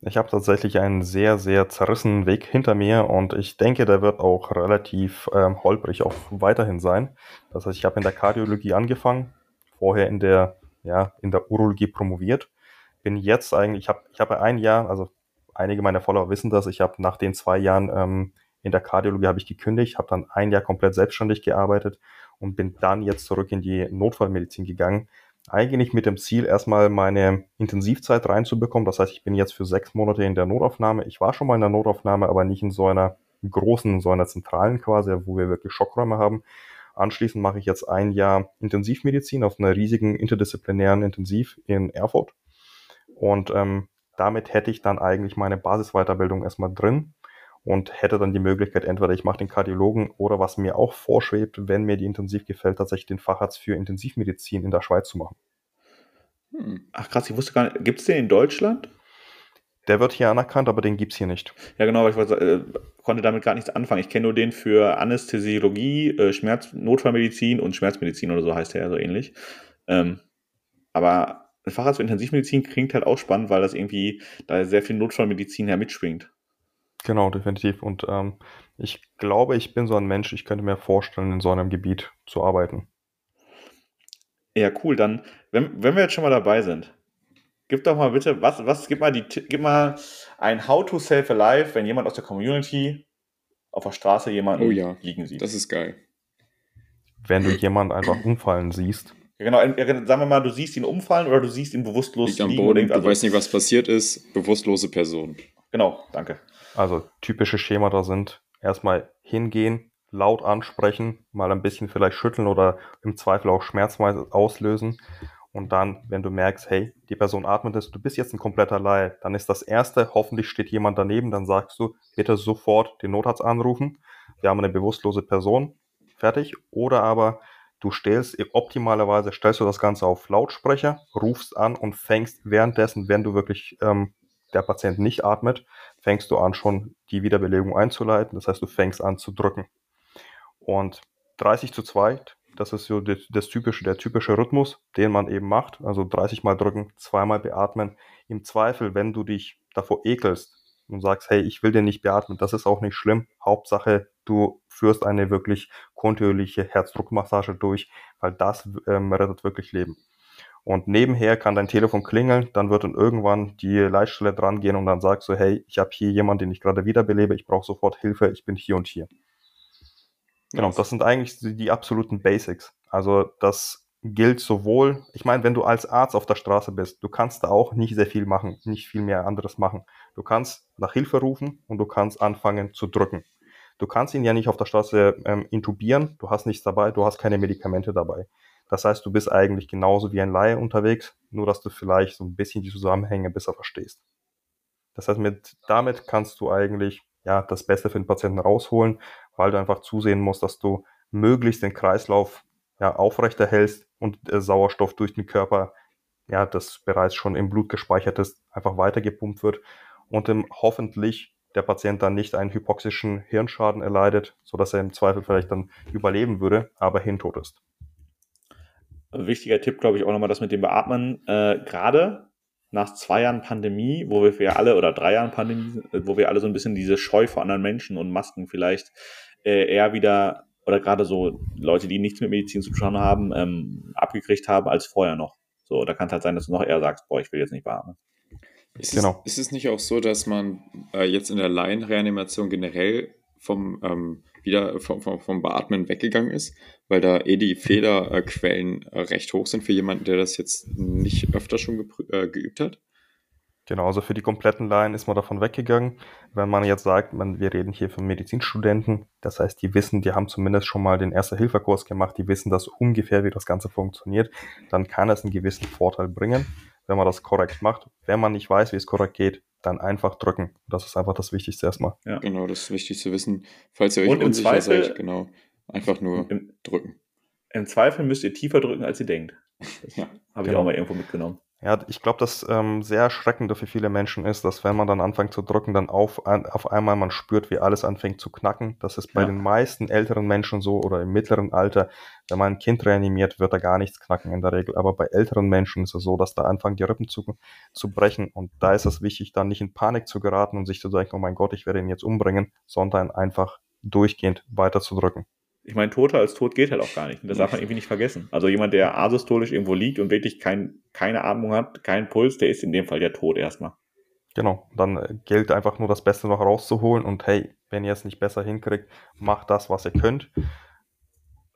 [0.04, 4.20] Ich habe tatsächlich einen sehr, sehr zerrissenen Weg hinter mir und ich denke, der wird
[4.20, 7.16] auch relativ ähm, holprig auch weiterhin sein.
[7.52, 9.32] Das heißt, ich habe in der Kardiologie angefangen,
[9.78, 12.49] vorher in der, ja, in der Urologie promoviert,
[13.04, 15.12] bin jetzt eigentlich, ich habe ich hab ein Jahr, also
[15.54, 18.34] einige meiner Follower wissen das, ich habe nach den zwei Jahren ähm,
[18.64, 21.99] in der Kardiologie habe ich gekündigt, habe dann ein Jahr komplett selbstständig gearbeitet
[22.39, 25.10] und bin dann jetzt zurück in die Notfallmedizin gegangen,
[25.49, 28.85] eigentlich mit dem Ziel, erstmal meine Intensivzeit reinzubekommen.
[28.85, 31.05] Das heißt, ich bin jetzt für sechs Monate in der Notaufnahme.
[31.05, 33.17] Ich war schon mal in der Notaufnahme, aber nicht in so einer
[33.49, 36.43] großen, so einer zentralen quasi, wo wir wirklich Schockräume haben.
[36.93, 42.33] Anschließend mache ich jetzt ein Jahr Intensivmedizin auf einer riesigen interdisziplinären Intensiv in Erfurt.
[43.15, 43.87] Und ähm,
[44.17, 47.13] damit hätte ich dann eigentlich meine Basisweiterbildung erstmal drin
[47.64, 51.68] und hätte dann die Möglichkeit, entweder ich mache den Kardiologen oder was mir auch vorschwebt,
[51.68, 55.36] wenn mir die Intensiv gefällt, tatsächlich den Facharzt für Intensivmedizin in der Schweiz zu machen.
[56.51, 56.88] Hm.
[56.91, 58.89] Ach krass, ich wusste gar nicht, gibt es den in Deutschland?
[59.88, 61.53] Der wird hier anerkannt, aber den gibt es hier nicht.
[61.78, 64.01] Ja, genau, ich wollte, äh, konnte damit gar nichts anfangen.
[64.01, 68.82] Ich kenne nur den für Anästhesiologie, äh, Schmerz, Notfallmedizin und Schmerzmedizin oder so heißt der
[68.82, 69.34] ja so ähnlich.
[69.88, 70.20] Ähm,
[70.93, 75.68] aber Facharzt für Intensivmedizin klingt halt auch spannend, weil das irgendwie da sehr viel Notfallmedizin
[75.68, 76.32] ja mitschwingt.
[77.04, 77.82] Genau, definitiv.
[77.82, 78.38] Und ähm,
[78.78, 82.12] ich glaube, ich bin so ein Mensch, ich könnte mir vorstellen, in so einem Gebiet
[82.26, 82.88] zu arbeiten.
[84.56, 84.95] Ja, cool.
[84.95, 86.93] Dann, wenn, wenn wir jetzt schon mal dabei sind,
[87.68, 89.95] gib doch mal bitte, was, was, gib mal die, gib mal
[90.38, 93.06] ein How to Save a Life, wenn jemand aus der Community
[93.72, 95.41] auf der Straße jemanden oh ja, liegen sieht.
[95.41, 95.95] Das ist geil.
[97.26, 99.16] Wenn du jemanden einfach umfallen siehst.
[99.39, 102.39] Ja, genau, sagen wir mal, du siehst ihn umfallen oder du siehst ihn bewusstlos liegt
[102.39, 102.60] liegen.
[102.60, 104.34] Am Boden, du also, weißt nicht, was passiert ist.
[104.34, 105.36] Bewusstlose Person.
[105.72, 106.39] Genau, danke.
[106.76, 113.17] Also typische Schemata sind erstmal hingehen, laut ansprechen, mal ein bisschen vielleicht schütteln oder im
[113.17, 114.97] Zweifel auch schmerzweise auslösen.
[115.53, 118.80] Und dann, wenn du merkst, hey, die Person atmet es, du bist jetzt ein kompletter
[118.80, 123.11] Laie, dann ist das Erste, hoffentlich steht jemand daneben, dann sagst du, bitte sofort den
[123.11, 123.97] Notarzt anrufen.
[124.39, 125.78] Wir haben eine bewusstlose Person,
[126.15, 126.55] fertig.
[126.69, 127.41] Oder aber
[127.82, 133.24] du stellst, optimalerweise stellst du das Ganze auf Lautsprecher, rufst an und fängst währenddessen, wenn
[133.24, 134.13] du wirklich ähm,
[134.54, 135.66] der Patient nicht atmet,
[135.99, 138.38] fängst du an, schon die Wiederbelebung einzuleiten.
[138.38, 139.68] Das heißt, du fängst an zu drücken.
[140.60, 141.02] Und
[141.38, 142.20] 30 zu 2,
[142.56, 145.80] das ist so das, typische, der typische Rhythmus, den man eben macht.
[145.84, 147.97] Also 30 Mal drücken, zweimal beatmen.
[148.28, 150.54] Im Zweifel, wenn du dich davor ekelst
[150.88, 153.28] und sagst, hey, ich will den nicht beatmen, das ist auch nicht schlimm.
[153.43, 157.89] Hauptsache, du führst eine wirklich kontinuierliche Herzdruckmassage durch,
[158.20, 159.97] weil das ähm, rettet wirklich Leben.
[160.64, 164.86] Und nebenher kann dein Telefon klingeln, dann wird dann irgendwann die Leitstelle dran gehen und
[164.86, 167.97] dann sagst du, hey, ich habe hier jemanden, den ich gerade wiederbelebe, ich brauche sofort
[167.97, 169.07] Hilfe, ich bin hier und hier.
[170.53, 172.74] Genau, das sind eigentlich die, die absoluten Basics.
[172.89, 177.09] Also das gilt sowohl, ich meine, wenn du als Arzt auf der Straße bist, du
[177.09, 179.84] kannst da auch nicht sehr viel machen, nicht viel mehr anderes machen.
[180.16, 183.24] Du kannst nach Hilfe rufen und du kannst anfangen zu drücken.
[183.78, 187.05] Du kannst ihn ja nicht auf der Straße ähm, intubieren, du hast nichts dabei, du
[187.05, 188.28] hast keine Medikamente dabei.
[188.72, 192.24] Das heißt, du bist eigentlich genauso wie ein Laie unterwegs, nur dass du vielleicht so
[192.24, 194.01] ein bisschen die Zusammenhänge besser verstehst.
[194.93, 199.01] Das heißt, mit, damit kannst du eigentlich ja, das Beste für den Patienten rausholen,
[199.36, 202.45] weil du einfach zusehen musst, dass du möglichst den Kreislauf
[202.80, 205.74] ja, aufrechterhältst und äh, Sauerstoff durch den Körper,
[206.28, 209.59] ja, das bereits schon im Blut gespeichert ist, einfach weitergepumpt wird
[210.07, 215.24] und im, hoffentlich der Patient dann nicht einen hypoxischen Hirnschaden erleidet, sodass er im Zweifel
[215.24, 217.61] vielleicht dann überleben würde, aber hintot ist
[219.14, 221.22] wichtiger Tipp, glaube ich, auch nochmal das mit dem Beatmen.
[221.28, 222.30] Äh, Gerade
[222.72, 226.39] nach zwei Jahren Pandemie, wo wir ja alle, oder drei Jahren Pandemie, wo wir alle
[226.39, 228.91] so ein bisschen diese Scheu vor anderen Menschen und Masken vielleicht
[229.43, 233.91] äh, eher wieder, oder gerade so Leute, die nichts mit Medizin zu tun haben, ähm,
[233.95, 235.36] abgekriegt haben als vorher noch.
[235.66, 237.51] So, da kann es halt sein, dass du noch eher sagst, boah, ich will jetzt
[237.51, 237.97] nicht beatmen.
[238.78, 239.22] Ist, genau.
[239.26, 243.79] es, ist es nicht auch so, dass man äh, jetzt in der Laienreanimation generell vom
[243.83, 246.55] ähm, wieder vom, vom, vom Beatmen weggegangen ist,
[246.87, 251.35] weil da eh die Fehlerquellen äh, recht hoch sind für jemanden, der das jetzt nicht
[251.35, 252.79] öfter schon äh, geübt hat?
[253.67, 255.99] Genau, also für die kompletten Laien ist man davon weggegangen.
[256.33, 260.11] Wenn man jetzt sagt, man, wir reden hier von Medizinstudenten, das heißt, die wissen, die
[260.13, 264.31] haben zumindest schon mal den Erste-Hilfe-Kurs gemacht, die wissen das ungefähr, wie das Ganze funktioniert,
[264.71, 266.45] dann kann es einen gewissen Vorteil bringen,
[266.87, 267.87] wenn man das korrekt macht.
[268.05, 270.55] Wenn man nicht weiß, wie es korrekt geht, dann einfach drücken.
[270.68, 271.93] Das ist einfach das Wichtigste erstmal.
[272.05, 272.20] Ja.
[272.20, 273.45] Genau, das ist wichtig zu wissen.
[273.74, 275.30] Falls ihr euch Und unsicher Zweifel, seid, genau,
[275.68, 276.99] einfach nur im, drücken.
[277.53, 279.36] Im Zweifel müsst ihr tiefer drücken, als ihr denkt.
[279.84, 280.49] Das ja, habe genau.
[280.49, 281.39] ich auch mal irgendwo mitgenommen.
[281.64, 284.99] Ja, ich glaube, das ähm, sehr erschreckende für viele Menschen ist, dass wenn man dann
[284.99, 288.78] anfängt zu drücken, dann auf, ein, auf einmal man spürt, wie alles anfängt zu knacken.
[288.80, 289.28] Das ist bei ja.
[289.28, 291.89] den meisten älteren Menschen so oder im mittleren Alter.
[292.30, 294.76] Wenn man ein Kind reanimiert, wird da gar nichts knacken in der Regel.
[294.76, 297.38] Aber bei älteren Menschen ist es so, dass da anfangen die Rippen zu,
[297.74, 298.32] zu brechen.
[298.34, 301.16] Und da ist es wichtig, dann nicht in Panik zu geraten und sich zu denken,
[301.16, 305.28] oh mein Gott, ich werde ihn jetzt umbringen, sondern einfach durchgehend weiter zu drücken
[305.64, 307.22] ich meine, Toter als Tot geht halt auch gar nicht.
[307.22, 308.28] Und das darf man irgendwie nicht vergessen.
[308.32, 312.49] Also jemand, der asystolisch irgendwo liegt und wirklich kein, keine Atmung hat, keinen Puls, der
[312.49, 313.74] ist in dem Fall ja tot erstmal.
[314.34, 318.05] Genau, dann äh, gilt einfach nur das Beste noch rauszuholen und hey, wenn ihr es
[318.05, 320.32] nicht besser hinkriegt, macht das, was ihr könnt.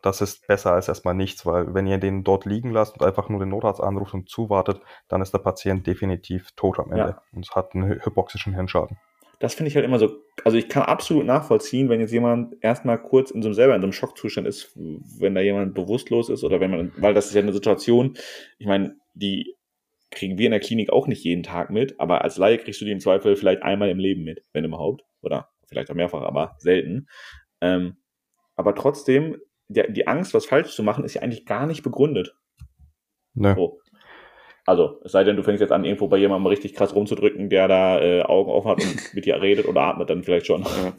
[0.01, 3.28] Das ist besser als erstmal nichts, weil wenn ihr den dort liegen lasst und einfach
[3.30, 7.22] nur den Notarzt anruft und zuwartet, dann ist der Patient definitiv tot am Ende ja.
[7.34, 8.97] und hat einen hypoxischen Hirnschaden.
[9.39, 13.01] Das finde ich halt immer so, also ich kann absolut nachvollziehen, wenn jetzt jemand erstmal
[13.01, 16.43] kurz in so einem selber in so einem Schockzustand ist, wenn da jemand bewusstlos ist
[16.43, 18.17] oder wenn man, weil das ist ja eine Situation,
[18.57, 19.55] ich meine, die
[20.11, 22.86] kriegen wir in der Klinik auch nicht jeden Tag mit, aber als Laie kriegst du
[22.86, 26.55] die im Zweifel vielleicht einmal im Leben mit, wenn überhaupt, oder vielleicht auch mehrfach, aber
[26.59, 27.07] selten.
[27.61, 27.97] Ähm,
[28.55, 32.36] aber trotzdem, der, die Angst, was falsch zu machen, ist ja eigentlich gar nicht begründet.
[33.33, 33.53] Ne.
[33.55, 33.79] So.
[34.66, 37.68] Also, es sei denn, du fängst jetzt an, irgendwo bei jemandem richtig krass rumzudrücken, der
[37.68, 40.63] da äh, Augen offen hat und mit dir redet oder atmet, dann vielleicht schon.
[40.63, 40.97] Ja,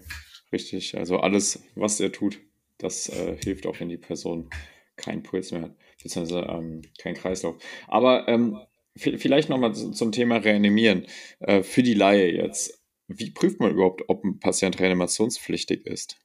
[0.52, 0.96] richtig.
[0.96, 2.38] Also alles, was er tut,
[2.78, 4.48] das äh, hilft auch, wenn die Person
[4.96, 7.56] keinen Puls mehr hat, beziehungsweise ähm, keinen Kreislauf.
[7.88, 8.58] Aber ähm,
[8.96, 11.06] vielleicht nochmal zum Thema Reanimieren.
[11.40, 12.82] Äh, für die Laie jetzt.
[13.08, 16.18] Wie prüft man überhaupt, ob ein Patient reanimationspflichtig ist?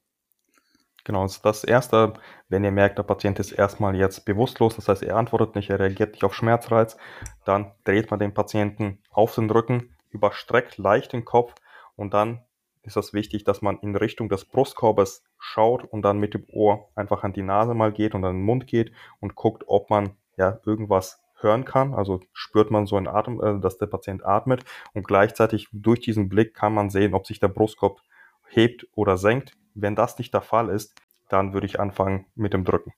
[1.04, 2.14] Genau, also das Erste,
[2.50, 5.80] wenn ihr merkt, der Patient ist erstmal jetzt bewusstlos, das heißt, er antwortet nicht, er
[5.80, 6.98] reagiert nicht auf Schmerzreiz,
[7.44, 11.56] dann dreht man den Patienten auf den Rücken, überstreckt leicht den Kopf
[11.96, 12.42] und dann
[12.84, 16.90] ist das wichtig, dass man in Richtung des Brustkorbes schaut und dann mit dem Ohr
[16.96, 20.16] einfach an die Nase mal geht und an den Mund geht und guckt, ob man
[20.38, 21.94] ja irgendwas hören kann.
[21.94, 26.30] Also spürt man so einen Atem, äh, dass der Patient atmet und gleichzeitig durch diesen
[26.30, 28.02] Blick kann man sehen, ob sich der Brustkorb
[28.48, 29.54] hebt oder senkt.
[29.74, 30.94] Wenn das nicht der Fall ist,
[31.30, 32.94] dann würde ich anfangen mit dem Drücken.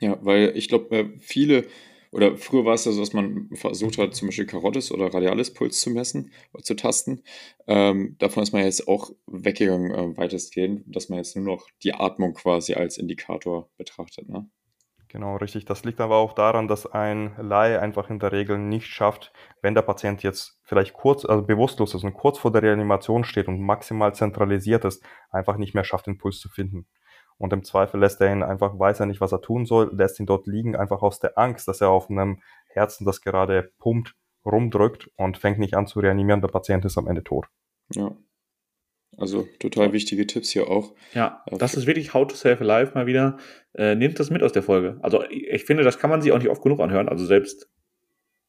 [0.00, 1.66] Ja, weil ich glaube, äh, viele,
[2.10, 5.52] oder früher war es ja so, dass man versucht hat, zum Beispiel Karottes oder Radialis
[5.52, 7.22] Puls zu messen, zu tasten.
[7.66, 11.94] Ähm, davon ist man jetzt auch weggegangen, äh, weitestgehend, dass man jetzt nur noch die
[11.94, 14.28] Atmung quasi als Indikator betrachtet.
[14.28, 14.48] Ne?
[15.14, 15.64] Genau, richtig.
[15.64, 19.76] Das liegt aber auch daran, dass ein Laie einfach in der Regel nicht schafft, wenn
[19.76, 23.60] der Patient jetzt vielleicht kurz, also bewusstlos ist und kurz vor der Reanimation steht und
[23.60, 26.88] maximal zentralisiert ist, einfach nicht mehr schafft, den Puls zu finden.
[27.38, 30.18] Und im Zweifel lässt er ihn einfach, weiß er nicht, was er tun soll, lässt
[30.18, 34.16] ihn dort liegen, einfach aus der Angst, dass er auf einem Herzen, das gerade pumpt,
[34.44, 36.40] rumdrückt und fängt nicht an zu reanimieren.
[36.40, 37.46] Der Patient ist am Ende tot.
[37.94, 38.10] Ja.
[39.16, 40.94] Also total wichtige Tipps hier auch.
[41.14, 43.38] Ja, das ist wirklich How to Save a Life mal wieder.
[43.74, 44.98] Äh, nehmt das mit aus der Folge.
[45.02, 47.08] Also ich finde, das kann man sich auch nicht oft genug anhören.
[47.08, 47.68] Also selbst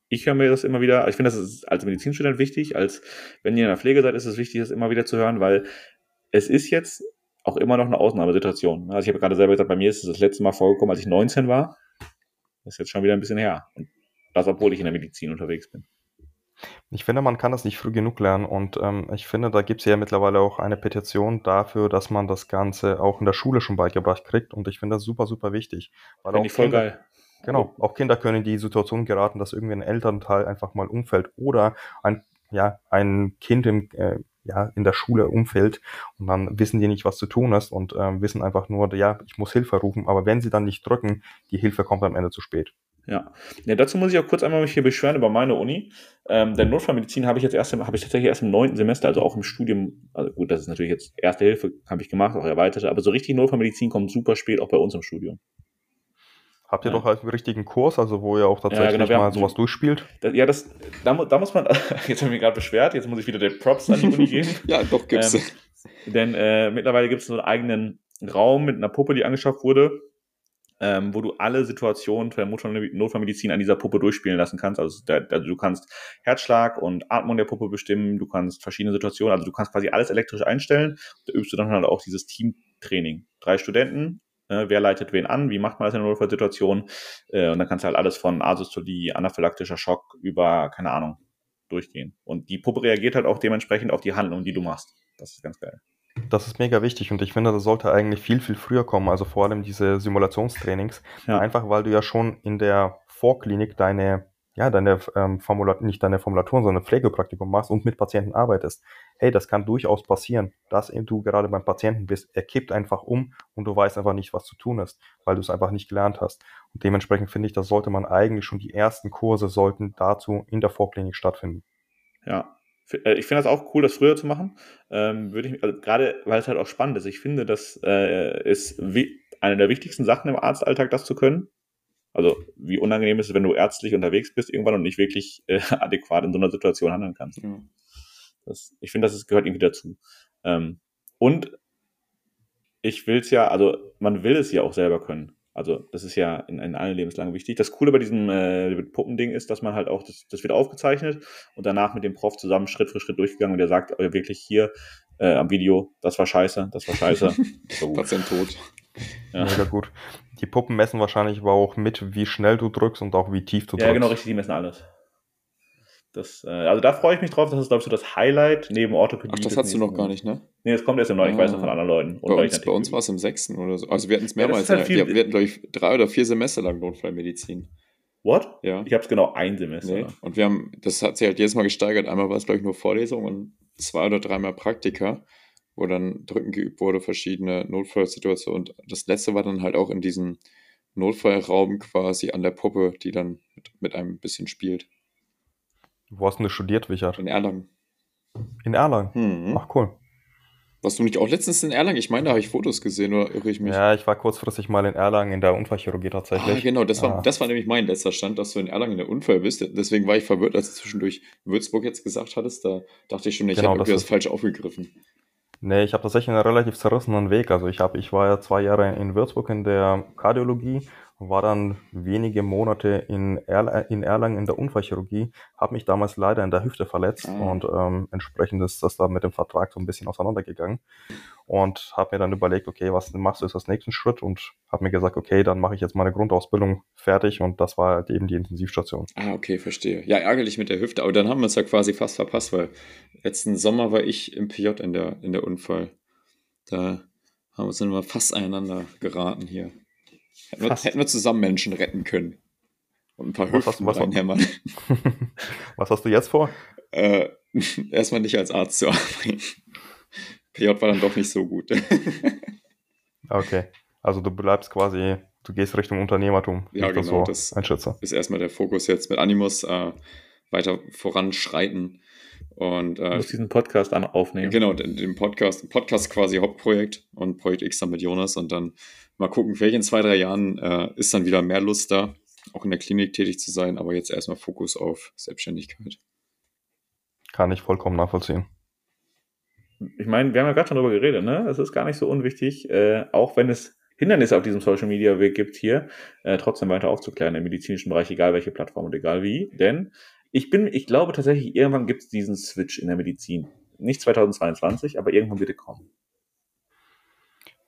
[0.10, 3.02] ich höre mir das immer wieder, ich finde, das ist als Medizinstudent wichtig, als
[3.44, 5.66] wenn ihr in der Pflege seid, ist es wichtig, das immer wieder zu hören, weil
[6.32, 7.04] es ist jetzt
[7.44, 8.92] auch immer noch eine Ausnahmesituation.
[8.92, 11.00] Also ich habe gerade selber gesagt, bei mir ist es das letzte Mal vorgekommen, als
[11.00, 11.78] ich 19 war.
[12.64, 13.68] Das ist jetzt schon wieder ein bisschen her.
[13.76, 13.88] Und
[14.34, 15.86] das, obwohl ich in der Medizin unterwegs bin.
[16.90, 19.82] Ich finde, man kann das nicht früh genug lernen und ähm, ich finde, da gibt
[19.82, 23.62] es ja mittlerweile auch eine Petition dafür, dass man das Ganze auch in der Schule
[23.62, 25.92] schon beigebracht kriegt und ich finde das super, super wichtig.
[26.24, 27.00] Finde ich voll Kinder, geil.
[27.44, 31.30] Genau, auch Kinder können in die Situation geraten, dass irgendwie ein Elternteil einfach mal umfällt
[31.36, 35.82] oder ein, ja, ein Kind im, äh, ja, in der Schule umfällt
[36.18, 39.20] und dann wissen die nicht, was zu tun ist und äh, wissen einfach nur, ja,
[39.26, 42.30] ich muss Hilfe rufen, aber wenn sie dann nicht drücken, die Hilfe kommt am Ende
[42.30, 42.74] zu spät.
[43.08, 43.32] Ja.
[43.66, 45.92] ja, dazu muss ich auch kurz einmal mich hier beschweren über meine Uni.
[46.28, 49.22] Ähm, denn Notfallmedizin habe ich jetzt erst, habe ich tatsächlich erst im neunten Semester, also
[49.22, 52.46] auch im Studium, also gut, das ist natürlich jetzt Erste Hilfe, habe ich gemacht, auch
[52.46, 55.40] erweiterte, aber so richtig Notfallmedizin kommt super spät auch bei uns im Studium.
[56.68, 56.98] Habt ihr ja.
[56.98, 60.04] doch halt einen richtigen Kurs, also wo ihr auch tatsächlich ja, genau, mal sowas durchspielt?
[60.22, 60.68] Das, ja, das,
[61.04, 61.68] da, da, muss man,
[62.08, 64.50] jetzt haben wir gerade beschwert, jetzt muss ich wieder den Props an die Uni geben.
[64.68, 65.36] ja, doch gibt's.
[65.36, 65.42] Ähm,
[66.08, 68.00] denn äh, mittlerweile gibt es so einen eigenen
[68.34, 70.02] Raum mit einer Puppe, die angeschafft wurde,
[70.80, 74.80] ähm, wo du alle Situationen der Notfallmedizin an dieser Puppe durchspielen lassen kannst.
[74.80, 75.92] Also, da, also, du kannst
[76.24, 80.10] Herzschlag und Atmung der Puppe bestimmen, du kannst verschiedene Situationen, also du kannst quasi alles
[80.10, 80.98] elektrisch einstellen.
[81.28, 83.26] Da übst du dann halt auch dieses Teamtraining.
[83.40, 86.90] Drei Studenten, äh, wer leitet wen an, wie macht man das in einer Notfallsituation
[87.30, 91.18] äh, und dann kannst du halt alles von Asystolie, anaphylaktischer Schock über, keine Ahnung,
[91.70, 92.16] durchgehen.
[92.24, 94.96] Und die Puppe reagiert halt auch dementsprechend auf die Handlung, die du machst.
[95.18, 95.80] Das ist ganz geil.
[96.30, 99.10] Das ist mega wichtig und ich finde, das sollte eigentlich viel, viel früher kommen.
[99.10, 101.02] Also vor allem diese Simulationstrainings.
[101.28, 101.40] Ja.
[101.40, 106.20] Einfach weil du ja schon in der Vorklinik deine, ja, deine ähm, Formulat nicht deine
[106.20, 108.84] Formulaturen, sondern Pflegepraktikum machst und mit Patienten arbeitest.
[109.18, 112.30] Hey, das kann durchaus passieren, dass du gerade beim Patienten bist.
[112.34, 115.42] Er kippt einfach um und du weißt einfach nicht, was zu tun ist, weil du
[115.42, 116.44] es einfach nicht gelernt hast.
[116.74, 120.62] Und dementsprechend finde ich, das sollte man eigentlich schon die ersten Kurse sollten dazu in
[120.62, 121.64] der Vorklinik stattfinden.
[122.26, 122.55] Ja,
[122.88, 124.58] ich finde das auch cool, das früher zu machen.
[124.90, 127.06] Ähm, würde ich, also gerade weil es halt auch spannend ist.
[127.06, 131.48] Ich finde, das äh, ist wie, eine der wichtigsten Sachen im Arztalltag, das zu können.
[132.14, 135.60] Also wie unangenehm ist es, wenn du ärztlich unterwegs bist irgendwann und nicht wirklich äh,
[135.72, 137.40] adäquat in so einer Situation handeln kannst.
[137.44, 137.60] Ja.
[138.46, 139.98] Das, ich finde, das ist, gehört irgendwie dazu.
[140.44, 140.80] Ähm,
[141.18, 141.52] und
[142.82, 145.35] ich will es ja, also man will es ja auch selber können.
[145.56, 147.56] Also das ist ja in, in allen Lebenslagen wichtig.
[147.56, 151.26] Das Coole bei diesem äh, Puppending ist, dass man halt auch, das, das wird aufgezeichnet
[151.56, 154.40] und danach mit dem Prof zusammen Schritt für Schritt durchgegangen und der sagt äh, wirklich
[154.40, 154.72] hier
[155.18, 157.34] äh, am Video, das war scheiße, das war scheiße.
[157.70, 158.50] so Patient tot.
[159.32, 159.46] Ja.
[159.46, 159.92] Mega gut.
[160.42, 163.66] Die Puppen messen wahrscheinlich aber auch mit, wie schnell du drückst und auch wie tief
[163.66, 163.88] du drückst.
[163.88, 164.84] Ja, genau, richtig, die messen alles.
[166.16, 167.50] Das, äh, also da freue ich mich drauf.
[167.50, 169.34] Das ist, glaube ich, so das Highlight neben Orthopädie.
[169.36, 170.42] Ach, das hast du noch gar nicht, ne?
[170.64, 171.32] Nee, das kommt erst im neuen.
[171.34, 171.62] Ich weiß noch Ah.
[171.62, 172.20] von anderen Leuten.
[172.22, 173.88] Bei uns, bei uns war es im sechsten oder so.
[173.90, 174.64] Also wir hatten es Ja, mehrmals.
[174.64, 177.70] ist halt Ja, wir, hatten, glaube ich, drei oder vier Semester lang Notfallmedizin.
[178.24, 178.48] What?
[178.64, 178.84] Ja.
[178.86, 179.94] Ich habe es genau ein Semester.
[179.94, 180.06] Nee.
[180.22, 182.08] Und wir haben, das hat sich halt jedes Mal gesteigert.
[182.08, 185.24] Einmal war es, glaube ich, nur Vorlesung und zwei oder dreimal Praktika,
[185.76, 188.62] wo dann Drücken geübt wurde, verschiedene Notfallsituationen.
[188.62, 190.40] Und das letzte war dann halt auch in diesem
[190.96, 194.88] Notfallraum quasi an der Puppe, die dann mit, mit einem ein bisschen spielt.
[196.18, 197.20] Wo hast du denn studiert, Wichert?
[197.20, 197.70] In Erlangen.
[198.64, 199.14] In Erlangen.
[199.14, 199.58] Hm.
[199.58, 199.90] Ach cool.
[200.82, 201.98] Warst du nicht auch letztens in Erlangen?
[201.98, 203.74] Ich meine, da habe ich Fotos gesehen, oder irre ich mich?
[203.74, 206.58] Ja, ich war kurzfristig mal in Erlangen in der Unfallchirurgie tatsächlich.
[206.58, 207.22] Ah, genau, das war, Ah.
[207.22, 209.62] das war nämlich mein letzter Stand, dass du in Erlangen in der Unfall bist.
[209.76, 212.64] Deswegen war ich verwirrt, als du zwischendurch Würzburg jetzt gesagt hattest.
[212.66, 214.92] Da dachte ich schon, ich Genau, irgendwie das das falsch aufgegriffen.
[215.62, 217.50] Nee, ich habe tatsächlich einen relativ zerrissenen Weg.
[217.50, 220.88] Also ich habe, ich war ja zwei Jahre in Würzburg in der Kardiologie,
[221.18, 226.44] war dann wenige Monate in, Erl in Erlangen in der Unfallchirurgie, habe mich damals leider
[226.44, 227.52] in der Hüfte verletzt Ah.
[227.52, 230.80] und ähm, entsprechend ist das da mit dem Vertrag so ein bisschen auseinandergegangen
[231.46, 234.84] und habe mir dann überlegt, okay, was machst du jetzt als nächsten Schritt und habe
[234.84, 238.28] mir gesagt, okay, dann mache ich jetzt meine Grundausbildung fertig und das war halt eben
[238.28, 239.06] die Intensivstation.
[239.16, 240.04] Ah, okay, verstehe.
[240.06, 242.70] Ja, ärgerlich mit der Hüfte, aber dann haben wir es ja quasi fast verpasst, weil
[243.24, 245.92] letzten Sommer war ich im PJ in der, in der Unfall.
[246.70, 246.78] Da
[247.54, 249.72] haben wir uns dann mal fast aneinander geraten hier.
[250.50, 252.42] Hätten wir, hätten wir zusammen Menschen retten können.
[253.16, 254.46] Und ein paar Was hast Hüften du- was- reinhämmern.
[255.78, 256.50] was hast du jetzt vor?
[256.92, 257.30] äh,
[257.92, 259.42] erstmal nicht als Arzt zu arbeiten.
[260.54, 261.70] PJ war dann doch nicht so gut.
[263.30, 263.64] Okay,
[264.04, 267.98] also du bleibst quasi, du gehst Richtung Unternehmertum, Ja, ich das genau, so das- einschätze.
[268.02, 269.92] ist erstmal der Fokus jetzt mit Animus äh,
[270.52, 272.02] weiter voranschreiten.
[272.56, 274.52] Und Du äh, musst diesen Podcast an aufnehmen.
[274.52, 278.74] genau, den, den Podcast, Podcast quasi Hauptprojekt und Projekt X dann mit Jonas und dann
[279.18, 282.16] mal gucken, vielleicht in zwei, drei Jahren äh, ist dann wieder mehr Lust da,
[282.54, 286.00] auch in der Klinik tätig zu sein, aber jetzt erstmal Fokus auf Selbstständigkeit.
[287.34, 288.46] Kann ich vollkommen nachvollziehen.
[289.98, 291.48] Ich meine, wir haben ja gerade schon drüber geredet, ne?
[291.50, 295.20] Es ist gar nicht so unwichtig, äh, auch wenn es Hindernisse auf diesem Social Media
[295.20, 295.90] Weg gibt hier,
[296.24, 299.52] äh, trotzdem weiter aufzuklären im medizinischen Bereich, egal welche Plattform und egal wie.
[299.54, 299.92] Denn
[300.32, 303.48] ich bin, ich glaube tatsächlich, irgendwann gibt es diesen Switch in der Medizin.
[303.78, 305.90] Nicht 2022, aber irgendwann wird er kommen.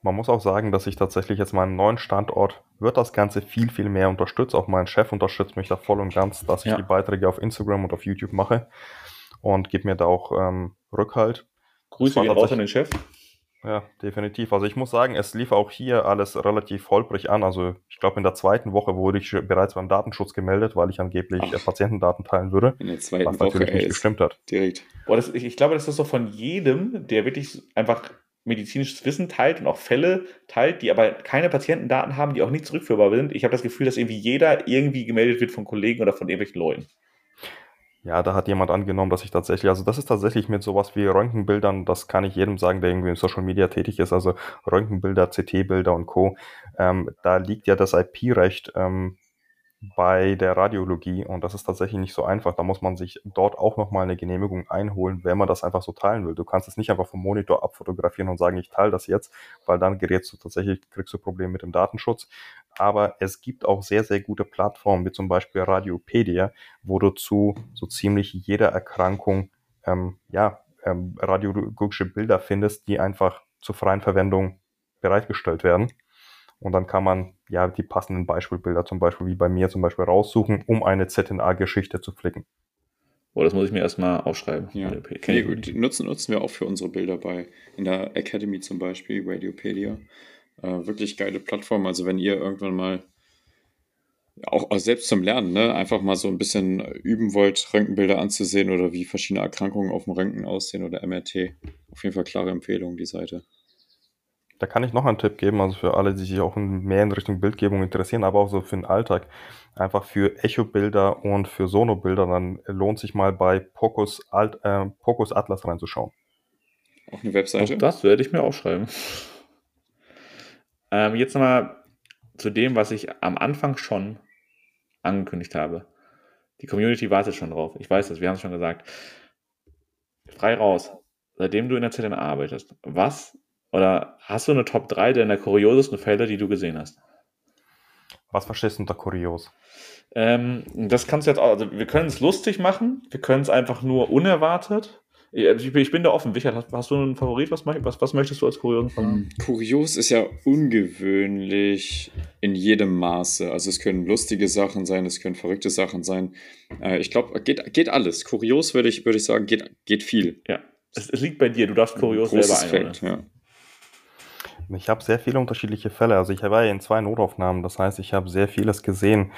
[0.02, 3.68] Man muss auch sagen, dass ich tatsächlich jetzt meinen neuen Standort wird das Ganze viel,
[3.70, 4.54] viel mehr unterstützt.
[4.54, 6.76] Auch mein Chef unterstützt mich da voll und ganz, dass ich Ja.
[6.76, 8.68] die Beiträge auf Instagram und auf YouTube mache
[9.40, 11.46] und gibt mir da auch ähm, Rückhalt.
[11.90, 12.90] Grüße gehen raus an den Chef.
[13.64, 14.52] Ja, definitiv.
[14.52, 17.42] Also ich muss sagen, es lief auch hier alles relativ holprig an.
[17.42, 21.00] Also ich glaube, in der zweiten Woche wurde ich bereits beim Datenschutz gemeldet, weil ich
[21.00, 21.52] angeblich Ach.
[21.54, 24.38] äh, Patientendaten teilen würde, In der zweiten was Woche natürlich ey, nicht gestimmt hat.
[24.48, 24.84] direkt.
[25.06, 28.02] Boah, das, ich, ich glaube, das ist so von jedem, der wirklich einfach
[28.48, 32.66] medizinisches Wissen teilt und auch Fälle teilt, die aber keine Patientendaten haben, die auch nicht
[32.66, 33.34] zurückführbar sind.
[33.34, 36.58] Ich habe das Gefühl, dass irgendwie jeder irgendwie gemeldet wird von Kollegen oder von irgendwelchen
[36.58, 36.86] Leuten.
[38.04, 41.04] Ja, da hat jemand angenommen, dass ich tatsächlich, also das ist tatsächlich mit sowas wie
[41.06, 44.34] Röntgenbildern, das kann ich jedem sagen, der irgendwie in Social Media tätig ist, also
[44.70, 46.36] Röntgenbilder, CT-Bilder und Co.
[46.78, 49.18] Ähm, da liegt ja das IP-Recht ähm,
[49.80, 52.54] bei der Radiologie und das ist tatsächlich nicht so einfach.
[52.54, 55.92] Da muss man sich dort auch nochmal eine Genehmigung einholen, wenn man das einfach so
[55.92, 56.34] teilen will.
[56.34, 59.32] Du kannst es nicht einfach vom Monitor abfotografieren und sagen, ich teile das jetzt,
[59.66, 62.28] weil dann gerätst du tatsächlich, kriegst du Probleme mit dem Datenschutz.
[62.76, 66.52] Aber es gibt auch sehr, sehr gute Plattformen, wie zum Beispiel Radiopedia,
[66.82, 69.50] wo du zu so ziemlich jeder Erkrankung
[69.84, 74.58] ähm, ja, ähm, radiologische Bilder findest, die einfach zur freien Verwendung
[75.00, 75.92] bereitgestellt werden.
[76.60, 80.04] Und dann kann man ja die passenden Beispielbilder zum Beispiel wie bei mir zum Beispiel
[80.04, 82.44] raussuchen, um eine ZNA-Geschichte zu flicken.
[83.34, 84.68] Boah, das muss ich mir erstmal aufschreiben.
[84.72, 84.90] Ja,
[85.28, 89.22] nee, gut, nutzen, nutzen wir auch für unsere Bilder bei in der Academy zum Beispiel,
[89.24, 89.98] Radiopedia.
[90.62, 91.86] Äh, wirklich geile Plattform.
[91.86, 93.04] Also wenn ihr irgendwann mal
[94.44, 98.70] auch, auch selbst zum Lernen, ne, einfach mal so ein bisschen üben wollt, Röntgenbilder anzusehen
[98.70, 101.54] oder wie verschiedene Erkrankungen auf dem Röntgen aussehen oder MRT.
[101.92, 103.44] Auf jeden Fall klare Empfehlung, die Seite.
[104.58, 107.02] Da kann ich noch einen Tipp geben, also für alle, die sich auch in- mehr
[107.04, 109.28] in Richtung Bildgebung interessieren, aber auch so für den Alltag.
[109.76, 115.32] Einfach für Echo-Bilder und für Sono-Bilder, dann lohnt sich mal bei Pocus, Alt, äh, Pocus
[115.32, 116.10] Atlas reinzuschauen.
[117.12, 117.74] Auch eine Webseite.
[117.74, 118.88] Auch das werde ich mir aufschreiben.
[120.90, 121.84] Ähm, jetzt nochmal
[122.38, 124.18] zu dem, was ich am Anfang schon
[125.02, 125.86] angekündigt habe.
[126.62, 127.76] Die Community wartet schon drauf.
[127.78, 128.88] Ich weiß das, wir haben es schon gesagt.
[130.28, 130.90] Frei raus.
[131.34, 133.38] Seitdem du in der ZNA arbeitest, was
[133.72, 136.98] oder hast du eine Top 3 deiner kuriosesten Fälle, die du gesehen hast?
[138.30, 139.50] Was verstehst du unter kurios?
[140.14, 143.50] Ähm, das kannst du jetzt auch, also wir können es lustig machen, wir können es
[143.50, 145.02] einfach nur unerwartet
[145.32, 146.32] Ich bin da offen.
[146.32, 147.50] Richard, hast, hast du einen Favorit?
[147.50, 149.16] Was, was, was möchtest du als kuriosen Fall haben?
[149.16, 152.10] Ähm, kurios ist ja ungewöhnlich
[152.40, 153.52] in jedem Maße.
[153.52, 156.34] Also es können lustige Sachen sein, es können verrückte Sachen sein.
[156.80, 158.24] Äh, ich glaube, geht, geht alles.
[158.24, 160.42] Kurios würde ich, würd ich sagen, geht, geht viel.
[160.48, 160.60] Ja,
[160.94, 161.66] es, es liegt bei dir.
[161.66, 163.22] Du darfst kurios Großes selber Feld, ja.
[164.74, 166.16] Ich habe sehr viele unterschiedliche Fälle.
[166.16, 167.62] Also ich war ja in zwei Notaufnahmen.
[167.62, 169.32] Das heißt, ich habe sehr vieles gesehen.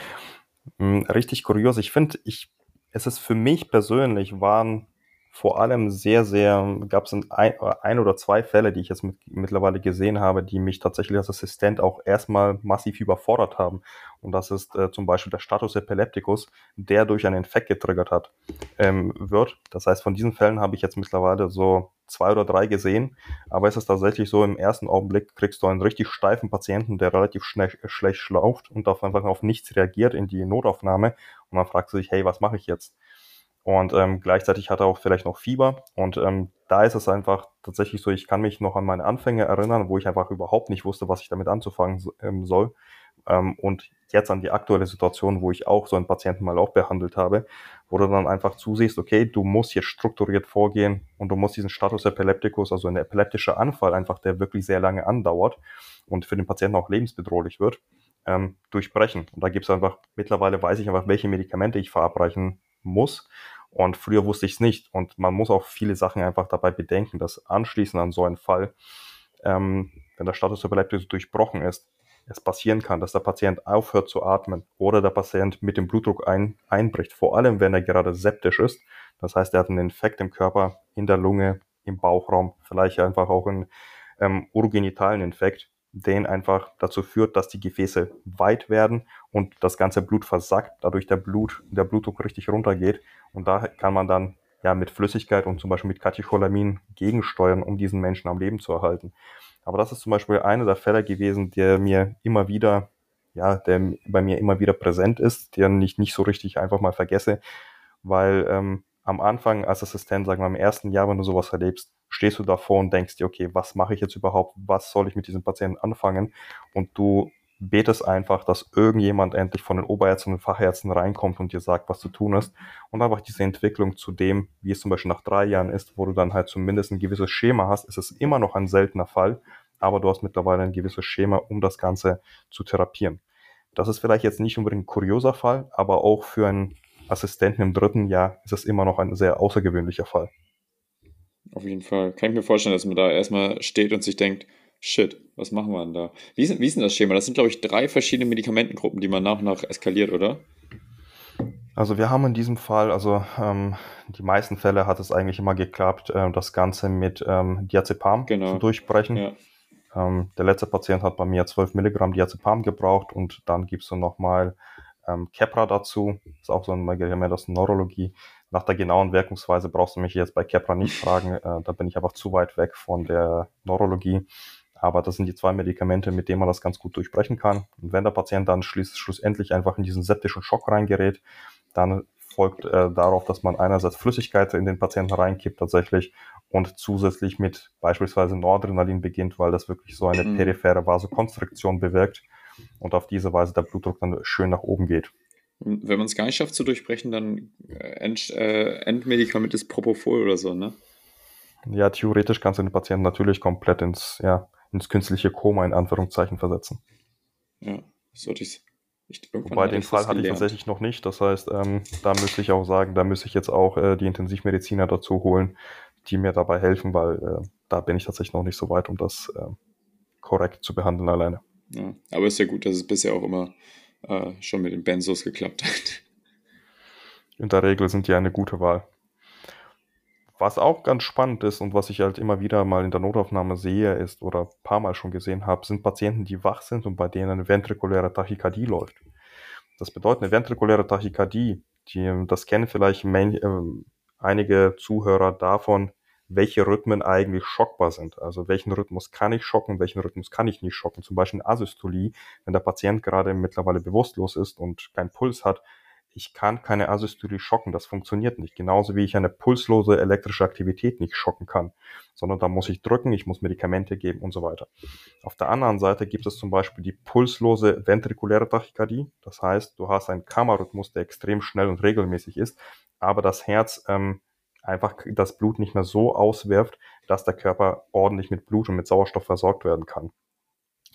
[0.78, 1.78] Hm, richtig kurios.
[1.78, 2.53] Ich finde, ich,
[2.93, 4.87] es ist für mich persönlich waren
[5.33, 9.16] vor allem sehr, sehr, gab es ein, ein oder zwei Fälle, die ich jetzt mit,
[9.26, 13.83] mittlerweile gesehen habe, die mich tatsächlich als Assistent auch erstmal massiv überfordert haben.
[14.20, 18.33] Und das ist äh, zum Beispiel der Status Epilepticus, der durch einen Infekt getriggert hat,
[18.78, 19.57] ähm, wird.
[19.70, 23.16] Das heißt, von diesen Fällen habe ich jetzt mittlerweile so zwei oder drei gesehen.
[23.49, 27.14] Aber es ist tatsächlich so, im ersten Augenblick kriegst du einen richtig steifen Patienten, der
[27.14, 31.14] relativ schnell, schlecht schlauft und auf einfach auf nichts reagiert in die Notaufnahme.
[31.51, 32.95] Und man fragt sich, hey, was mache ich jetzt?
[33.62, 35.84] Und ähm, gleichzeitig hat er auch vielleicht noch Fieber.
[35.94, 39.44] Und ähm, da ist es einfach tatsächlich so, ich kann mich noch an meine Anfänge
[39.44, 42.72] erinnern, wo ich einfach überhaupt nicht wusste, was ich damit anzufangen ähm, soll.
[43.28, 46.70] Ähm, und jetzt an die aktuelle Situation, wo ich auch so einen Patienten mal auch
[46.70, 47.46] behandelt habe,
[47.88, 51.70] wo du dann einfach zusiehst, okay, du musst jetzt strukturiert vorgehen und du musst diesen
[51.70, 55.58] Status Epilepticus, also ein epileptischer Anfall einfach, der wirklich sehr lange andauert
[56.06, 57.80] und für den Patienten auch lebensbedrohlich wird,
[58.26, 59.26] ähm, durchbrechen.
[59.32, 63.28] Und da gibt es einfach, mittlerweile weiß ich einfach, welche Medikamente ich verabreichen muss.
[63.70, 64.93] Und früher wusste ich es nicht.
[64.93, 68.74] Und man muss auch viele Sachen einfach dabei bedenken, dass anschließend an so einen Fall,
[69.45, 71.89] ähm, wenn der Status Epilepticus durchbrochen ist,
[72.26, 76.28] es passieren kann, dass der Patient aufhört zu atmen oder der Patient mit dem Blutdruck
[76.28, 78.81] ein, einbricht, vor allem wenn er gerade septisch ist.
[79.20, 83.28] Das heißt, er hat einen Infekt im Körper, in der Lunge, im Bauchraum, vielleicht einfach
[83.28, 83.66] auch einen
[84.20, 90.03] ähm, urgenitalen Infekt den einfach dazu führt, dass die Gefäße weit werden und das ganze
[90.03, 93.01] Blut versackt, dadurch der Blut, der Blutdruck richtig runtergeht.
[93.32, 97.76] Und da kann man dann ja mit Flüssigkeit und zum Beispiel mit Katecholamin gegensteuern, um
[97.76, 99.12] diesen Menschen am Leben zu erhalten.
[99.64, 102.91] Aber das ist zum Beispiel einer der Fälle gewesen, der mir immer wieder,
[103.34, 106.93] ja, der bei mir immer wieder präsent ist, den ich nicht so richtig einfach mal
[106.93, 107.41] vergesse,
[108.03, 111.92] weil ähm, am Anfang als Assistent, sagen wir im ersten Jahr, wenn du sowas erlebst,
[112.09, 114.57] stehst du davor und denkst dir, okay, was mache ich jetzt überhaupt?
[114.66, 116.34] Was soll ich mit diesem Patienten anfangen?
[116.74, 117.30] Und du
[117.61, 122.01] betest einfach, dass irgendjemand endlich von den Oberärzten und Fachärzten reinkommt und dir sagt, was
[122.01, 122.55] zu tun ist.
[122.90, 126.07] Und einfach diese Entwicklung zu dem, wie es zum Beispiel nach drei Jahren ist, wo
[126.07, 129.40] du dann halt zumindest ein gewisses Schema hast, ist es immer noch ein seltener Fall,
[129.78, 133.20] aber du hast mittlerweile ein gewisses Schema, um das Ganze zu therapieren.
[133.74, 136.76] Das ist vielleicht jetzt nicht unbedingt ein kurioser Fall, aber auch für einen
[137.11, 140.30] Assistenten im dritten Jahr ist es immer noch ein sehr außergewöhnlicher Fall.
[141.52, 142.12] Auf jeden Fall.
[142.12, 144.46] Kann ich mir vorstellen, dass man da erstmal steht und sich denkt,
[144.78, 146.12] shit, was machen wir denn da?
[146.34, 147.14] Wie ist, wie ist denn das Schema?
[147.14, 150.38] Das sind, glaube ich, drei verschiedene Medikamentengruppen, die man nach und nach eskaliert, oder?
[151.74, 153.74] Also wir haben in diesem Fall, also ähm,
[154.08, 158.52] die meisten Fälle hat es eigentlich immer geklappt, äh, das Ganze mit ähm, Diazepam genau.
[158.52, 159.16] zu durchbrechen.
[159.16, 159.32] Ja.
[159.94, 163.96] Ähm, der letzte Patient hat bei mir 12 Milligramm Diazepam gebraucht und dann gibst du
[163.96, 164.56] nochmal
[165.07, 166.18] ähm, Kepra dazu.
[166.40, 168.14] Ist auch so ein Medikament aus Neurologie.
[168.51, 171.34] Nach der genauen Wirkungsweise brauchst du mich jetzt bei Kepra nicht fragen.
[171.34, 174.26] Äh, da bin ich einfach zu weit weg von der Neurologie.
[174.74, 177.64] Aber das sind die zwei Medikamente, mit denen man das ganz gut durchbrechen kann.
[177.80, 181.20] Und wenn der Patient dann schluss, schlussendlich einfach in diesen septischen Schock reingerät,
[181.74, 186.14] dann folgt äh, darauf, dass man einerseits Flüssigkeit in den Patienten reinkippt tatsächlich
[186.48, 190.36] und zusätzlich mit beispielsweise Noradrenalin beginnt, weil das wirklich so eine mhm.
[190.36, 192.22] periphere Vasokonstriktion bewirkt
[192.78, 195.11] und auf diese Weise der Blutdruck dann schön nach oben geht.
[195.61, 200.22] Wenn man es gar nicht schafft zu durchbrechen, dann äh, End, äh, Endmedikament ist Propofol
[200.22, 200.72] oder so, ne?
[201.70, 206.38] Ja, theoretisch kannst du den Patienten natürlich komplett ins, ja, ins künstliche Koma in Anführungszeichen
[206.38, 206.78] versetzen.
[207.61, 207.82] Ja,
[208.14, 208.64] sollte ich
[209.32, 211.04] Wobei den Fall hatte ich tatsächlich noch nicht.
[211.04, 214.06] Das heißt, ähm, da müsste ich auch sagen, da müsste ich jetzt auch äh, die
[214.06, 215.56] Intensivmediziner dazu holen,
[216.06, 218.96] die mir dabei helfen, weil äh, da bin ich tatsächlich noch nicht so weit, um
[218.96, 219.46] das äh,
[220.20, 221.40] korrekt zu behandeln alleine.
[221.71, 223.55] Ja, aber ist ja gut, dass es bisher auch immer
[224.03, 226.03] äh, schon mit den Benzos geklappt hat.
[227.39, 228.87] In der Regel sind die eine gute Wahl.
[230.39, 233.57] Was auch ganz spannend ist und was ich halt immer wieder mal in der Notaufnahme
[233.57, 236.97] sehe, ist oder ein paar Mal schon gesehen habe, sind Patienten, die wach sind und
[236.97, 238.95] bei denen eine ventrikuläre Tachykardie läuft.
[239.79, 243.85] Das bedeutet, eine ventrikuläre Tachykardie, die, das kennen vielleicht mein, äh,
[244.18, 245.93] einige Zuhörer davon,
[246.31, 248.20] welche Rhythmen eigentlich schockbar sind.
[248.20, 251.03] Also welchen Rhythmus kann ich schocken, welchen Rhythmus kann ich nicht schocken.
[251.03, 252.12] Zum Beispiel Asystolie,
[252.45, 255.62] wenn der Patient gerade mittlerweile bewusstlos ist und keinen Puls hat,
[256.12, 258.57] ich kann keine Asystolie schocken, das funktioniert nicht.
[258.57, 261.72] Genauso wie ich eine pulslose elektrische Aktivität nicht schocken kann,
[262.14, 264.68] sondern da muss ich drücken, ich muss Medikamente geben und so weiter.
[265.22, 269.07] Auf der anderen Seite gibt es zum Beispiel die pulslose ventrikuläre Tachykardie.
[269.22, 272.59] Das heißt, du hast einen Kammerrhythmus, der extrem schnell und regelmäßig ist,
[272.99, 274.20] aber das Herz ähm,
[274.62, 278.86] einfach das Blut nicht mehr so auswirft, dass der Körper ordentlich mit Blut und mit
[278.86, 280.11] Sauerstoff versorgt werden kann.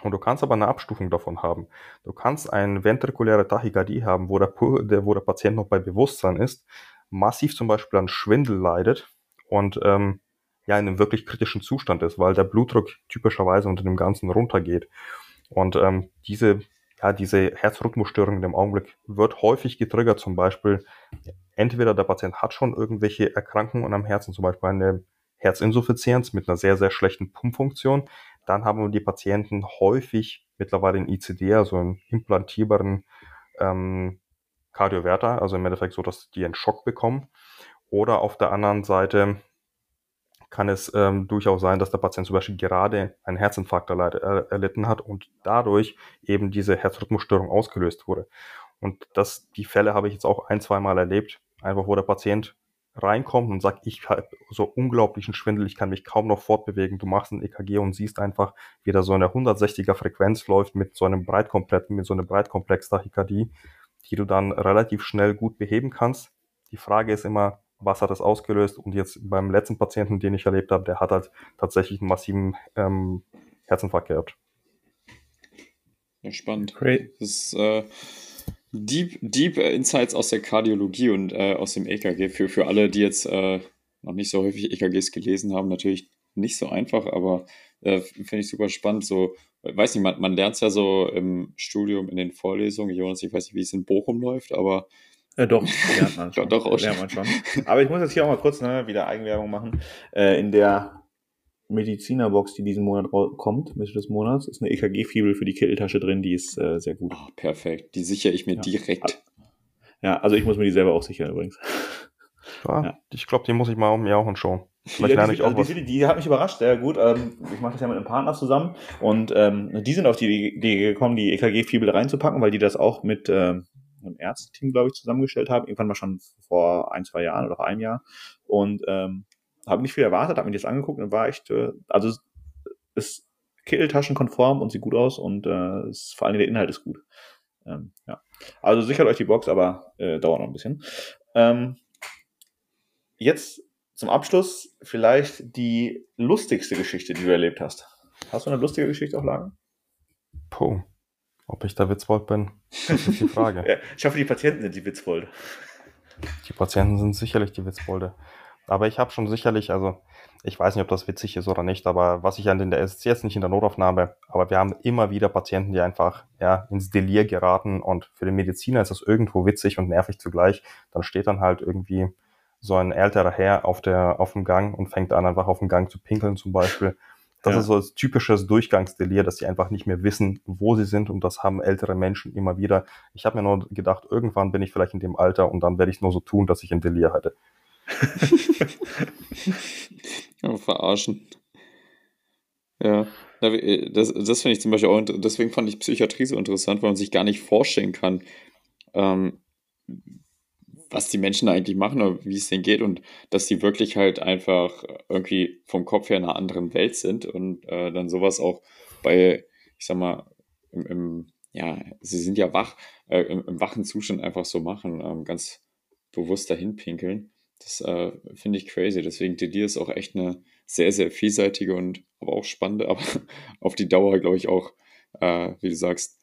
[0.03, 1.67] Und du kannst aber eine Abstufung davon haben.
[2.03, 6.65] Du kannst eine ventrikuläre Tachykardie haben, wo der, wo der Patient noch bei Bewusstsein ist,
[7.09, 9.07] massiv zum Beispiel an Schwindel leidet
[9.49, 10.19] und ähm,
[10.67, 14.89] ja in einem wirklich kritischen Zustand ist, weil der Blutdruck typischerweise unter dem Ganzen runtergeht.
[15.49, 16.59] Und ähm, diese,
[17.01, 20.85] ja, diese Herzrhythmusstörung im Augenblick wird häufig getriggert, zum Beispiel
[21.55, 25.03] entweder der Patient hat schon irgendwelche Erkrankungen am Herzen, zum Beispiel eine
[25.37, 28.09] Herzinsuffizienz mit einer sehr, sehr schlechten Pumpfunktion.
[28.45, 33.05] Dann haben wir die Patienten häufig mittlerweile in ICD, also einen implantierbaren
[33.59, 34.19] ähm,
[34.71, 37.27] Kardioverter, also im Endeffekt so, dass die einen Schock bekommen.
[37.89, 39.37] Oder auf der anderen Seite
[40.55, 45.01] kann es ähm, durchaus sein, dass der Patient zum Beispiel gerade einen Herzinfarkt erlitten hat
[45.01, 48.29] und dadurch eben diese Herzrhythmusstörung ausgelöst wurde.
[48.79, 52.03] Und das, die Fälle habe ich jetzt auch ein, zwei Mal erlebt, einfach wo der
[52.03, 52.55] Patient
[52.95, 56.99] reinkommt und sagt, ich habe so unglaublichen Schwindel, ich kann mich kaum noch fortbewegen.
[56.99, 58.53] Du machst ein EKG und siehst einfach,
[58.83, 63.51] wie da so eine 160er Frequenz läuft mit so einem Breitkompletten, mit so einer Breitkomplex-Tachykardie,
[64.09, 66.31] die du dann relativ schnell gut beheben kannst.
[66.71, 68.77] Die Frage ist immer, was hat das ausgelöst?
[68.77, 72.55] Und jetzt beim letzten Patienten, den ich erlebt habe, der hat halt tatsächlich einen massiven
[72.75, 73.23] ähm,
[73.65, 74.37] Herzinfarkt gehabt.
[76.21, 76.73] Ja, spannend.
[76.75, 77.11] Great.
[77.19, 77.83] Das ist äh,
[78.71, 82.29] Deep, Deep Insights aus der Kardiologie und äh, aus dem EKG.
[82.29, 83.59] Für, für alle, die jetzt äh,
[84.01, 87.45] noch nicht so häufig EKGs gelesen haben, natürlich nicht so einfach, aber
[87.81, 89.05] äh, finde ich super spannend.
[89.05, 92.95] So, weiß nicht, man, man lernt es ja so im Studium, in den Vorlesungen.
[92.95, 94.87] Jonas, ich weiß nicht, wie es in Bochum läuft, aber
[95.37, 95.63] äh, doch,
[95.97, 96.49] lernt man schon.
[96.49, 97.25] doch, doch auch lernt man schon.
[97.65, 99.81] Aber ich muss jetzt hier auch mal kurz ne, wieder Eigenwerbung machen.
[100.11, 101.03] Äh, in der
[101.67, 103.07] Medizinerbox, die diesen Monat
[103.37, 106.95] kommt, Mitte des Monats, ist eine EKG-Fibel für die Kitteltasche drin, die ist äh, sehr
[106.95, 107.13] gut.
[107.15, 108.61] Oh, perfekt, die sichere ich mir ja.
[108.61, 109.23] direkt.
[110.01, 111.57] Ja, also ich muss mir die selber auch sichern übrigens.
[112.67, 112.97] Ja, ja.
[113.11, 114.63] Ich glaube, die muss ich mal um mir auch anschauen.
[114.85, 115.67] Vielleicht ja, lerne ich auch also was.
[115.67, 116.97] Die, die, hat mich überrascht, sehr gut.
[116.99, 120.55] Ähm, ich mache das ja mit einem Partner zusammen und ähm, die sind auf die
[120.55, 123.65] Idee gekommen, die EKG-Fibel reinzupacken, weil die das auch mit ähm,
[124.05, 125.67] einem Ärzteteam, glaube ich, zusammengestellt haben.
[125.67, 128.03] Irgendwann mal schon vor ein, zwei Jahren oder vor einem Jahr.
[128.43, 129.25] Und ähm,
[129.67, 132.11] habe nicht viel erwartet, habe mir das angeguckt und war echt, äh, also
[132.95, 133.27] ist
[133.65, 136.99] Kitteltaschenkonform und sieht gut aus und äh, ist, vor allem der Inhalt ist gut.
[137.65, 138.21] Ähm, ja.
[138.61, 140.83] Also sichert euch die Box, aber äh, dauert noch ein bisschen.
[141.33, 141.77] Ähm,
[143.17, 143.61] jetzt
[143.95, 147.87] zum Abschluss vielleicht die lustigste Geschichte, die du erlebt hast.
[148.31, 149.51] Hast du eine lustige Geschichte auf Lager?
[150.49, 150.81] Puh.
[151.47, 152.51] Ob ich der Witzbold bin,
[152.87, 153.63] das ist die Frage.
[153.67, 155.27] ja, ich hoffe, die Patienten sind die Witzbolde.
[156.47, 158.15] Die Patienten sind sicherlich die Witzbolde.
[158.67, 160.01] Aber ich habe schon sicherlich, also
[160.43, 162.79] ich weiß nicht, ob das witzig ist oder nicht, aber was ich an den, der
[162.79, 166.67] ist jetzt nicht in der Notaufnahme, aber wir haben immer wieder Patienten, die einfach ja,
[166.69, 170.63] ins Delir geraten und für den Mediziner ist das irgendwo witzig und nervig zugleich.
[170.91, 172.09] Dann steht dann halt irgendwie
[172.59, 175.67] so ein älterer Herr auf, der, auf dem Gang und fängt an, einfach auf dem
[175.67, 176.97] Gang zu pinkeln zum Beispiel.
[177.45, 177.59] Das ja.
[177.59, 181.23] ist so das typisches Durchgangsdelir, dass sie einfach nicht mehr wissen, wo sie sind und
[181.23, 182.85] das haben ältere Menschen immer wieder.
[183.13, 185.91] Ich habe mir nur gedacht, irgendwann bin ich vielleicht in dem Alter und dann werde
[185.91, 187.35] ich nur so tun, dass ich ein Delir hatte.
[190.41, 191.27] ja, verarschen.
[192.81, 193.05] Ja,
[193.41, 196.89] äh, das, das finde ich zum Beispiel auch, deswegen fand ich Psychiatrie so interessant, weil
[196.89, 198.23] man sich gar nicht vorstellen kann,
[198.95, 199.37] ähm,
[200.89, 204.19] was die Menschen eigentlich machen oder wie es denen geht und dass die wirklich halt
[204.19, 208.61] einfach irgendwie vom Kopf her in einer anderen Welt sind und äh, dann sowas auch
[209.03, 209.45] bei,
[209.77, 210.29] ich sag mal,
[210.71, 212.75] im, im ja, sie sind ja wach,
[213.07, 215.61] äh, im, im, wachen Zustand einfach so machen, ähm, ganz
[216.11, 217.31] bewusst dahin pinkeln.
[217.59, 219.01] Das äh, finde ich crazy.
[219.01, 223.01] Deswegen Delir ist auch echt eine sehr, sehr vielseitige und aber auch spannende, aber
[223.61, 224.73] auf die Dauer, glaube ich, auch,
[225.21, 226.19] äh, wie du sagst,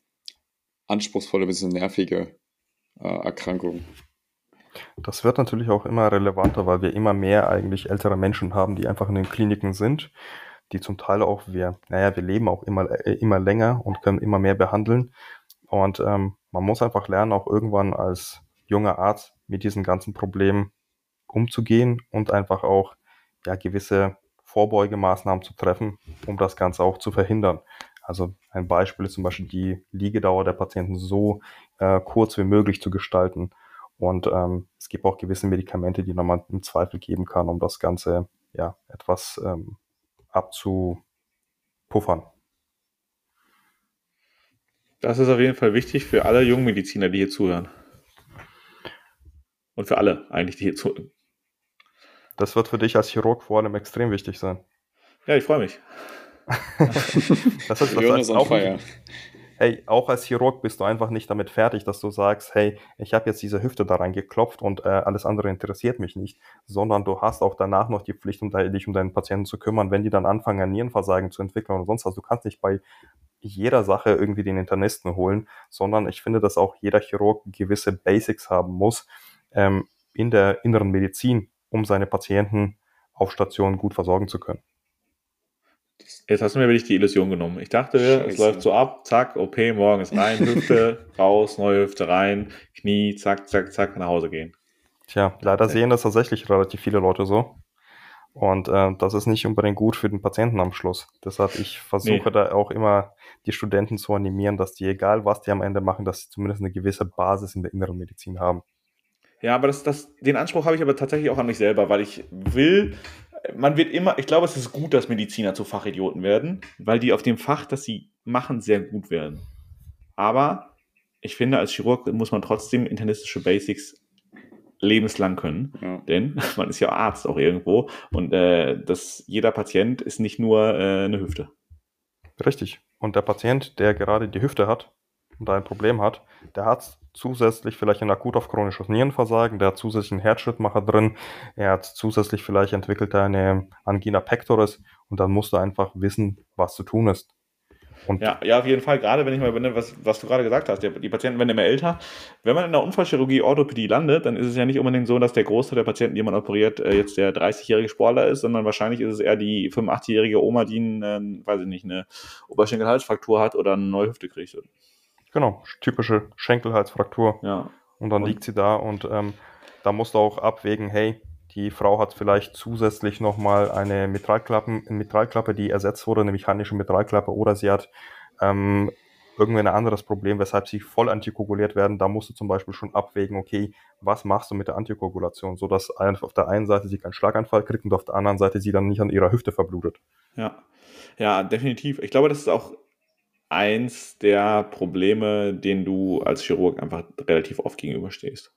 [0.86, 2.38] anspruchsvolle, bisschen nervige
[3.00, 3.82] äh, Erkrankung.
[4.96, 8.86] Das wird natürlich auch immer relevanter, weil wir immer mehr eigentlich ältere Menschen haben, die
[8.86, 10.10] einfach in den Kliniken sind,
[10.72, 14.18] die zum Teil auch wir, naja, wir leben auch immer, äh, immer länger und können
[14.18, 15.12] immer mehr behandeln.
[15.66, 20.72] Und ähm, man muss einfach lernen, auch irgendwann als junger Arzt mit diesen ganzen Problemen
[21.26, 22.94] umzugehen und einfach auch
[23.46, 27.60] ja, gewisse Vorbeugemaßnahmen zu treffen, um das Ganze auch zu verhindern.
[28.02, 31.40] Also ein Beispiel ist zum Beispiel die Liegedauer der Patienten so
[31.78, 33.50] äh, kurz wie möglich zu gestalten.
[34.02, 37.78] Und ähm, es gibt auch gewisse Medikamente, die man im Zweifel geben kann, um das
[37.78, 39.76] Ganze ja etwas ähm,
[40.28, 42.24] abzupuffern.
[45.00, 47.68] Das ist auf jeden Fall wichtig für alle jungen Mediziner, die hier zuhören.
[49.76, 51.12] Und für alle eigentlich, die hier zuhören.
[52.36, 54.64] Das wird für dich als Chirurg vor allem extrem wichtig sein.
[55.28, 55.78] Ja, ich freue mich.
[56.78, 57.30] das ist,
[57.68, 58.78] das ist auch, hey,
[59.62, 63.14] hey, auch als Chirurg bist du einfach nicht damit fertig, dass du sagst, hey, ich
[63.14, 67.20] habe jetzt diese Hüfte da reingeklopft und äh, alles andere interessiert mich nicht, sondern du
[67.20, 70.10] hast auch danach noch die Pflicht, um dich um deinen Patienten zu kümmern, wenn die
[70.10, 72.16] dann anfangen, Nierenversagen zu entwickeln oder sonst was.
[72.16, 72.80] Du kannst nicht bei
[73.38, 78.50] jeder Sache irgendwie den Internisten holen, sondern ich finde, dass auch jeder Chirurg gewisse Basics
[78.50, 79.06] haben muss
[79.52, 82.78] ähm, in der inneren Medizin, um seine Patienten
[83.14, 84.64] auf Station gut versorgen zu können.
[86.28, 87.58] Jetzt hast du mir wirklich die Illusion genommen.
[87.60, 88.28] Ich dachte, Scheiße.
[88.28, 93.16] es läuft so ab, zack, OP, morgen ist rein, Hüfte, raus, neue Hüfte rein, Knie,
[93.16, 94.52] zack, zack, zack, nach Hause gehen.
[95.06, 97.56] Tja, leider sehen das tatsächlich relativ viele Leute so.
[98.34, 101.08] Und äh, das ist nicht unbedingt gut für den Patienten am Schluss.
[101.22, 102.30] Deshalb, ich versuche nee.
[102.30, 103.12] da auch immer
[103.44, 106.62] die Studenten zu animieren, dass die, egal was die am Ende machen, dass sie zumindest
[106.62, 108.62] eine gewisse Basis in der inneren Medizin haben.
[109.42, 112.00] Ja, aber das, das, den Anspruch habe ich aber tatsächlich auch an mich selber, weil
[112.00, 112.96] ich will,
[113.56, 117.12] man wird immer, ich glaube, es ist gut, dass Mediziner zu Fachidioten werden, weil die
[117.12, 119.40] auf dem Fach, das sie machen, sehr gut werden.
[120.16, 120.76] Aber
[121.20, 124.00] ich finde, als Chirurg muss man trotzdem internistische Basics
[124.80, 125.98] lebenslang können, ja.
[126.08, 130.74] denn man ist ja Arzt auch irgendwo und äh, das, jeder Patient ist nicht nur
[130.74, 131.48] äh, eine Hüfte.
[132.44, 132.80] Richtig.
[132.98, 134.92] Und der Patient, der gerade die Hüfte hat
[135.38, 136.22] und da ein Problem hat,
[136.56, 141.16] der hat zusätzlich vielleicht ein akut auf chronisches Nierenversagen, der hat zusätzlich einen Herzschrittmacher drin,
[141.56, 146.74] er hat zusätzlich vielleicht entwickelt eine Angina pectoris und dann musst du einfach wissen, was
[146.74, 147.34] zu tun ist.
[148.06, 150.42] Und ja, ja, auf jeden Fall, gerade wenn ich mal übernehme, was, was du gerade
[150.42, 151.98] gesagt hast, die, die Patienten werden immer älter.
[152.42, 155.32] Wenn man in der Unfallchirurgie Orthopädie landet, dann ist es ja nicht unbedingt so, dass
[155.32, 159.00] der Großteil der Patienten, die man operiert, äh, jetzt der 30-jährige Sportler ist, sondern wahrscheinlich
[159.00, 162.06] ist es eher die 85-jährige Oma, die, eine, weiß ich nicht, eine
[162.48, 164.56] Oberschenkelhalsfraktur hat oder eine neue Hüfte kriegt.
[165.32, 167.38] Genau, typische Schenkelhalsfraktur.
[167.42, 167.70] Ja.
[167.98, 169.32] Und dann und liegt sie da und ähm,
[169.82, 171.20] da musst du auch abwägen, hey,
[171.54, 177.54] die Frau hat vielleicht zusätzlich nochmal eine Mitralklappe, die ersetzt wurde, eine mechanische Mitralklappe, oder
[177.56, 177.90] sie hat
[178.40, 178.90] ähm,
[179.38, 181.98] irgendwie ein anderes Problem, weshalb sie voll antikoaguliert werden.
[181.98, 185.90] Da musst du zum Beispiel schon abwägen, okay, was machst du mit der Antikoagulation, sodass
[185.90, 188.88] auf der einen Seite sie keinen Schlaganfall kriegt und auf der anderen Seite sie dann
[188.88, 190.00] nicht an ihrer Hüfte verblutet.
[190.36, 190.62] Ja,
[191.18, 191.98] ja, definitiv.
[192.00, 192.72] Ich glaube, das ist auch
[193.52, 198.52] eins der Probleme, denen du als Chirurg einfach relativ oft gegenüberstehst.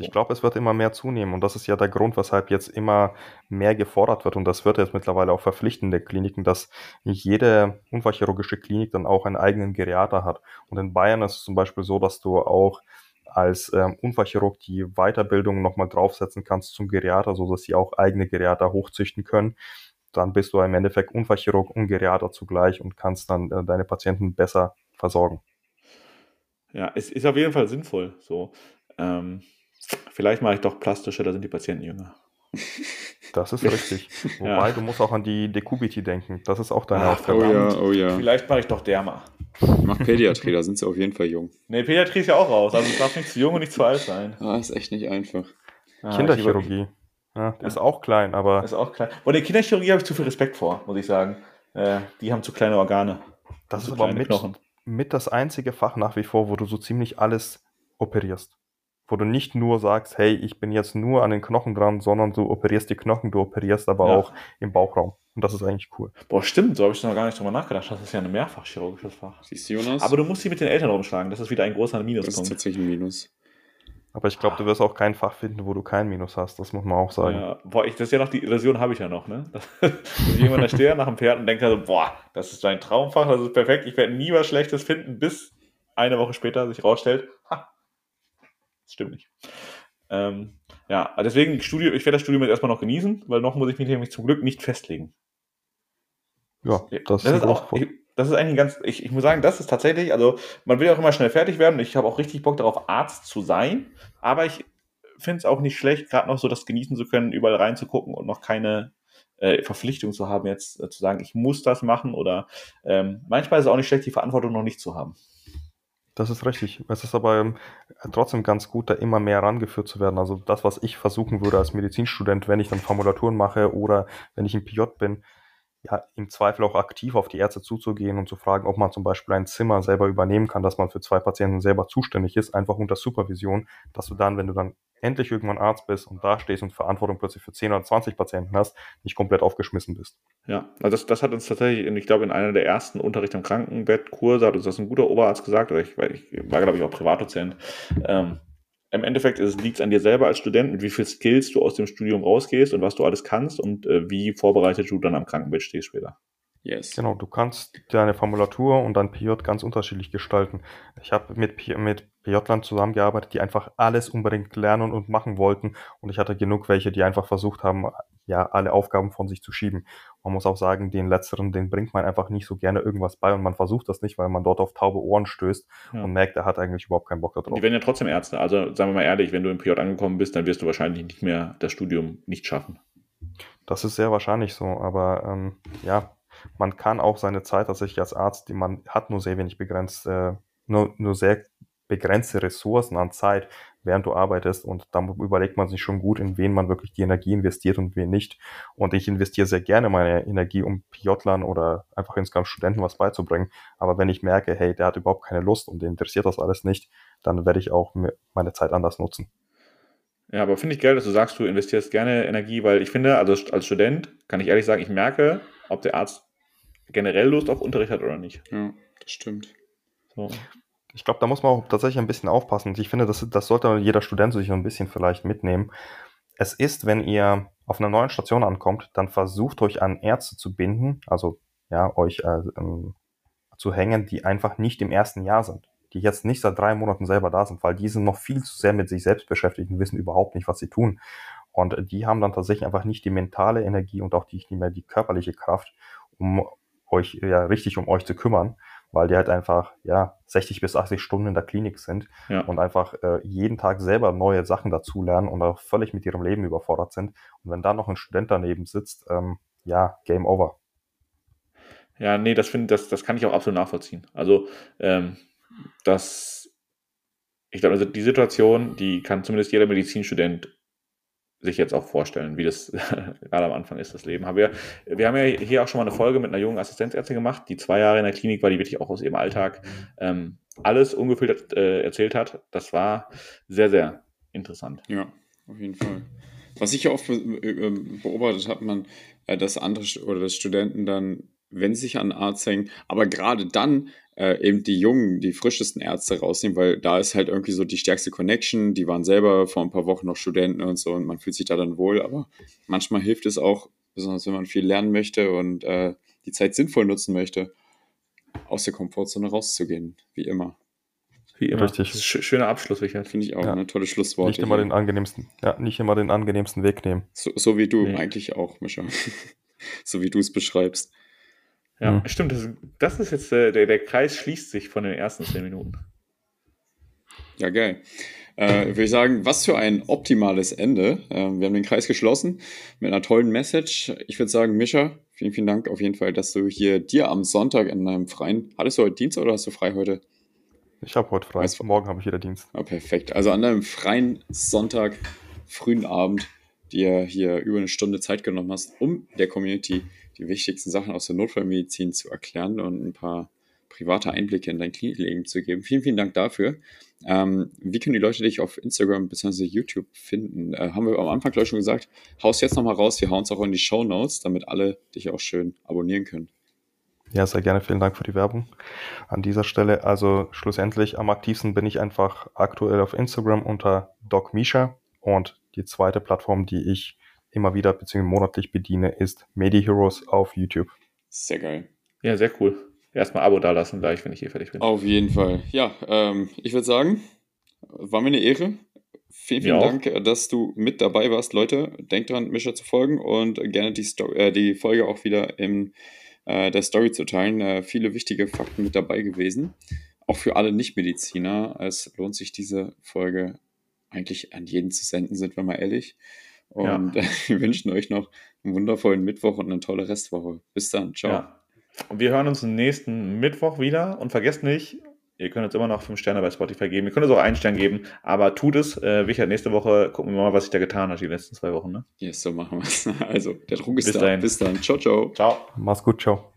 [0.00, 2.68] Ich glaube, es wird immer mehr zunehmen und das ist ja der Grund, weshalb jetzt
[2.68, 3.14] immer
[3.48, 6.70] mehr gefordert wird und das wird jetzt mittlerweile auch verpflichtend in Kliniken, dass
[7.02, 10.40] jede unfallchirurgische Klinik dann auch einen eigenen Geriater hat.
[10.68, 12.80] Und in Bayern ist es zum Beispiel so, dass du auch
[13.24, 18.28] als ähm, Unfallchirurg die Weiterbildung nochmal draufsetzen kannst zum Geriater, so dass sie auch eigene
[18.28, 19.56] Geriater hochzüchten können.
[20.12, 24.34] Dann bist du im Endeffekt Unfallchirurg und Geriater zugleich und kannst dann äh, deine Patienten
[24.34, 25.40] besser versorgen.
[26.72, 28.14] Ja, es ist auf jeden Fall sinnvoll.
[28.20, 28.52] So,
[28.98, 29.42] ähm,
[30.12, 32.14] Vielleicht mache ich doch plastischer, da sind die Patienten jünger.
[33.34, 34.08] Das ist richtig.
[34.38, 34.72] Wobei, ja.
[34.72, 36.40] du musst auch an die Decubity denken.
[36.46, 37.40] Das ist auch deine Ach, Aufgabe.
[37.40, 38.16] Oh ja, oh ja.
[38.16, 39.22] Vielleicht mache ich doch Derma.
[39.84, 41.50] Mach Pädiatrie, da sind sie auf jeden Fall jung.
[41.68, 42.74] Nee, Pädiatrie ist ja auch raus.
[42.74, 44.34] Also es darf nicht zu jung und nicht zu alt sein.
[44.40, 45.44] Ah, ist echt nicht einfach.
[46.02, 46.86] Ah, Kinderchirurgie.
[47.36, 47.66] Ja, ja.
[47.66, 48.64] Ist auch klein, aber.
[48.64, 49.08] Ist auch klein.
[49.24, 51.36] Und der Kinderchirurgie habe ich zu viel Respekt vor, muss ich sagen.
[51.74, 53.20] Äh, die haben zu kleine Organe.
[53.68, 54.28] Das ist aber mit,
[54.84, 57.64] mit das einzige Fach nach wie vor, wo du so ziemlich alles
[57.98, 58.58] operierst
[59.08, 62.32] wo du nicht nur sagst, hey, ich bin jetzt nur an den Knochen dran, sondern
[62.32, 64.16] du operierst die Knochen, du operierst aber ja.
[64.16, 65.14] auch im Bauchraum.
[65.34, 66.12] Und das ist eigentlich cool.
[66.28, 67.90] Boah, stimmt, so habe ich noch gar nicht drüber nachgedacht.
[67.90, 69.42] Das ist ja ein mehrfachchirurgisches Fach.
[69.44, 70.02] Siehst du, Jonas?
[70.02, 71.30] Aber du musst sie mit den Eltern rumschlagen.
[71.30, 72.36] Das ist wieder ein großer Minuspunkt.
[72.36, 73.30] Das ist tatsächlich ein Minus.
[74.18, 76.58] Aber ich glaube, du wirst auch kein Fach finden, wo du kein Minus hast.
[76.58, 77.38] Das muss man auch sagen.
[77.38, 79.44] Ja, boah, ich, das ist ja noch die Illusion habe ich ja noch, ne?
[79.52, 82.80] Dass, dass jemand da steht nach dem Pferd und denkt also, boah, das ist dein
[82.80, 85.54] Traumfach, das ist perfekt, ich werde nie was Schlechtes finden, bis
[85.94, 87.68] eine Woche später sich rausstellt, ha,
[88.40, 89.30] das stimmt nicht.
[90.10, 90.58] Ähm,
[90.88, 93.78] ja, deswegen, Studio, ich werde das Studium jetzt erstmal noch genießen, weil noch muss ich
[93.78, 95.14] mich nämlich zum Glück nicht festlegen.
[96.64, 97.86] Ja, das, das ist auch, ich,
[98.18, 100.98] das ist eigentlich ganz, ich, ich muss sagen, das ist tatsächlich, also man will auch
[100.98, 101.78] immer schnell fertig werden.
[101.78, 103.86] Ich habe auch richtig Bock darauf, Arzt zu sein,
[104.20, 104.64] aber ich
[105.18, 108.26] finde es auch nicht schlecht, gerade noch so das genießen zu können, überall reinzugucken und
[108.26, 108.90] noch keine
[109.36, 112.48] äh, Verpflichtung zu haben, jetzt äh, zu sagen, ich muss das machen oder
[112.84, 115.14] ähm, manchmal ist es auch nicht schlecht, die Verantwortung noch nicht zu haben.
[116.16, 116.82] Das ist richtig.
[116.88, 117.56] Es ist aber ähm,
[118.10, 120.18] trotzdem ganz gut, da immer mehr rangeführt zu werden.
[120.18, 124.44] Also das, was ich versuchen würde als Medizinstudent, wenn ich dann Formulaturen mache oder wenn
[124.44, 125.22] ich im PJ bin,
[125.82, 129.04] ja, im Zweifel auch aktiv auf die Ärzte zuzugehen und zu fragen, ob man zum
[129.04, 132.76] Beispiel ein Zimmer selber übernehmen kann, dass man für zwei Patienten selber zuständig ist, einfach
[132.76, 136.62] unter Supervision, dass du dann, wenn du dann endlich irgendwann Arzt bist und da stehst
[136.64, 140.18] und Verantwortung plötzlich für 10 oder 20 Patienten hast, nicht komplett aufgeschmissen bist.
[140.48, 143.44] Ja, also das, das hat uns tatsächlich, ich glaube, in einer der ersten Unterricht am
[143.44, 146.90] Krankenbettkurse hat uns das ein guter Oberarzt gesagt, oder ich, ich war, glaube ich, auch
[146.90, 147.56] Privatdozent,
[148.04, 148.40] ähm,
[148.90, 151.74] im Endeffekt liegt es an dir selber als Student, mit wie viel Skills du aus
[151.74, 155.26] dem Studium rausgehst und was du alles kannst und äh, wie vorbereitet du dann am
[155.26, 156.18] Krankenbett stehst später.
[156.62, 156.94] Yes.
[156.96, 160.62] Genau, du kannst deine Formulatur und dein PJ ganz unterschiedlich gestalten.
[161.00, 165.74] Ich habe mit, P- mit PJ-Lern zusammengearbeitet, die einfach alles unbedingt lernen und machen wollten.
[166.00, 167.86] Und ich hatte genug welche, die einfach versucht haben,
[168.26, 169.86] ja, alle Aufgaben von sich zu schieben.
[170.22, 173.32] Man muss auch sagen, den letzteren, den bringt man einfach nicht so gerne irgendwas bei
[173.32, 176.04] und man versucht das nicht, weil man dort auf taube Ohren stößt Ja.
[176.04, 177.54] und merkt, er hat eigentlich überhaupt keinen Bock darauf.
[177.54, 178.38] Die werden ja trotzdem Ärzte.
[178.38, 181.04] Also sagen wir mal ehrlich, wenn du im PJ angekommen bist, dann wirst du wahrscheinlich
[181.04, 182.78] nicht mehr das Studium nicht schaffen.
[183.64, 186.10] Das ist sehr wahrscheinlich so, aber ähm, ja,
[186.58, 190.06] man kann auch seine Zeit tatsächlich als Arzt, die man hat nur sehr wenig begrenzt,
[190.06, 190.34] äh,
[190.66, 191.44] nur, nur sehr
[191.88, 193.48] begrenzte Ressourcen an Zeit,
[193.82, 197.02] während du arbeitest und dann überlegt man sich schon gut, in wen man wirklich die
[197.02, 198.38] Energie investiert und wen nicht.
[198.74, 203.50] Und ich investiere sehr gerne meine Energie, um PJlern oder einfach insgesamt Studenten was beizubringen.
[203.78, 206.64] Aber wenn ich merke, hey, der hat überhaupt keine Lust und den interessiert das alles
[206.64, 206.90] nicht,
[207.22, 209.28] dann werde ich auch me- meine Zeit anders nutzen.
[210.30, 213.16] Ja, aber finde ich geil, dass du sagst, du investierst gerne Energie, weil ich finde,
[213.16, 216.24] also als Student kann ich ehrlich sagen, ich merke, ob der Arzt
[216.90, 218.42] generell Lust auf Unterricht hat oder nicht.
[218.50, 219.54] Ja, das stimmt.
[220.14, 220.28] So.
[220.94, 222.68] Ich glaube, da muss man auch tatsächlich ein bisschen aufpassen.
[222.68, 225.70] Und ich finde, das, das sollte jeder Student sich so ein bisschen vielleicht mitnehmen.
[226.36, 230.54] Es ist, wenn ihr auf einer neuen Station ankommt, dann versucht euch an Ärzte zu
[230.54, 231.38] binden, also
[231.70, 232.94] ja, euch äh, ähm,
[233.58, 237.04] zu hängen, die einfach nicht im ersten Jahr sind, die jetzt nicht seit drei Monaten
[237.04, 239.78] selber da sind, weil die sind noch viel zu sehr mit sich selbst beschäftigt und
[239.78, 241.00] wissen überhaupt nicht, was sie tun.
[241.52, 244.70] Und die haben dann tatsächlich einfach nicht die mentale Energie und auch die, nicht mehr
[244.70, 245.74] die körperliche Kraft,
[246.18, 246.46] um
[246.90, 248.56] euch, ja, richtig um euch zu kümmern,
[248.92, 252.40] weil die halt einfach, ja, 60 bis 80 Stunden in der Klinik sind Ja.
[252.42, 256.44] und einfach äh, jeden Tag selber neue Sachen dazulernen und auch völlig mit ihrem Leben
[256.44, 257.14] überfordert sind.
[257.44, 260.56] Und wenn da noch ein Student daneben sitzt, ähm, ja, Game Over.
[261.98, 264.06] Ja, nee, das finde das, das kann ich auch absolut nachvollziehen.
[264.14, 265.16] Also, ähm,
[265.84, 266.50] das,
[267.50, 270.57] ich glaube, also die Situation, die kann zumindest jeder Medizinstudent
[271.40, 272.72] sich jetzt auch vorstellen, wie das
[273.20, 274.26] gerade am Anfang ist, das Leben.
[274.26, 274.50] Haben wir,
[274.86, 277.56] wir haben ja hier auch schon mal eine Folge mit einer jungen Assistenzärztin gemacht, die
[277.56, 279.62] zwei Jahre in der Klinik war, die wirklich auch aus ihrem Alltag
[279.98, 282.42] ähm, alles ungefiltert äh, erzählt hat.
[282.50, 283.08] Das war
[283.46, 284.82] sehr, sehr interessant.
[284.88, 285.12] Ja,
[285.46, 286.02] auf jeden Fall.
[286.58, 287.70] Was ich ja oft äh,
[288.02, 288.86] beobachtet habe, man,
[289.26, 293.06] äh, dass andere oder dass Studenten dann, wenn sie sich an einen Arzt hängen, aber
[293.06, 297.52] gerade dann äh, eben die jungen, die frischesten Ärzte rausnehmen, weil da ist halt irgendwie
[297.52, 298.74] so die stärkste Connection.
[298.74, 301.46] Die waren selber vor ein paar Wochen noch Studenten und so und man fühlt sich
[301.46, 302.28] da dann wohl, aber
[302.66, 305.94] manchmal hilft es auch, besonders wenn man viel lernen möchte und äh,
[306.26, 307.54] die Zeit sinnvoll nutzen möchte,
[308.46, 310.58] aus der Komfortzone rauszugehen, wie immer.
[311.38, 311.62] Wie immer.
[311.62, 311.92] Richtig.
[311.92, 313.06] Sch schöner Abschluss, Richard.
[313.06, 313.54] Finde ich auch Ja.
[313.54, 314.28] ein tolles Schlusswort.
[314.28, 317.04] Nicht immer den angenehmsten, ja, nicht immer den angenehmsten Weg nehmen.
[317.12, 317.94] So, so wie du Nee.
[317.94, 318.84] eigentlich auch, Mischa.
[319.84, 320.92] so wie du es beschreibst.
[321.80, 322.02] Ja, Mhm.
[322.06, 322.32] stimmt.
[322.32, 322.48] Das,
[322.78, 325.72] das ist jetzt, äh, der, der Kreis schließt sich von den ersten zehn Minuten.
[327.38, 327.82] Ja, geil.
[328.36, 331.02] Äh, würde ich sagen, was für ein optimales Ende.
[331.10, 332.40] Ähm, wir haben den Kreis geschlossen
[332.78, 333.92] mit einer tollen Message.
[334.06, 337.24] Ich würde sagen, Mischa, vielen, vielen Dank auf jeden Fall, dass du hier dir am
[337.24, 340.00] Sonntag in einem freien, hattest du heute Dienst oder hast du frei heute?
[340.82, 341.44] Ich habe heute frei.
[341.44, 342.46] Weiß- Morgen habe ich wieder Dienst.
[342.52, 343.14] Ah, perfekt.
[343.16, 344.96] Also an einem freien Sonntag,
[345.46, 346.28] frühen Abend,
[346.70, 349.82] dir hier über eine Stunde Zeit genommen hast, um der Community
[350.18, 353.30] die wichtigsten Sachen aus der Notfallmedizin zu erklären und ein paar
[353.68, 355.62] private Einblicke in dein Klinikleben zu geben.
[355.62, 356.56] Vielen, vielen Dank dafür.
[357.06, 359.44] Ähm, wie können die Leute dich auf Instagram bzw.
[359.44, 360.54] YouTube finden?
[360.54, 361.88] Äh, haben wir am Anfang, glaube schon gesagt.
[362.22, 363.00] Haus jetzt nochmal raus.
[363.00, 366.28] Wir hauen es auch in die Show Notes, damit alle dich auch schön abonnieren können.
[367.12, 367.60] Ja, sehr gerne.
[367.60, 368.48] Vielen Dank für die Werbung
[369.06, 369.84] an dieser Stelle.
[369.84, 376.00] Also schlussendlich am aktivsten bin ich einfach aktuell auf Instagram unter DocMisha und die zweite
[376.00, 376.97] Plattform, die ich
[377.30, 378.02] immer wieder bzw.
[378.02, 380.68] monatlich bediene, ist MediHeroes auf YouTube.
[381.08, 381.68] Sehr geil.
[382.02, 382.56] Ja, sehr cool.
[382.92, 384.60] Erstmal Abo dalassen gleich, wenn ich hier fertig bin.
[384.60, 385.42] Auf jeden Fall.
[385.52, 387.02] Ja, ähm, ich würde sagen,
[387.60, 388.54] war mir eine Ehre.
[389.10, 389.62] Vielen, vielen auch.
[389.62, 391.72] Dank, äh, dass du mit dabei warst, Leute.
[391.78, 395.74] Denkt dran, Mischa zu folgen und gerne die, Sto äh, die Folge auch wieder in
[396.24, 397.40] äh, der Story zu teilen.
[397.40, 399.54] Äh, viele wichtige Fakten mit dabei gewesen.
[400.06, 401.56] Auch für alle Nichtmediziner.
[401.60, 403.38] Es lohnt sich, diese Folge
[403.90, 405.96] eigentlich an jeden zu senden, sind wir mal ehrlich.
[406.50, 407.02] Und Ja.
[407.26, 408.10] wir wünschen euch noch
[408.44, 410.40] einen wundervollen Mittwoch und eine tolle Restwoche.
[410.54, 410.94] Bis dann.
[410.94, 411.12] Ciao.
[411.12, 411.40] Ja.
[411.88, 414.00] Und wir hören uns nächsten Mittwoch wieder.
[414.00, 414.78] Und vergesst nicht,
[415.18, 416.86] ihr könnt uns immer noch 5 Sterne bei Spotify geben.
[416.88, 418.76] Ihr könnt uns auch einen Stern geben, aber tut es.
[418.76, 421.52] Äh, Richard, nächste Woche gucken wir mal, was sich da getan hat, die letzten zwei
[421.52, 421.70] Wochen.
[421.70, 421.84] Ne?
[421.98, 422.88] Yes, so machen wir es.
[423.08, 424.00] Also, der Druck ist Bis da.
[424.00, 424.20] dahin.
[424.20, 424.60] Bis dann.
[424.62, 425.12] Ciao, ciao.
[425.14, 425.36] Ciao.
[425.56, 426.32] Mach's gut, ciao.